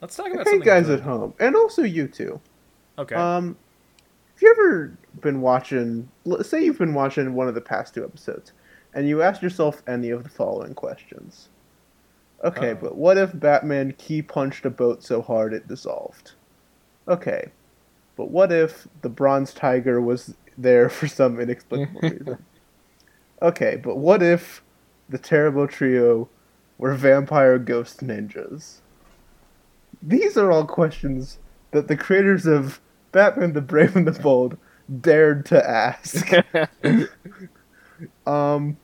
[0.00, 1.00] Let's talk about hey guys good.
[1.00, 2.40] at home, and also you too.
[2.98, 3.14] Okay.
[3.14, 3.56] Um,
[4.34, 6.08] have you ever been watching?
[6.24, 8.52] Let's say you've been watching one of the past two episodes,
[8.94, 11.48] and you asked yourself any of the following questions.
[12.44, 12.74] Okay, Oh.
[12.74, 16.32] but what if Batman key punched a boat so hard it dissolved?
[17.08, 17.50] Okay,
[18.16, 22.44] but what if the Bronze Tiger was there for some inexplicable reason?
[23.40, 24.62] Okay, but what if
[25.08, 26.28] the Terrible Trio
[26.78, 28.80] were vampire ghost ninjas?
[30.02, 31.38] These are all questions
[31.70, 32.80] that the creators of
[33.12, 34.56] Batman the Brave and the Bold
[35.00, 36.30] dared to ask.
[38.26, 38.76] um,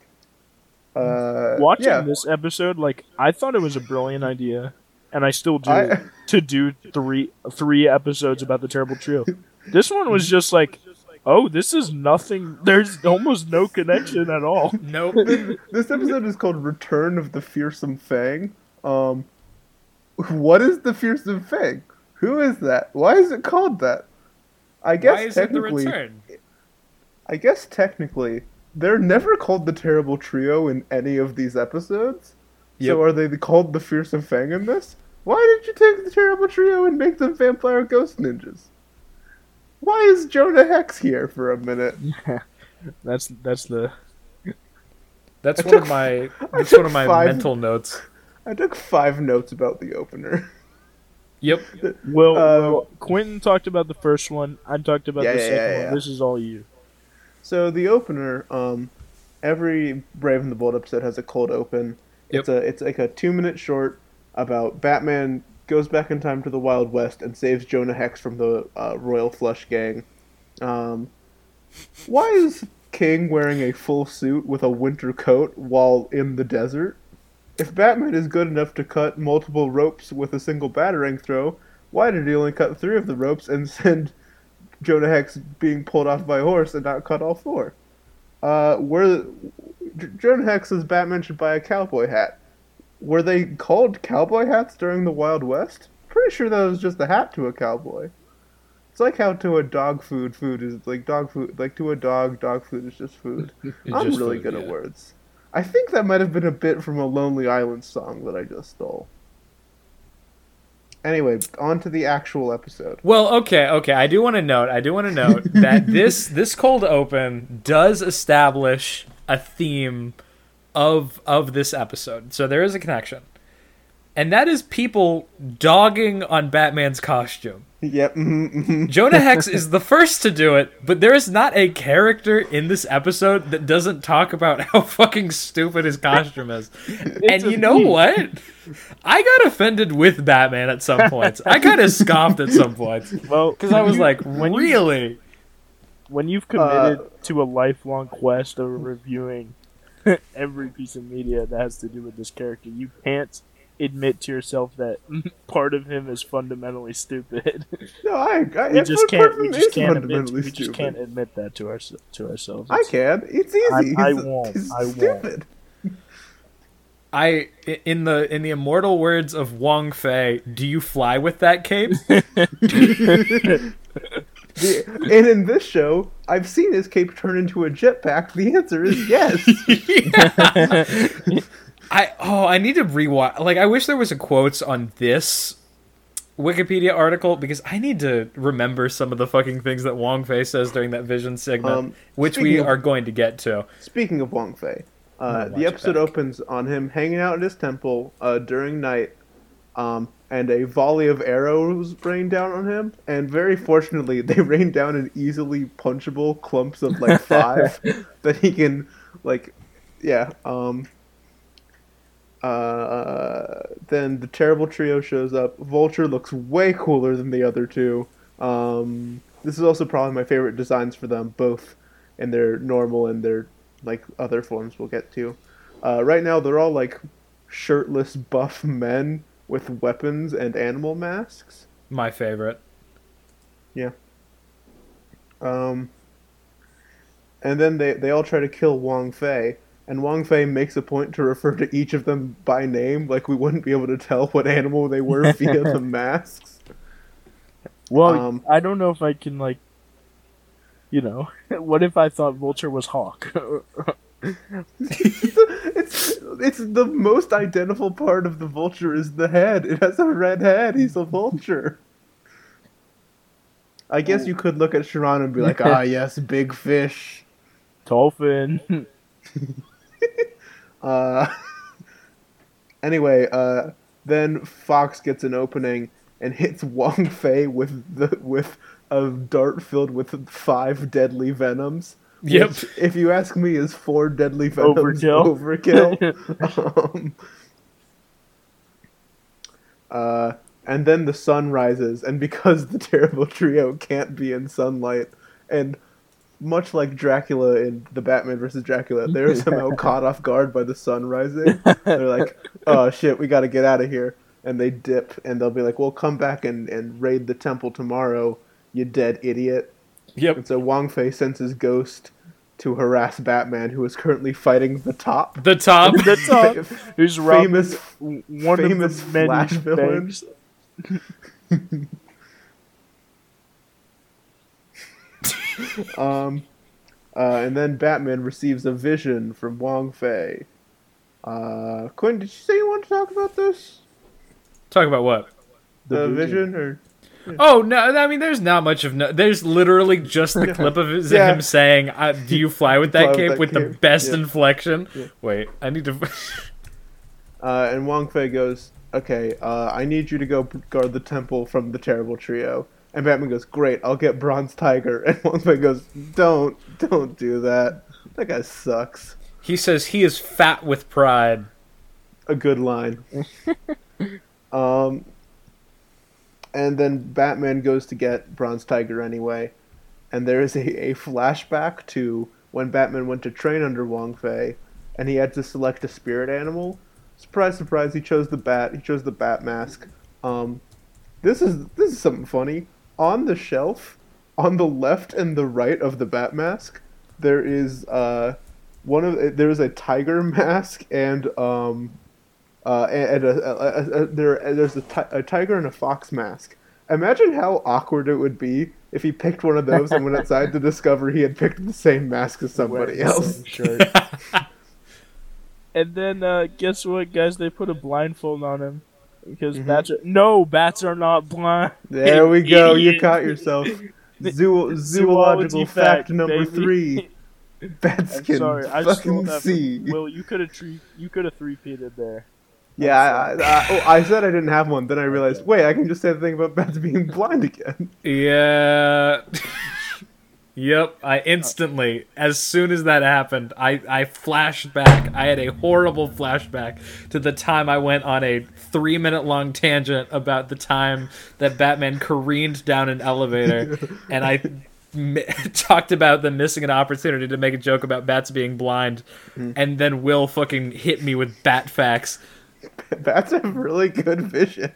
[0.94, 4.74] uh, Watching yeah, this episode, like I thought it was a brilliant idea,
[5.12, 9.24] and I still do I- to do three three episodes about the terrible trio.
[9.66, 10.80] This one was just like,
[11.26, 12.58] oh, this is nothing.
[12.64, 14.72] There's almost no connection at all.
[14.82, 15.14] nope.
[15.16, 18.54] this episode is called Return of the Fearsome Fang.
[18.84, 19.24] Um,
[20.28, 21.82] what is the Fearsome Fang?
[22.14, 22.90] Who is that?
[22.92, 24.06] Why is it called that?
[24.82, 26.22] I guess Why is it the technically, return?
[27.26, 28.42] I guess technically,
[28.74, 32.34] they're never called the Terrible Trio in any of these episodes.
[32.78, 32.92] Yep.
[32.92, 34.96] So are they called the Fearsome Fang in this?
[35.24, 38.64] Why did you take the Terrible Trio and make them vampire ghost ninjas?
[39.82, 41.96] Why is Jonah Hex here for a minute?
[43.04, 43.92] That's that's the
[45.42, 48.00] That's I one of my I that's took one of my five- mental notes.
[48.46, 50.50] I took five notes about the opener.
[51.40, 51.60] Yep.
[52.08, 54.58] well, Uh, well, Quentin talked about the first one.
[54.66, 55.94] I talked about Yeah, the yeah, second yeah, one.
[55.94, 56.64] This is all you.
[57.42, 58.90] So the opener, um,
[59.42, 61.96] every Brave and the Bold episode has a cold open.
[62.30, 62.40] Yep.
[62.40, 64.00] It's a it's like a two minute short
[64.34, 68.36] about Batman goes back in time to the Wild West and saves Jonah Hex from
[68.38, 70.04] the uh, Royal Flush Gang.
[70.60, 71.10] Um,
[72.06, 76.96] why is King wearing a full suit with a winter coat while in the desert?
[77.58, 81.56] If Batman is good enough to cut multiple ropes with a single batarang throw,
[81.90, 84.12] why did he only cut three of the ropes and send
[84.82, 87.74] Jonah Hex being pulled off by a horse and not cut all four?
[88.42, 89.24] Uh, were
[89.96, 92.38] J- Jonah Hex says Batman should buy a cowboy hat.
[93.02, 95.88] Were they called cowboy hats during the Wild West?
[96.08, 98.10] Pretty sure that was just a hat to a cowboy.
[98.92, 101.58] It's like how to a dog food, food is like dog food.
[101.58, 103.52] Like to a dog, dog food is just food.
[103.92, 104.60] I'm just really food, good yeah.
[104.60, 105.14] at words.
[105.52, 108.44] I think that might have been a bit from a Lonely Island song that I
[108.44, 109.08] just stole.
[111.04, 113.00] Anyway, on to the actual episode.
[113.02, 113.92] Well, okay, okay.
[113.92, 114.68] I do want to note.
[114.68, 120.14] I do want to note that this this cold open does establish a theme
[120.74, 122.32] of of this episode.
[122.32, 123.22] So there is a connection,
[124.16, 125.28] and that is people
[125.58, 127.66] dogging on Batman's costume.
[127.84, 128.14] Yep.
[128.88, 132.68] Jonah Hex is the first to do it, but there is not a character in
[132.68, 136.70] this episode that doesn't talk about how fucking stupid his costume is.
[137.28, 137.88] and you know theme.
[137.88, 138.28] what?
[139.04, 141.40] I got offended with Batman at some points.
[141.44, 145.18] I kind of scoffed at some points Well, because I was like, when you- really?
[146.08, 149.54] when you've committed Uh, to a lifelong quest of reviewing
[150.36, 153.40] every piece of media that has to do with this character, you can't
[153.80, 154.98] admit to yourself that
[155.46, 157.66] part of him is fundamentally stupid.
[158.04, 159.36] No, I, I we just can't.
[159.40, 160.02] We just can't admit.
[160.28, 160.74] fundamentally We just stupid.
[160.76, 162.70] can't admit that to our to ourselves.
[162.70, 163.22] I It's- can.
[163.28, 163.96] It's easy.
[163.96, 164.48] I- I won't.
[164.54, 164.92] he's I won't.
[164.96, 165.46] stupid.
[167.14, 167.48] I
[167.84, 171.92] in the in the immortal words of Wong Fei, do you fly with that cape?
[174.54, 178.32] The, and in this show, I've seen his cape turn into a jetpack.
[178.32, 179.42] The answer is yes.
[181.90, 183.38] I oh, I need to rewatch.
[183.38, 185.56] Like, I wish there was a quotes on this
[186.38, 190.44] Wikipedia article because I need to remember some of the fucking things that Wong Fei
[190.44, 193.66] says during that vision segment, Um, which we of- are going to get to.
[193.80, 194.84] Speaking of Wong Fei,
[195.20, 198.38] uh, I'm gonna watch the episode opens on him hanging out at his temple uh,
[198.38, 199.10] during night,
[199.76, 202.94] um, and a volley of arrows rain down on him.
[203.06, 207.78] And very fortunately, they rain down in easily punchable clumps of like five
[208.22, 208.88] that he can,
[209.24, 209.54] like,
[210.00, 210.30] yeah.
[210.46, 210.88] Um,
[212.42, 215.58] uh, then the terrible trio shows up.
[215.58, 218.08] Vulture looks way cooler than the other two.
[218.38, 221.74] Um, this is also probably my favorite designs for them, both
[222.16, 223.48] in their normal and their
[223.84, 225.36] like other forms we'll get to.
[225.84, 226.98] Uh, right now, they're all like
[227.48, 231.66] shirtless, buff men with weapons and animal masks.
[231.90, 232.58] My favorite.
[233.74, 233.90] Yeah.
[235.42, 235.90] Um,
[237.42, 240.80] and then they, they all try to kill Wong Fei, and Wong Fei makes a
[240.80, 243.98] point to refer to each of them by name, like we wouldn't be able to
[243.98, 246.60] tell what animal they were via the masks.
[247.90, 249.58] Well, Um, I don't know if I can like,
[250.90, 253.34] you know, what if I thought Vulture was Hawk?
[254.78, 259.66] it's it's the most identical part of the vulture is the head.
[259.66, 260.76] It has a red head.
[260.76, 261.78] He's a vulture.
[263.90, 267.24] I guess you could look at Sharon and be like, ah, yes, big fish.
[267.84, 268.86] Dolphin.
[270.82, 271.32] Uh,
[272.82, 273.70] anyway, uh,
[274.04, 275.90] then Fox gets an opening
[276.20, 278.56] and hits Wong Fei with the with
[278.90, 281.96] a dart filled with five deadly venoms.
[282.22, 282.48] Yep.
[282.48, 285.38] which, if you ask me, is four deadly venoms Overkill.
[286.00, 286.94] overkill.
[286.94, 287.14] um,
[289.90, 290.34] uh,
[290.66, 295.08] and then the sun rises, and because the terrible trio can't be in sunlight,
[295.50, 295.76] and
[296.40, 300.74] much like Dracula in the Batman versus Dracula, they're somehow caught off guard by the
[300.74, 301.60] sun rising.
[301.84, 302.36] They're like,
[302.66, 305.62] "Oh shit, we got to get out of here!" And they dip, and they'll be
[305.62, 308.38] like, "Well, come back and, and raid the temple tomorrow,
[308.72, 309.72] you dead idiot."
[310.14, 310.36] Yep.
[310.36, 312.10] And so Wong Fei sends his ghost
[312.58, 315.42] to harass Batman, who is currently fighting the top.
[315.42, 315.94] The top.
[315.94, 316.56] the top.
[316.96, 318.20] Who's famous famous?
[318.28, 320.04] One famous of the Flash villain.
[320.04, 320.24] banks.
[325.98, 326.44] Um,
[327.16, 330.46] uh, and then Batman receives a vision from Wong Fei.
[331.24, 333.80] Uh, Quinn, did you say you wanted to talk about this?
[334.70, 335.28] Talk about what?
[335.86, 336.54] The, The vision.
[336.54, 336.80] or
[337.38, 337.76] Oh no!
[337.78, 339.12] I mean, there's not much of no.
[339.12, 341.32] There's literally just the clip of his, Yeah.
[341.32, 344.08] him saying, uh, "Do you fly with Fly that with cape that with the best
[344.08, 344.14] Yeah.
[344.14, 345.06] inflection?" Yeah.
[345.20, 345.96] Wait, I need to.
[347.40, 351.44] Uh, and Wong Fei goes, "Okay, uh, I need you to go guard the temple
[351.44, 355.56] from the terrible trio." And Batman goes, "Great, I'll get Bronze Tiger." And Wong Fei
[355.56, 355.82] goes,
[356.14, 357.82] "Don't, don't do that.
[358.14, 361.46] That guy sucks." he says he is fat with pride.
[362.28, 363.04] a good line.
[364.52, 365.04] um,
[366.54, 369.52] and then Batman goes to get Bronze Tiger anyway,
[370.10, 374.56] and there is a, a flashback to when Batman went to train under Wong Fei,
[374.96, 376.78] and he had to select a spirit animal.
[377.16, 377.94] Surprise, surprise!
[377.94, 378.74] He chose the bat.
[378.74, 379.88] He chose the bat mask.
[380.22, 380.60] Um,
[381.22, 382.66] this is this is something funny.
[382.98, 383.98] On the shelf,
[384.36, 386.80] on the left and the right of the bat mask,
[387.18, 388.34] there is uh
[388.84, 391.98] one of there is a tiger mask and um
[392.66, 396.12] uh, and a, a, a, a, there, there's a, ti- a tiger and a fox
[396.12, 396.56] mask.
[396.90, 400.52] Imagine how awkward it would be if he picked one of those and went outside
[400.52, 403.42] to discover he had picked the same mask as somebody else.
[405.74, 407.36] and then uh, guess what, guys?
[407.36, 408.82] They put a blindfold on him
[409.28, 409.66] because Mhm.
[409.66, 409.90] bats.
[409.90, 411.72] Are, no, bats are not blind.
[411.88, 412.74] There we go.
[412.74, 413.68] You caught yourself.
[414.22, 416.50] Zoo- zoological fact, number baby.
[416.50, 417.08] three:
[417.80, 419.78] bats I'm can sorry, I fucking stole see.
[419.78, 422.26] From, Will, you could have tre- you could have three peated there.
[422.76, 424.86] Yeah, I, I, oh, I said I didn't have one.
[424.86, 427.90] Then I realized, wait, I can just say the thing about bats being blind again.
[428.02, 429.22] Yeah.
[430.54, 430.96] yep.
[431.02, 435.14] I instantly, as soon as that happened, I I flashed back.
[435.14, 436.80] I had a horrible flashback
[437.10, 441.58] to the time I went on a three minute long tangent about the time that
[441.58, 443.78] Batman careened down an elevator,
[444.10, 444.42] and I.
[445.54, 449.52] talked about them missing an opportunity to make a joke about bats being blind, mm-hmm.
[449.56, 452.18] and then Will fucking hit me with bat facts.
[452.98, 454.72] Bats a really good vision.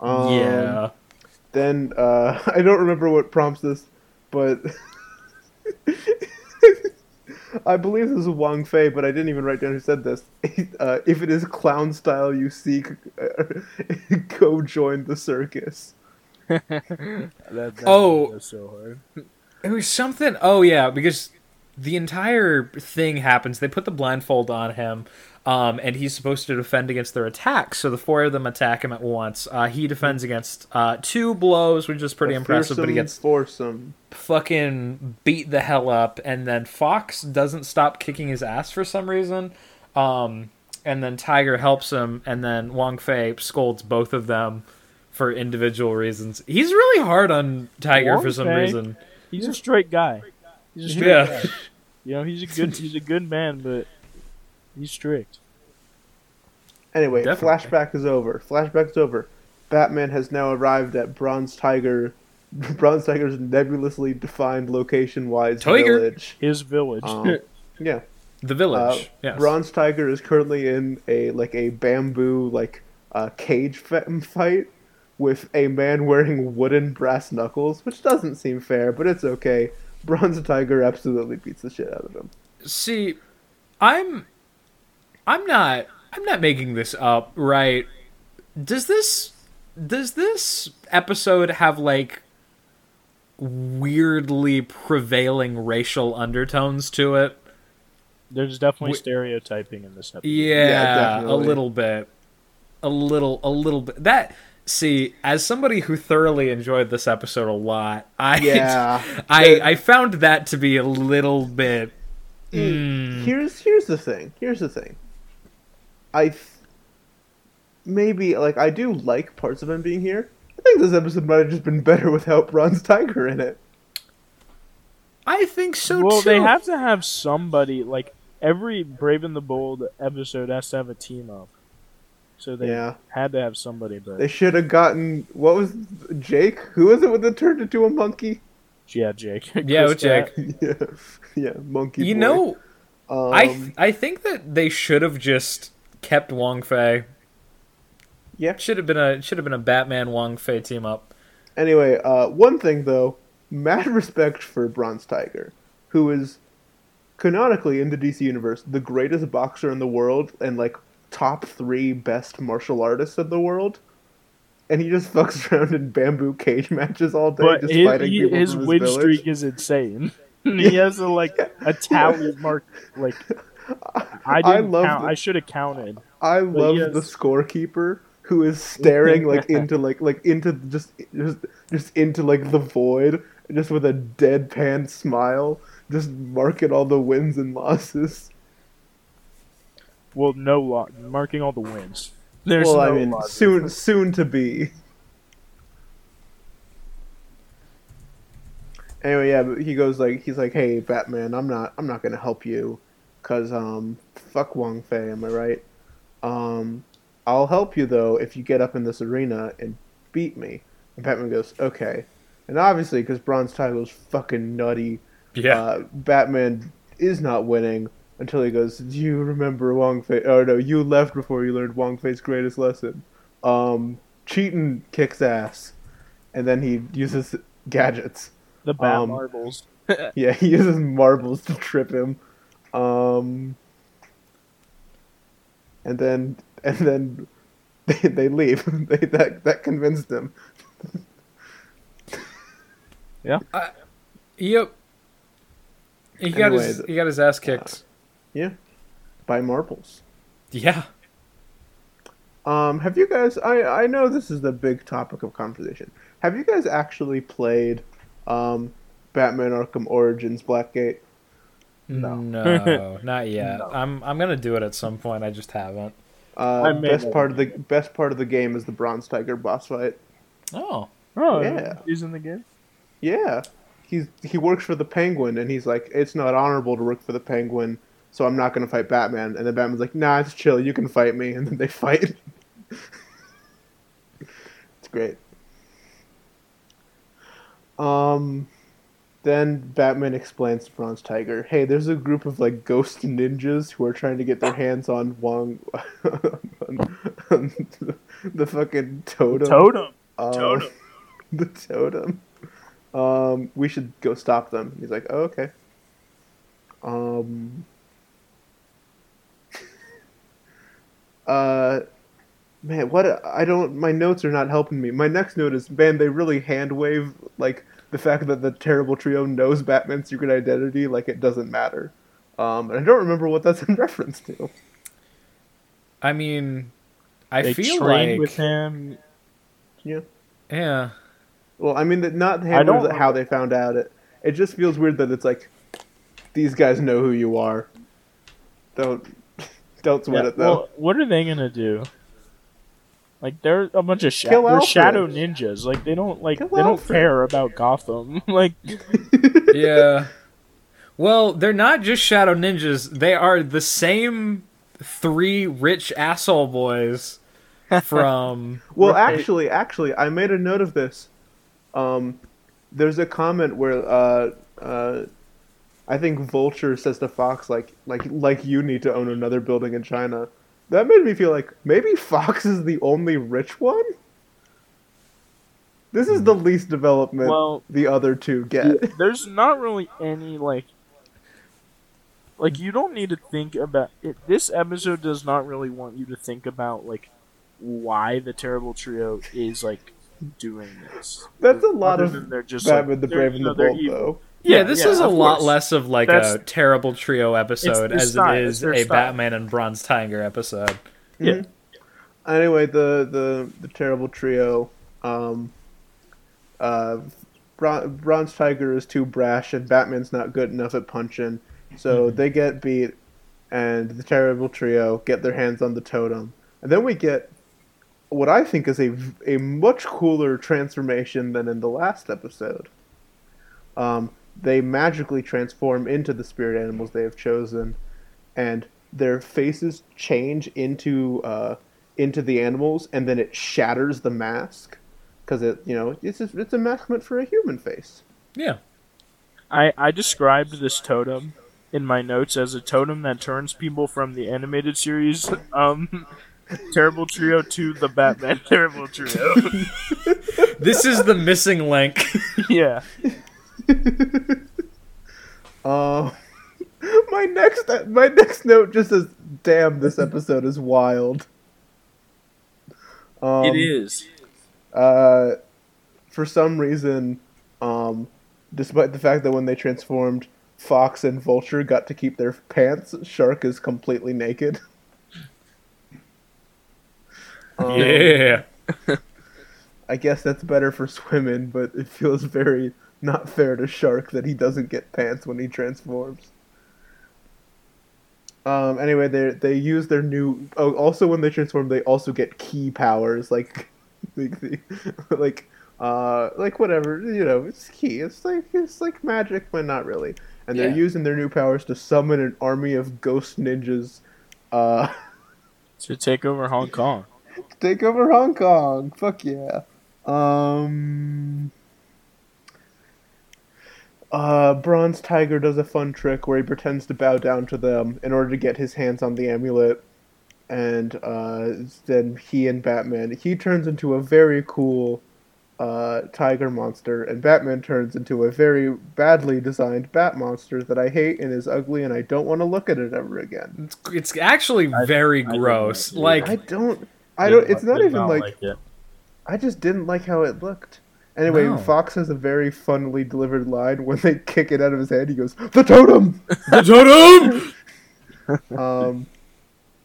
[0.00, 0.90] Um, yeah,
[1.52, 3.84] Then uh, I don't remember what prompts this,
[4.30, 4.60] but
[7.66, 10.24] I believe this is Wong Fei, but I didn't even write down who said this.
[10.78, 12.88] Uh, if it is clown style you seek,
[13.20, 13.44] uh,
[14.38, 15.94] go join the circus.
[16.48, 16.62] that,
[17.50, 18.38] that Oh.
[18.38, 19.00] so hard.
[19.62, 20.36] It was something.
[20.42, 21.30] Oh yeah, because
[21.76, 23.58] the entire thing happens.
[23.58, 25.06] They put the blindfold on him,
[25.46, 27.78] um, and he's supposed to defend against their attacks.
[27.78, 29.48] So the four of them attack him at once.
[29.50, 32.76] Uh, he defends against uh, two blows, which is pretty A impressive.
[32.76, 33.94] But he fearsome gets foursome.
[34.10, 39.10] fucking beat the hell up, and then Fox doesn't stop kicking his ass for some
[39.10, 39.52] reason.
[39.96, 40.50] Um,
[40.84, 44.64] and then Tiger helps him, and then Wong Fei scolds both of them
[45.10, 46.42] for individual reasons.
[46.46, 48.62] He's really hard on Tiger for some Fei?
[48.62, 48.96] reason.
[49.30, 50.22] He's a straight guy.
[50.74, 51.26] He's a straight Yeah.
[51.26, 51.48] guy.
[52.04, 53.86] You know, he's a good he's a good man, but
[54.78, 55.38] he's strict.
[56.94, 57.68] Anyway, Definitely.
[57.70, 58.40] flashback is over.
[58.48, 59.26] Flashback is over.
[59.70, 62.14] Batman has now arrived at Bronze Tiger,
[62.52, 65.98] Bronze Tiger's nebulously defined location-wise Tiger.
[65.98, 66.36] village.
[66.40, 67.02] His village.
[67.04, 67.38] Um,
[67.80, 68.00] yeah,
[68.42, 69.10] The uh, village.
[69.22, 69.38] yes.
[69.38, 72.82] Bronze Tiger is currently in a like a bamboo like
[73.12, 74.66] uh, cage fa- fight
[75.18, 79.70] with a man wearing wooden brass knuckles, which doesn't seem fair, but it's okay.
[80.04, 82.30] Bronze Tiger absolutely beats the shit out of him.
[82.64, 83.14] See,
[83.80, 84.26] I'm
[85.26, 87.86] I'm not I'm not making this up, right?
[88.62, 89.32] Does this
[89.86, 92.22] does this episode have like
[93.38, 97.38] weirdly prevailing racial undertones to it?
[98.30, 100.28] There's definitely Wh- stereotyping in this episode.
[100.28, 102.08] Yeah, a little bit.
[102.82, 104.02] A little a little bit.
[104.02, 104.34] That
[104.66, 109.02] see, as somebody who thoroughly enjoyed this episode a lot, I Yeah.
[109.28, 111.92] I I found that to be a little bit
[112.52, 114.32] mm, Here's here's the thing.
[114.40, 114.96] Here's the thing.
[116.12, 116.40] I th-
[117.84, 120.30] maybe like I do like parts of him being here.
[120.58, 123.58] I think this episode might have just been better without Bronze Tiger in it.
[125.26, 126.28] I think so well, too.
[126.28, 130.90] they have to have somebody like every Brave and the Bold episode has to have
[130.90, 131.48] a team up.
[132.44, 132.96] So they Yeah.
[133.08, 135.72] had to have somebody, but They should have gotten what was
[136.18, 136.58] Jake?
[136.74, 138.42] Who was it when that turned into a monkey?
[138.88, 139.50] yeah, Jake.
[139.54, 140.32] Yeah, Chris Jake.
[140.60, 140.74] Yeah,
[141.34, 142.04] yeah, monkey.
[142.04, 142.20] You boy.
[142.20, 142.56] know,
[143.08, 145.72] um, I I think that they should have just
[146.02, 147.04] kept Wong Fei.
[148.36, 148.56] Yeah.
[148.58, 151.14] Should have been a should have been a Batman Wong Fei team up.
[151.56, 153.16] Anyway, uh, one thing though,
[153.50, 155.54] mad respect for Bronze Tiger,
[155.88, 156.38] who is
[157.16, 160.76] canonically in the DC universe the greatest boxer in the world and like
[161.14, 163.78] top three best martial artists in the world.
[164.68, 168.12] And he just fucks around in bamboo cage matches all day, But just his, fighting
[168.12, 168.94] he- people his his win village.
[169.00, 170.12] streak is insane.
[170.44, 172.64] he has a like a tally mark.
[172.96, 173.14] Like
[173.86, 175.02] I I didn't love count.
[175.02, 175.98] the- I should have counted.
[176.20, 176.92] I love yes.
[176.92, 181.38] the scorekeeper who is staring like into like like into just just
[181.70, 183.22] just into like the void,
[183.52, 185.60] just with a deadpan smile,
[185.90, 188.30] just marking all the wins and losses.
[190.14, 192.12] Well, no lo- marking all the wins.
[192.44, 193.30] There's well, no I mean, logic.
[193.30, 194.70] soon soon to be.
[199.02, 202.16] Anyway, yeah, but he goes like he's like, "Hey, Batman, I'm not I'm not gonna
[202.16, 202.78] help you,
[203.22, 205.64] cause um, fuck Wong Fei, am I right?
[206.22, 206.84] Um,
[207.26, 209.76] I'll help you though if you get up in this arena and
[210.12, 210.62] beat me."
[210.96, 212.04] And Batman goes, "Okay,"
[212.48, 215.00] and obviously, because Bronze Tiger's fucking nutty,
[215.50, 217.88] uh, Batman is not winning
[218.18, 220.22] until he goes, Do you remember Wong Fei?
[220.24, 223.02] Oh no, you left before you learned Wong Fei's greatest lesson.
[223.42, 225.72] Um, cheating kicks ass.
[226.32, 227.34] And then he uses
[227.68, 228.30] gadgets.
[228.64, 229.64] the bat um, marbles.
[230.14, 232.18] Yeah, he uses marbles to trip him.
[232.72, 233.54] Um,
[235.84, 237.26] and then, and then
[237.86, 238.64] they, they leave.
[238.88, 240.32] they, that, that convinced him.
[243.22, 243.38] Yeah.
[244.38, 244.72] Yep.
[246.18, 247.84] He got Anyway, his the- he got his ass kicked.
[248.34, 248.50] Yeah,
[249.26, 250.02] by marbles.
[250.50, 250.82] yeah.
[252.46, 253.38] Um, have you guys?
[253.38, 255.90] I I know this is the big topic of conversation.
[256.20, 257.82] Have you guys actually played
[258.26, 258.72] um,
[259.14, 260.98] Batman Arkham Origins Blackgate?
[261.88, 262.98] No, No.
[263.02, 263.58] not yet.
[263.58, 263.70] No.
[263.72, 265.24] I'm I'm gonna do it at some point.
[265.24, 265.94] I just haven't.
[266.36, 267.12] Uh, I may best have.
[267.14, 269.96] part of the best part of the game is the Bronze Tiger boss fight.
[270.52, 271.78] Oh, Oh, yeah.
[271.86, 272.44] he's in the game.
[273.00, 273.42] Yeah,
[273.86, 277.12] he's he works for the Penguin, and he's like, it's not honorable to work for
[277.12, 277.78] the Penguin,
[278.14, 279.34] so I'm not gonna fight Batman.
[279.36, 280.60] And then Batman's like, Nah, it's chill.
[280.60, 282.14] You can fight me, and then they fight.
[284.20, 285.16] it's great.
[287.76, 288.46] Um,
[289.24, 293.84] then Batman explains to Bronze Tiger, "Hey, there's a group of like ghost ninjas who
[293.84, 295.58] are trying to get their hands on Wong,
[296.04, 296.96] on,
[297.32, 297.96] on the,
[298.32, 299.48] the fucking totem.
[299.48, 299.88] Totem.
[300.18, 300.68] Um, Totem.
[301.32, 302.20] the totem.
[302.94, 304.76] Um, we should go stop them.
[304.78, 305.50] He's like, oh, okay.
[306.84, 307.64] Um.
[311.26, 311.80] Uh,
[312.62, 313.76] man, what I don't.
[313.76, 314.90] My notes are not helping me.
[314.90, 318.96] My next note is, man, they really hand wave like the fact that the terrible
[318.96, 321.92] trio knows Batman's secret identity, like it doesn't matter.
[322.38, 324.50] Um, and I don't remember what that's in reference to.
[326.02, 326.72] I mean,
[327.30, 328.98] I they feel trained like with him.
[329.82, 330.00] Yeah.
[330.50, 330.90] yeah.
[331.58, 333.92] Well, I mean, that not I hand don't wave how they found out it.
[334.22, 335.48] It just feels weird that it's like
[336.32, 337.68] these guys know who you are.
[338.74, 339.06] Don't
[339.84, 340.44] don't sweat Yeah, it though.
[340.50, 341.84] well, what are they gonna do?
[343.20, 344.68] Like they're a bunch of sha- Kill they're Alfred.
[344.68, 345.64] shadow ninjas.
[345.64, 346.88] Like they don't like Kill they don't Alfred.
[346.96, 348.20] care about Gotham.
[348.28, 348.52] like
[349.54, 350.06] yeah.
[350.96, 352.90] Well, they're not just shadow ninjas.
[352.90, 354.44] They are the same
[354.82, 357.18] three rich asshole boys
[357.82, 358.60] from.
[358.76, 359.14] Well, Right.
[359.14, 361.08] actually, actually, I made a note of this.
[361.72, 362.20] Um,
[362.70, 364.30] there's a comment where uh,
[364.60, 365.06] uh,
[365.86, 369.74] I think Vulture says to Fox, like, like, like you need to own another building
[369.74, 370.28] in China.
[370.70, 373.84] That made me feel like maybe Fox is the only rich one.
[375.92, 376.42] This is the hmm.
[376.42, 378.98] least development Well, the other two get.
[378.98, 380.64] there's not really any like
[382.36, 384.16] like you don't need to think about it.
[384.26, 387.10] This episode does not really want you to think about like
[387.60, 389.92] why the terrible trio is like
[390.38, 391.28] doing this.
[391.38, 393.80] That's a lot Other of than they're just Batman like, the Brave and the Bold,
[393.86, 394.18] though.
[394.44, 395.46] Yeah, this is a of lot course.
[395.46, 398.86] less of like That's- a terrible trio episode it's as style, it's a style.
[398.88, 400.78] Batman and Bronze Tiger episode.
[401.18, 401.42] Yeah.
[402.26, 404.70] Anyway, the the the terrible trio,
[405.02, 405.52] um,
[406.60, 406.98] uh,
[407.56, 411.40] Bron- Bronze Tiger is too brash, and Batman's not good enough at punching,
[411.76, 412.92] so they get beat,
[413.50, 417.30] and the terrible trio get their hands on the totem, and then we get
[418.08, 418.94] what I think is a
[419.26, 422.68] a much cooler transformation than in the last episode.
[423.76, 427.76] Um, they magically transform into the spirit animals they have chosen,
[428.36, 431.56] and their faces change into uh,
[431.96, 434.78] into the animals, and then it shatters the mask
[435.24, 438.02] because it you know it's a, it's a mask meant for a human face.
[438.34, 438.58] Yeah.
[439.50, 441.34] I I described this totem
[441.72, 446.06] in my notes as a totem that turns people from the animated series um
[446.72, 449.34] Terrible Trio to the Batman Terrible Trio.
[450.58, 452.06] This is the missing link.
[452.48, 452.80] yeah.
[455.64, 456.10] Uh,
[457.10, 459.06] my next my next note just says,
[459.42, 461.26] "Damn, this episode is wild."
[463.22, 464.06] Um, it is.
[464.72, 465.36] Uh,
[466.10, 467.20] for some reason,
[467.62, 468.08] um,
[468.54, 470.26] despite the fact that when they transformed,
[470.56, 474.60] Fox and Vulture got to keep their pants, Shark is completely naked.
[477.56, 478.42] Um, yeah.
[479.88, 482.72] I guess that's better for swimming, but it feels very
[483.04, 486.20] not fair to Shark that he doesn't get pants when he transforms.
[488.46, 488.78] Um.
[488.78, 490.48] Anyway, they they use their new.
[490.56, 493.68] Oh, also when they transform, they also get ki powers like,
[494.16, 494.58] like, the,
[495.10, 495.48] like,
[495.80, 497.44] uh, like whatever you know.
[497.44, 498.00] It's ki.
[498.00, 500.14] It's like it's like magic, but not really.
[500.46, 500.74] And they're Yeah.
[500.74, 504.00] using their new powers to summon an army of ghost ninjas.
[504.52, 504.88] Uh.
[505.80, 507.04] To take over Hong Kong.
[507.60, 508.90] Take over Hong Kong.
[508.92, 509.62] Fuck yeah.
[510.06, 511.50] Um.
[514.14, 517.98] Uh, Bronze Tiger does a fun trick where he pretends to bow down to them
[518.04, 519.82] in order to get his hands on the amulet,
[520.48, 521.48] and uh,
[521.86, 525.02] then he and Batman he turns into a very cool
[525.58, 530.90] uh, tiger monster, and Batman turns into a very badly designed bat monster that I
[530.90, 533.64] hate and is ugly, and I don't want to look at it ever again.
[533.64, 535.92] It's, it's actually I- very I didn't gross.
[535.92, 536.28] like.
[536.28, 536.88] Like I don't.
[537.18, 537.50] I don't.
[537.50, 538.56] It's not Did even like it.
[539.26, 540.78] I just didn't like how it looked.
[541.16, 541.56] Anyway, No.
[541.58, 545.08] Fox has a very funnily delivered line when they kick it out of his hand.
[545.08, 546.20] He goes, "The totem."
[546.50, 547.52] the totem.
[548.58, 549.06] Um,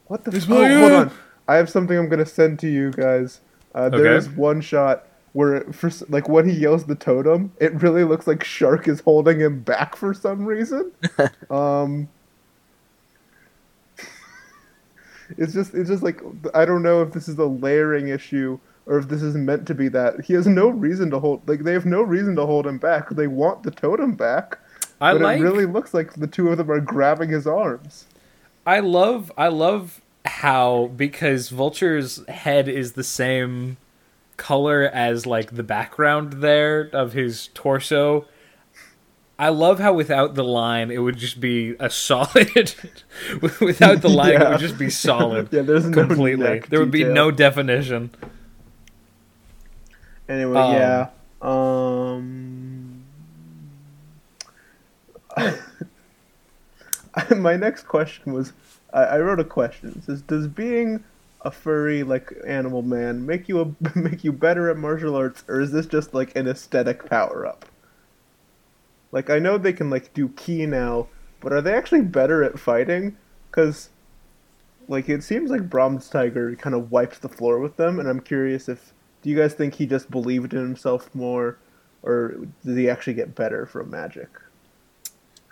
[0.08, 0.32] what the?
[0.36, 1.12] It's F- oh, hold on.
[1.48, 3.42] I have something I'm gonna send to you guys.
[3.76, 4.16] Uh, there Okay.
[4.16, 8.28] is one shot where, it- for like, when he yells the totem, it really looks
[8.28, 10.92] like Shark is holding him back for some reason.
[11.52, 12.08] um,
[15.38, 16.22] it's just, it's just like
[16.54, 18.58] I don't know if this is a layering issue
[18.90, 20.26] or if this is meant to be that.
[20.26, 21.48] He has no reason to hold.
[21.48, 23.10] Like, they have no reason to hold him back.
[23.12, 24.58] They want the totem back.
[25.00, 25.40] I but like.
[25.40, 28.08] it really looks like the two of them are grabbing his arms.
[28.66, 29.32] I love.
[29.38, 33.78] I love how because Vulture's head is the same
[34.38, 38.26] color as like the background there of his torso.
[39.38, 42.76] I love how without the line it would just be a solid.
[43.62, 45.48] without the line it would just be solid.
[45.54, 46.44] Yeah, there's no completely.
[46.44, 47.14] neck There would be detail.
[47.14, 48.12] no definition.
[50.30, 51.08] Anyway, Um, yeah.
[51.42, 53.04] Um.
[57.38, 58.54] my next question was,
[58.94, 59.94] I, I wrote a question.
[59.98, 61.04] It says, does being
[61.42, 65.60] a furry like animal man make you a make you better at martial arts, or
[65.60, 67.66] is this just like an aesthetic power up?
[69.12, 71.08] Like I know they can like do ki now,
[71.40, 73.18] but are they actually better at fighting?
[73.50, 73.90] Because
[74.88, 78.20] like it seems like Bronze Tiger kind of wipes the floor with them, and I'm
[78.20, 81.58] curious if do you guys think he just believed in himself more,
[82.04, 82.36] or
[82.66, 84.30] did he actually get better from magic?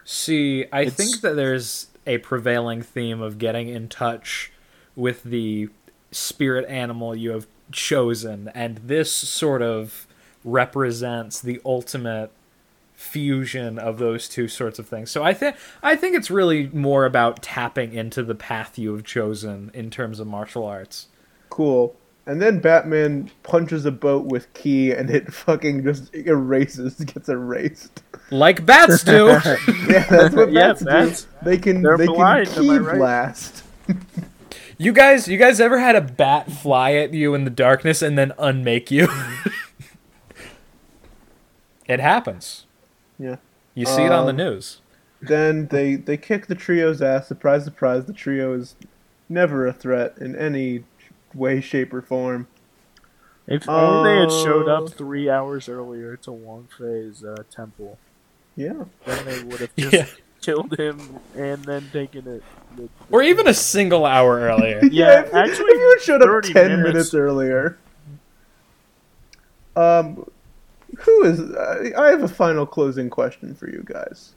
[0.06, 4.52] See, I It's- think that there's a prevailing theme of getting in touch
[4.95, 5.69] with the
[6.11, 10.07] spirit animal you have chosen, and this sort of
[10.45, 12.31] represents the ultimate
[12.94, 15.11] fusion of those two sorts of things.
[15.11, 19.03] So I think I think it's really more about tapping into the path you have
[19.03, 21.07] chosen in terms of martial arts.
[21.49, 21.95] Cool.
[22.28, 28.04] And then Batman punches a boat with ki, and it fucking just erases, gets erased.
[28.30, 29.28] Like bats do.
[29.90, 31.24] Yeah, that's what Yeah, bats, bats.
[31.24, 31.28] do.
[31.44, 32.98] They can They're they blind, can am I ki right?
[32.98, 33.64] blast.
[34.78, 38.18] you guys you guys ever had a bat fly at you in the darkness and
[38.18, 39.08] then unmake you?
[41.88, 42.66] it happens.
[43.18, 43.38] Yeah.
[43.74, 44.82] You see it on the Um, news.
[45.22, 47.28] Then they they kick the trio's ass.
[47.28, 48.06] Surprise, surprise!
[48.06, 48.76] The trio is
[49.30, 50.84] never a threat in any
[51.38, 52.48] way, shape, or form.
[53.48, 57.98] If only they had showed Uh, up three hours earlier to Wong Fei's uh, temple,
[58.56, 58.84] Yeah.
[59.06, 60.06] then they would have just Yeah.
[60.42, 62.44] killed him and then taken it.
[62.76, 64.82] the- Or even a single hour earlier.
[64.92, 66.88] Yeah, if, actually, if you had showed up 30 ten minutes.
[66.94, 67.14] minutes.
[67.14, 67.78] earlier.
[69.76, 70.30] Um,
[71.00, 71.40] who is?
[71.56, 74.34] I I have a final closing question for you guys.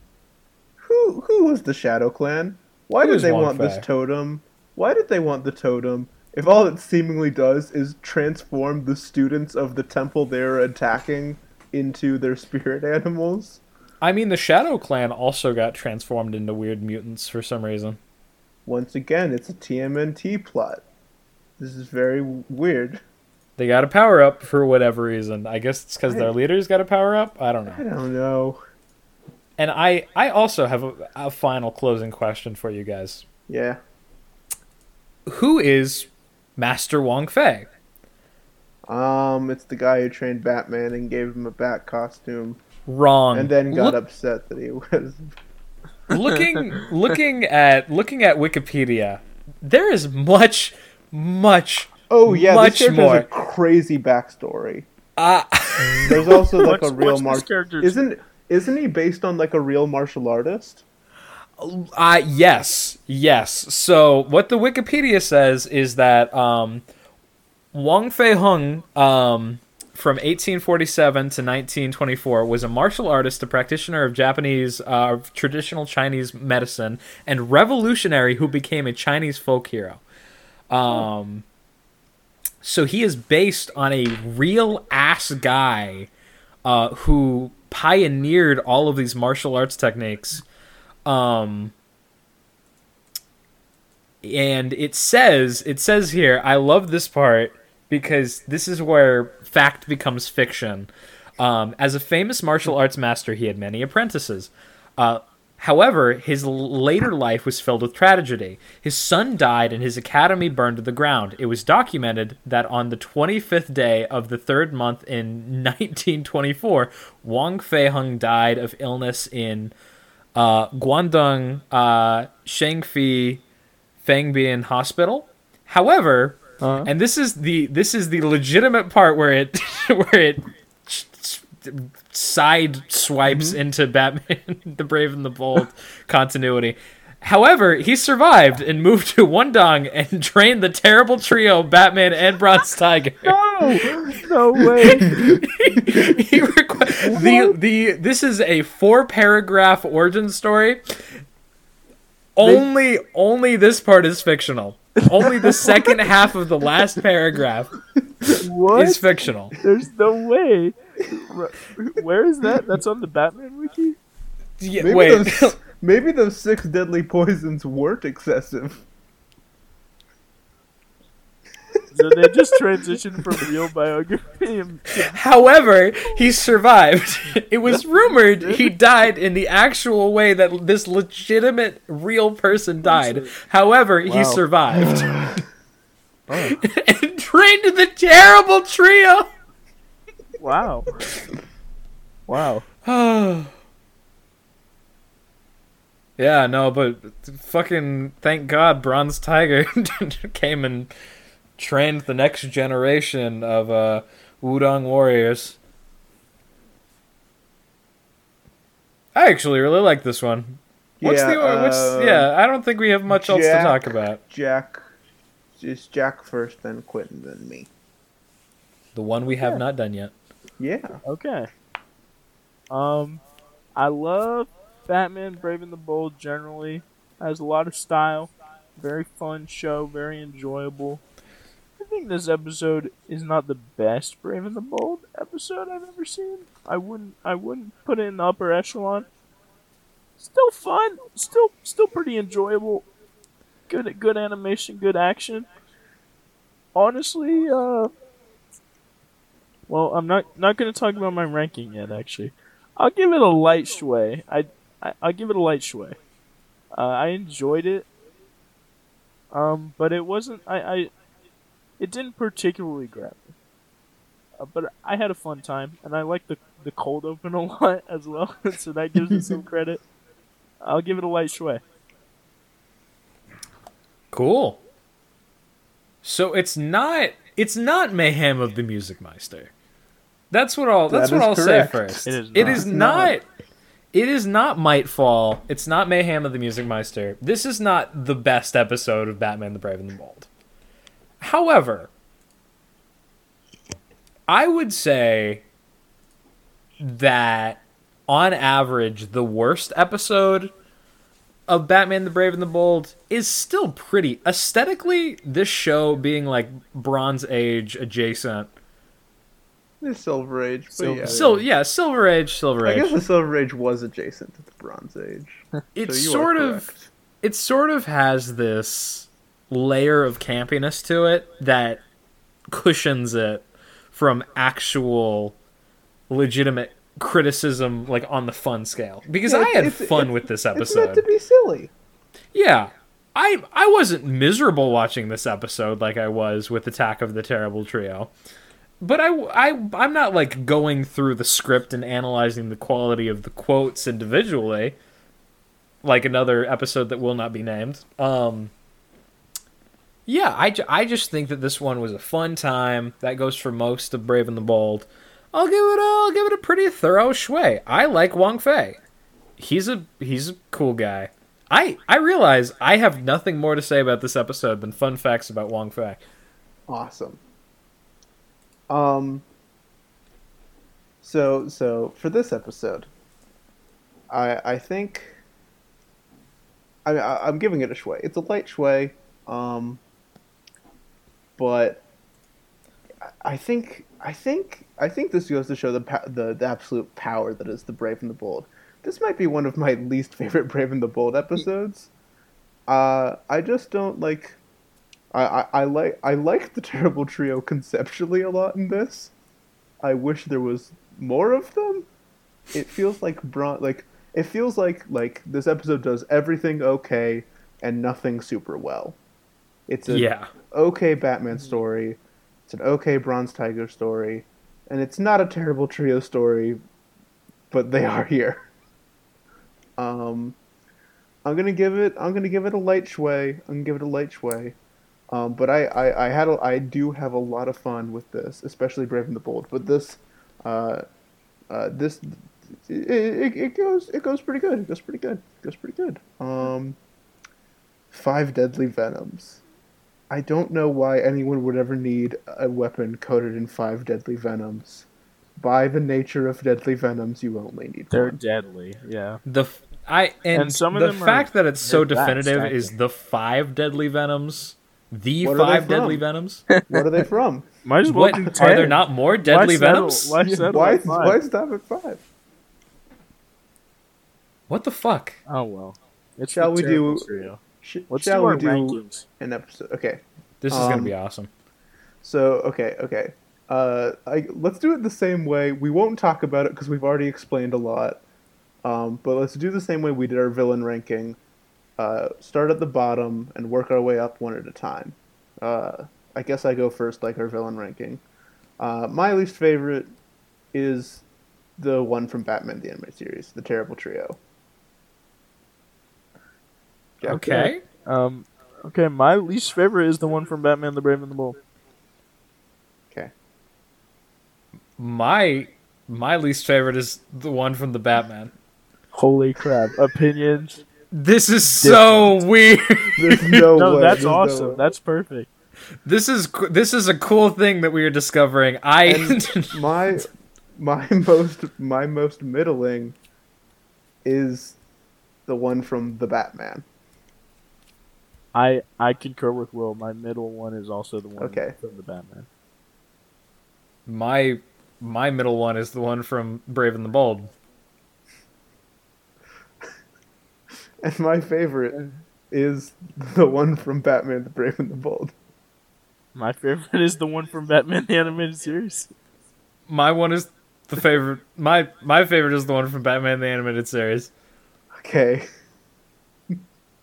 [0.77, 2.59] Who who was the Shadow Clan?
[2.89, 3.81] Why Who did is they Wong want this Fei?
[3.83, 4.43] totem?
[4.75, 6.09] Why did they want the totem?
[6.33, 11.39] If all it seemingly does is transform the students of the temple they're attacking
[11.73, 13.61] into their spirit animals.
[14.03, 17.99] I mean, the Shadow Clan also got transformed into weird mutants for some reason.
[18.65, 20.83] Once again, it's a TMNT plot.
[21.59, 23.01] This is very weird.
[23.57, 25.47] They got a power up for whatever reason.
[25.47, 27.37] I guess it's because their leaders got a power up.
[27.43, 27.75] I don't know.
[27.77, 28.63] I don't know.
[29.59, 33.27] And I, I also have a, a final closing question for you guys.
[33.49, 33.77] Yeah.
[35.29, 36.07] Who is
[36.57, 37.67] Master Wong Fei?
[38.89, 42.57] Um, it's the guy who trained Batman and gave him a bat costume,
[42.87, 43.39] Wrong.
[43.39, 45.15] and then got Look- upset that he was.
[46.09, 49.21] looking looking at looking at Wikipedia,
[49.63, 50.75] there is much,
[51.13, 51.89] much.
[52.11, 53.15] Oh yeah, Much this character more.
[53.15, 54.85] has a crazy backstory.
[55.17, 55.45] Uh,
[56.09, 57.47] There's also like What's- a real what's this martial.
[57.47, 58.19] character's- Isn't
[58.49, 60.83] isn't he based on like a real martial artist?
[61.61, 63.51] Uh, yes, yes.
[63.75, 66.83] So what the Wikipedia says is that um,
[67.73, 69.61] Wong Fei Hung, um,
[69.93, 76.33] from 1847 to 1924, was a martial artist, a practitioner of Japanese uh, traditional Chinese
[76.33, 80.01] medicine, and revolutionary who became a Chinese folk hero.
[80.71, 81.45] Um,
[82.63, 86.09] so he is based on a real ass guy
[86.65, 90.43] uh, who pioneered all of these martial arts techniques.
[91.07, 91.73] Um,
[94.23, 97.55] and it says it says here i love this part
[97.91, 100.89] because this is where fact becomes fiction.
[101.39, 104.49] Um, as a famous martial arts master he had many apprentices.
[104.97, 105.19] Uh,
[105.65, 108.59] however his later life was filled with tragedy.
[108.81, 111.35] His son died and his academy burned to the ground.
[111.39, 116.91] It was documented that on the 25th day of the third month in 1924
[117.23, 119.73] wong fei hung died of illness in
[120.35, 123.39] uh, Guangdong uh, Chengxi
[124.07, 125.29] Fangbian Hospital.
[125.65, 126.85] However, Uh-huh.
[126.87, 129.59] and this is the this is the legitimate part where it
[129.89, 130.43] where it
[132.13, 135.69] side swipes into Batman the Brave and the Bold
[136.07, 136.77] continuity.
[137.23, 142.75] However, he survived and moved to Wudong and trained the terrible trio Batman and Bronze
[142.75, 143.13] Tiger.
[143.61, 144.83] No, no way.
[144.99, 150.81] he requ- the the this is a four paragraph origin story.
[152.37, 154.77] Only only this part is fictional.
[155.11, 157.71] Only the second half of the last paragraph
[158.49, 158.83] What?
[158.89, 159.53] is fictional.
[159.63, 160.73] There's no way.
[162.03, 162.67] Where is that?
[162.67, 163.95] That's on the Batman wiki.
[164.59, 168.85] Yeah, Maybe wait, those maybe those six deadly poisons weren't excessive.
[171.95, 174.63] So they just transitioned from real biography
[175.13, 177.19] However, he survived.
[177.51, 183.27] It was rumored he died in the actual way that this legitimate real person died.
[183.49, 184.23] However, he Wow.
[184.23, 185.03] survived.
[186.29, 189.27] and trained the terrible trio.
[190.41, 190.85] Wow.
[192.27, 192.63] Wow.
[196.17, 196.99] yeah, no, but
[197.41, 199.65] fucking thank God Bronze Tiger
[200.33, 200.93] came and
[201.61, 204.03] trained the next generation of uh,
[204.43, 205.59] Wudong warriors.
[209.15, 210.59] I actually really like this one.
[211.01, 212.37] What's Yeah, the what's uh, yeah?
[212.37, 214.27] I don't think we have much else to talk about.
[214.29, 214.81] Jack,
[215.61, 217.67] it's Jack first, then Quentin, then me.
[218.95, 219.59] The one we have Yeah.
[219.59, 220.11] not done yet.
[220.59, 220.99] Yeah.
[221.07, 221.47] Okay.
[222.71, 223.21] Um,
[223.75, 224.47] I love
[224.87, 226.83] Batman Brave and the Bold generally.
[227.21, 228.31] Has a lot of style.
[228.81, 229.87] Very fun show.
[229.87, 231.01] Very enjoyable.
[231.91, 236.05] I think this episode is not the best Brave and the Bold episode I've ever
[236.05, 236.39] seen.
[236.65, 237.17] I wouldn't.
[237.25, 239.07] I wouldn't put it in the upper echelon.
[240.17, 240.99] Still fun.
[241.17, 242.85] Still, still pretty enjoyable.
[243.69, 244.77] Good, good animation.
[244.77, 245.47] Good action.
[246.77, 247.89] Honestly, uh,
[249.67, 251.91] well, I'm not not going to talk about my ranking yet.
[251.91, 252.31] Actually,
[252.77, 254.23] I'll give it a light Schway.
[254.29, 254.47] I,
[254.81, 255.95] I I'll give it a light Schway.
[256.79, 257.85] Uh, I enjoyed it.
[259.33, 260.43] Um, but it wasn't.
[260.47, 260.91] I, I
[261.81, 263.35] it didn't particularly grab me.
[264.39, 267.43] Uh, but I had a fun time, and I like the the cold open a
[267.43, 268.37] lot as well.
[268.57, 269.81] so that gives me some credit.
[270.61, 271.61] I'll give it a light Schway.
[274.11, 274.61] Cool.
[276.03, 279.51] So it's not it's not mayhem of the Music Meister.
[280.31, 282.07] That's what I'll that's That what I'll is say first.
[282.07, 282.49] It is not.
[282.49, 283.13] It's not.
[283.13, 283.21] not.
[283.93, 285.41] It is not Mightfall.
[285.49, 287.19] It's not Mayhem of the Music Meister.
[287.21, 290.29] This is not the best episode of Batman the Brave and the Bold.
[291.21, 291.89] However,
[294.29, 295.43] I would say
[296.79, 297.63] that
[298.09, 300.51] on average, the worst episode
[301.47, 305.19] of Batman the Brave and the Bold is still pretty aesthetically.
[305.25, 308.49] This show being like Bronze Age adjacent,
[309.83, 310.67] The Silver Age.
[310.67, 312.79] But Silver- yeah, so yeah, Silver Age, Silver Age.
[312.79, 315.27] I guess the Silver Age was adjacent to the Bronze Age.
[315.75, 316.73] It so sort of
[317.23, 319.09] it sort of has this
[319.51, 321.81] layer of campiness to it that
[322.51, 323.45] cushions it
[323.91, 325.35] from actual
[326.09, 329.03] legitimate criticism like on the fun scale.
[329.11, 330.95] Because Yeah, i had fun it's- with this It's meant episode.
[330.95, 331.71] to be silly.
[332.33, 332.71] yeah.
[333.17, 337.65] I i wasn't miserable watching this episode like i was with attack of the terrible
[337.65, 338.09] trio.
[338.81, 343.23] But I, I i'm not like going through the script and analyzing the quality of
[343.25, 344.77] the quotes individually
[345.83, 347.85] like another episode that will not be named.
[347.99, 348.51] Um
[350.07, 353.53] yeah I, I just think that this one was a fun time that goes for
[353.53, 354.87] most of brave and the bold
[355.33, 358.77] i'll give it a, i'll give it a pretty thorough Schway i like wong fei
[359.37, 361.11] he's a he's a cool guy
[361.51, 365.31] i i realize i have nothing more to say about this episode than fun facts
[365.31, 365.97] about wong fei
[366.71, 367.19] Awesome.
[368.69, 369.23] Um.
[371.03, 372.87] So so for this episode,
[374.09, 375.03] I I think.
[376.87, 378.01] I, I'm giving it a Schway.
[378.03, 378.93] It's a light Schway,
[379.27, 379.79] um.
[381.41, 381.83] But
[383.25, 387.33] I- think I think I think this goes to show the the the absolute power
[387.33, 388.45] that is the Brave and the Bold.
[388.83, 391.89] This might be one of my least favorite Brave and the Bold episodes.
[392.69, 394.35] Uh, I just don't like.
[395.13, 399.11] I, I, I like I like the terrible trio conceptually a lot in this.
[399.83, 401.85] I wish there was more of them.
[402.55, 407.25] It feels like Bron like it feels like like this episode does everything okay
[407.63, 408.95] and nothing super well.
[409.71, 411.97] It's a yeah okay Batman story.
[412.45, 414.25] It's an okay Bronze Tiger story,
[414.69, 416.61] and it's not a terrible trio story,
[417.51, 418.43] but they are here.
[419.79, 420.35] Um,
[421.25, 421.95] I'm gonna give it.
[421.99, 423.41] I'm gonna give it a light Schway.
[423.49, 424.55] I'm gonna give it a light Schway.
[425.11, 428.11] Um, but I, I, I had a, I do have a lot of fun with
[428.13, 429.47] this, especially Brave and the Bold.
[429.51, 429.99] But this,
[430.45, 430.83] uh,
[431.49, 432.01] uh, this,
[432.69, 434.61] it, it, it goes it goes pretty good.
[434.61, 435.19] It goes pretty good.
[435.19, 435.99] It goes pretty good.
[436.21, 436.77] Um,
[437.91, 439.41] five deadly venoms.
[440.11, 444.87] I don't know why anyone would ever need a weapon coated in five deadly venoms.
[445.41, 448.17] By the nature of deadly venoms, you only need They're one.
[448.17, 448.75] deadly.
[448.87, 449.19] Yeah.
[449.25, 452.45] The f- I and, And some of the them are- fact that it's so definitive
[452.53, 454.57] is the five deadly venoms,
[454.93, 456.45] the What five deadly venoms.
[456.69, 457.45] What are they from?
[457.65, 460.09] Might as well what do are there not more deadly Why settle- venoms?
[460.11, 461.99] Why, settle why, why stop at five?
[464.49, 465.15] What the fuck?
[465.29, 465.77] Oh well.
[466.19, 467.39] It's Shall we do- trio.
[467.61, 469.07] Sh- Let's shall do our we do rankings.
[469.21, 469.71] an episode?
[469.73, 470.01] Okay.
[470.41, 471.29] This is gonna Um, be awesome.
[472.03, 473.13] So okay, okay.
[473.49, 475.53] Uh, I, let's do it the same way.
[475.53, 478.01] We won't talk about it because we've already explained a lot.
[478.65, 481.17] Um, but let's do the same way we did our villain ranking.
[481.79, 484.93] Uh, start at the bottom and work our way up one at a time.
[485.43, 485.85] Uh,
[486.15, 487.99] I guess I go first, like our villain ranking.
[488.61, 489.87] Uh, my least favorite
[490.55, 491.03] is
[491.59, 494.17] the one from Batman the Animated Series, the Terrible Trio.
[497.01, 497.11] Jack.
[497.13, 497.61] Okay.
[497.87, 498.25] Um,
[498.67, 501.37] okay, my least favorite is the one from Batman: The Brave and the Bold.
[502.93, 503.11] Okay.
[504.79, 505.49] My
[505.89, 508.33] my least favorite is the one from the Batman.
[508.91, 509.71] Holy crap!
[509.79, 510.65] Opinions.
[510.93, 512.59] This is so weird.
[512.99, 513.81] There's no, No, way.
[513.83, 514.49] that's there's no awesome.
[514.51, 514.55] way.
[514.57, 515.31] That's perfect.
[515.87, 518.59] This is this is a cool thing that we are discovering.
[518.63, 519.21] I
[519.61, 519.99] my
[520.59, 522.95] my most my most middling
[524.05, 524.55] is
[525.27, 526.65] the one from the Batman.
[528.35, 529.75] I I concur with Will.
[529.75, 531.55] My middle one is also the one Okay.
[531.61, 532.27] from the Batman.
[533.87, 534.39] my
[534.81, 537.29] my middle one is the one from Brave and the Bold.
[540.83, 541.91] And my favorite
[542.31, 542.73] is
[543.15, 545.13] the one from Batman the Brave and the Bold.
[546.15, 548.89] My favorite is the one from Batman the Animated Series.
[549.69, 550.31] My one is
[550.69, 551.21] the favorite.
[551.37, 554.11] My my favorite is the one from Batman the Animated Series.
[554.79, 555.27] Okay.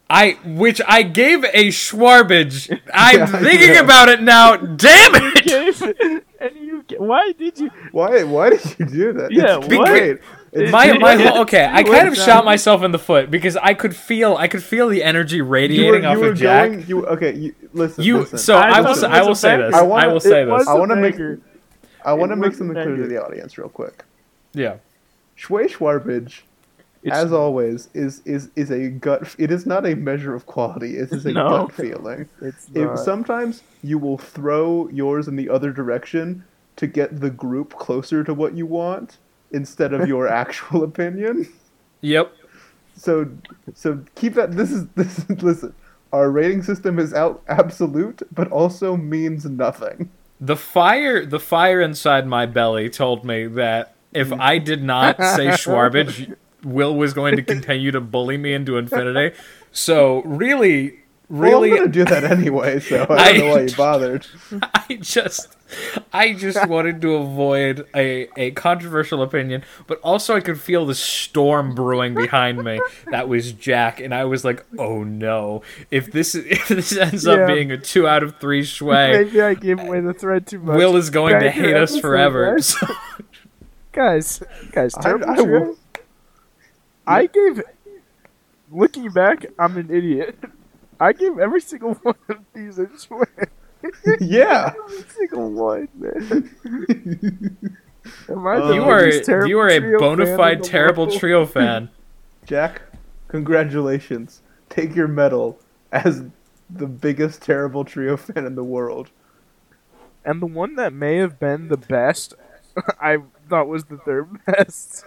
[0.10, 2.72] I which I gave a Shwarbage.
[2.94, 3.82] I'm Yeah, thinking yeah.
[3.82, 4.56] about it now.
[4.86, 5.44] Damn it!
[5.46, 7.70] Gave- and you, why did you?
[7.92, 9.32] Why why did you do that?
[9.32, 9.88] Yeah, it's what?
[9.88, 10.20] great.
[10.54, 11.70] It's My my whole, okay.
[11.70, 14.88] I kind of shot myself in the foot because I could feel I could feel
[14.88, 16.72] the energy you were, radiating you off were of Jack.
[16.72, 18.04] going you okay, you listen.
[18.04, 18.38] You listen.
[18.38, 19.74] so I I, will thought say, it I will say this.
[19.76, 20.68] I I, wanna- will say this.
[20.68, 21.20] I a wanna make-
[22.06, 24.06] I want to make something clear to the audience real quick.
[24.54, 24.78] Yeah.
[25.38, 26.42] Schway Shwarbage,
[27.04, 29.36] It's- as always, is is is a gut.
[29.38, 30.98] It is not a measure of quality.
[30.98, 31.50] It is a No.
[31.50, 32.28] gut feeling.
[32.42, 33.00] It's If not.
[33.00, 36.44] sometimes you will throw yours in the other direction
[36.78, 39.18] to get the group closer to what you want
[39.52, 41.48] instead of your actual opinion.
[42.02, 42.32] Yep.
[42.96, 43.30] So
[43.74, 44.54] so keep that.
[44.54, 45.20] This is this.
[45.30, 45.74] Is, listen,
[46.14, 50.10] our rating system is out absolute, but also means nothing.
[50.40, 54.40] The fire, the fire inside my belly told me that if mm.
[54.40, 59.36] I did not say Shwarbage, Will was going to continue to bully me into infinity.
[59.72, 63.62] So really, Well, really, I'm gonna do that anyway, so I don't I- know why
[63.64, 64.26] you bothered.
[64.74, 65.56] I just,
[66.14, 70.96] I just wanted to avoid a, a controversial opinion, but also I could feel the
[70.96, 72.80] storm brewing behind me.
[73.12, 75.62] That was Jack, and I was like, "Oh no!
[75.92, 79.54] If this if this ends up being a two out of three Schway, Maybe I
[79.56, 80.78] gave away the thread too much.
[80.78, 82.68] Will is going to hate us forever." guys.
[82.68, 82.88] So-
[83.92, 85.46] guys, guys, I, terrible I trio.
[85.68, 85.76] will.
[87.08, 87.62] I gave.
[88.72, 90.38] Looking back, I'm an idiot.
[91.00, 93.28] I gave every single one of these a swear.
[94.20, 94.74] Yeah.
[94.84, 96.50] Every single one, man.
[98.28, 101.20] Am I Uh, the you are terrible you are a trio bona fide terrible world?
[101.20, 101.90] trio fan.
[102.46, 102.82] Jack,
[103.28, 104.42] congratulations.
[104.70, 105.60] Take your medal
[105.92, 106.24] as
[106.70, 109.12] the biggest terrible trio fan in the world.
[110.26, 112.34] And the one that may have been the best,
[113.00, 115.06] I thought was the third best.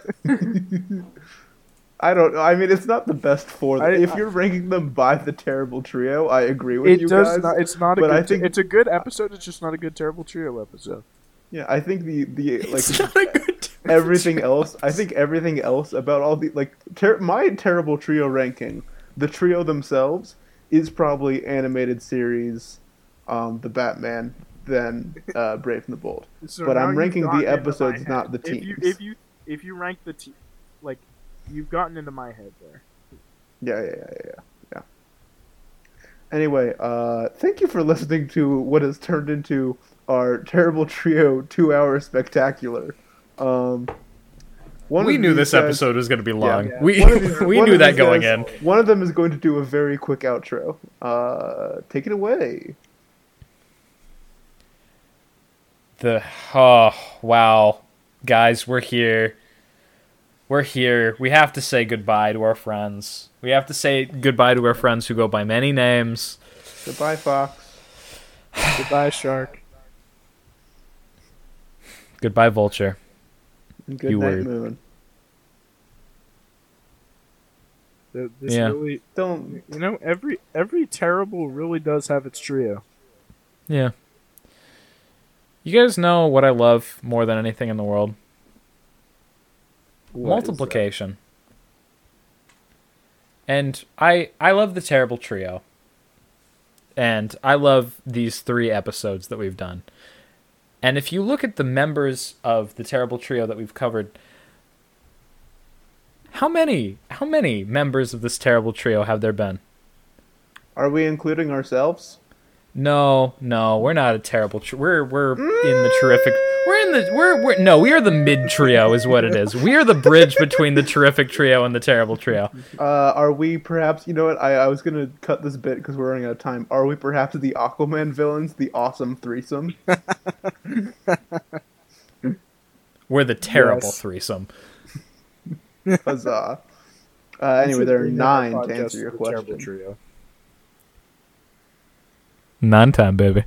[2.02, 2.40] I don't know.
[2.40, 3.86] I mean, it's not the best for them.
[3.86, 7.09] I- if I- you're ranking them by the terrible trio, I agree with it you
[7.09, 7.43] does guys.
[7.43, 7.60] not.
[7.60, 8.16] It's not a but good.
[8.16, 9.32] I think- it's a good episode.
[9.32, 11.02] It's just not a good terrible trio episode.
[11.51, 14.77] Yeah, I think the the like It's not a good everything else.
[14.82, 18.82] I think everything else about all the like ter- my terrible trio ranking,
[19.16, 20.36] the trio themselves
[20.70, 22.78] is probably animated series,
[23.27, 24.32] um, the Batman,
[24.66, 26.27] then uh, Brave and the Bold.
[26.47, 28.59] So But I'm ranking the gotten into my episodes, not the teams.
[28.59, 28.86] If you teams.
[28.94, 29.14] if you
[29.47, 30.35] if you rank the te-
[30.82, 30.98] like,
[31.51, 32.82] you've gotten into my head there.
[33.62, 34.40] Yeah, yeah, yeah, yeah,
[34.74, 34.82] yeah.
[36.32, 39.77] Anyway, uh, thank you for listening to what has turned into
[40.09, 42.94] our terrible trio two-hour spectacular.
[43.39, 43.86] Um,
[44.89, 46.68] one we knew this guys- episode was going to be long.
[46.68, 46.82] yeah.
[46.82, 48.64] We one of these- we knew that going guys- in.
[48.64, 50.77] One of them is going to do a very quick outro.
[51.02, 52.74] Uh, take it away.
[55.98, 56.22] The
[56.55, 57.81] oh wow,
[58.24, 59.36] guys, we're here.
[60.51, 61.14] We're here.
[61.20, 63.28] We have to say goodbye to our friends.
[63.40, 66.39] We have to say goodbye to our friends who go by many names.
[66.85, 67.78] Goodbye, Fox.
[68.77, 69.60] Goodbye, shark.
[72.20, 72.98] Goodbye, Vulture.
[73.86, 74.78] And good You night, were- Moon.
[78.12, 78.66] This Yeah.
[78.66, 79.62] really, Don't.
[79.72, 82.82] you know, every every terrible really does have its trio.
[83.68, 83.90] Yeah.
[85.62, 88.14] You guys know what I love more than anything in the world?
[90.12, 90.28] What?
[90.28, 91.16] Multiplication.
[93.47, 95.62] And I I love the terrible trio.
[96.97, 99.82] And I love these three episodes that we've done.
[100.82, 104.11] And if you look at the members of the terrible trio that we've covered,
[106.32, 109.61] how many how many members of this terrible trio have there been?
[110.77, 112.19] Are we including ourselves?
[112.74, 114.61] No, no, we're not a terrible.
[114.61, 116.32] Tr- we're we're in the terrific.
[116.32, 116.49] Mm.
[116.66, 119.55] We're in the we're we're no, we are the mid trio, is what it is.
[119.57, 122.51] We are the bridge between the terrific trio and the terrible trio.
[122.78, 122.85] Uh,
[123.15, 124.07] are we perhaps?
[124.07, 124.41] You know what?
[124.41, 126.66] I, I was gonna cut this bit because we're running out of time.
[126.70, 129.74] Are we perhaps the Aquaman villains, the awesome threesome?
[133.09, 134.01] We're the terrible Yes.
[134.01, 134.47] threesome.
[136.05, 136.61] Huzzah!
[137.43, 139.59] Uh, anyway, there are Should rename our nine to answer your The Terrible question.
[139.59, 139.97] Trio.
[142.61, 143.45] Nine time, baby.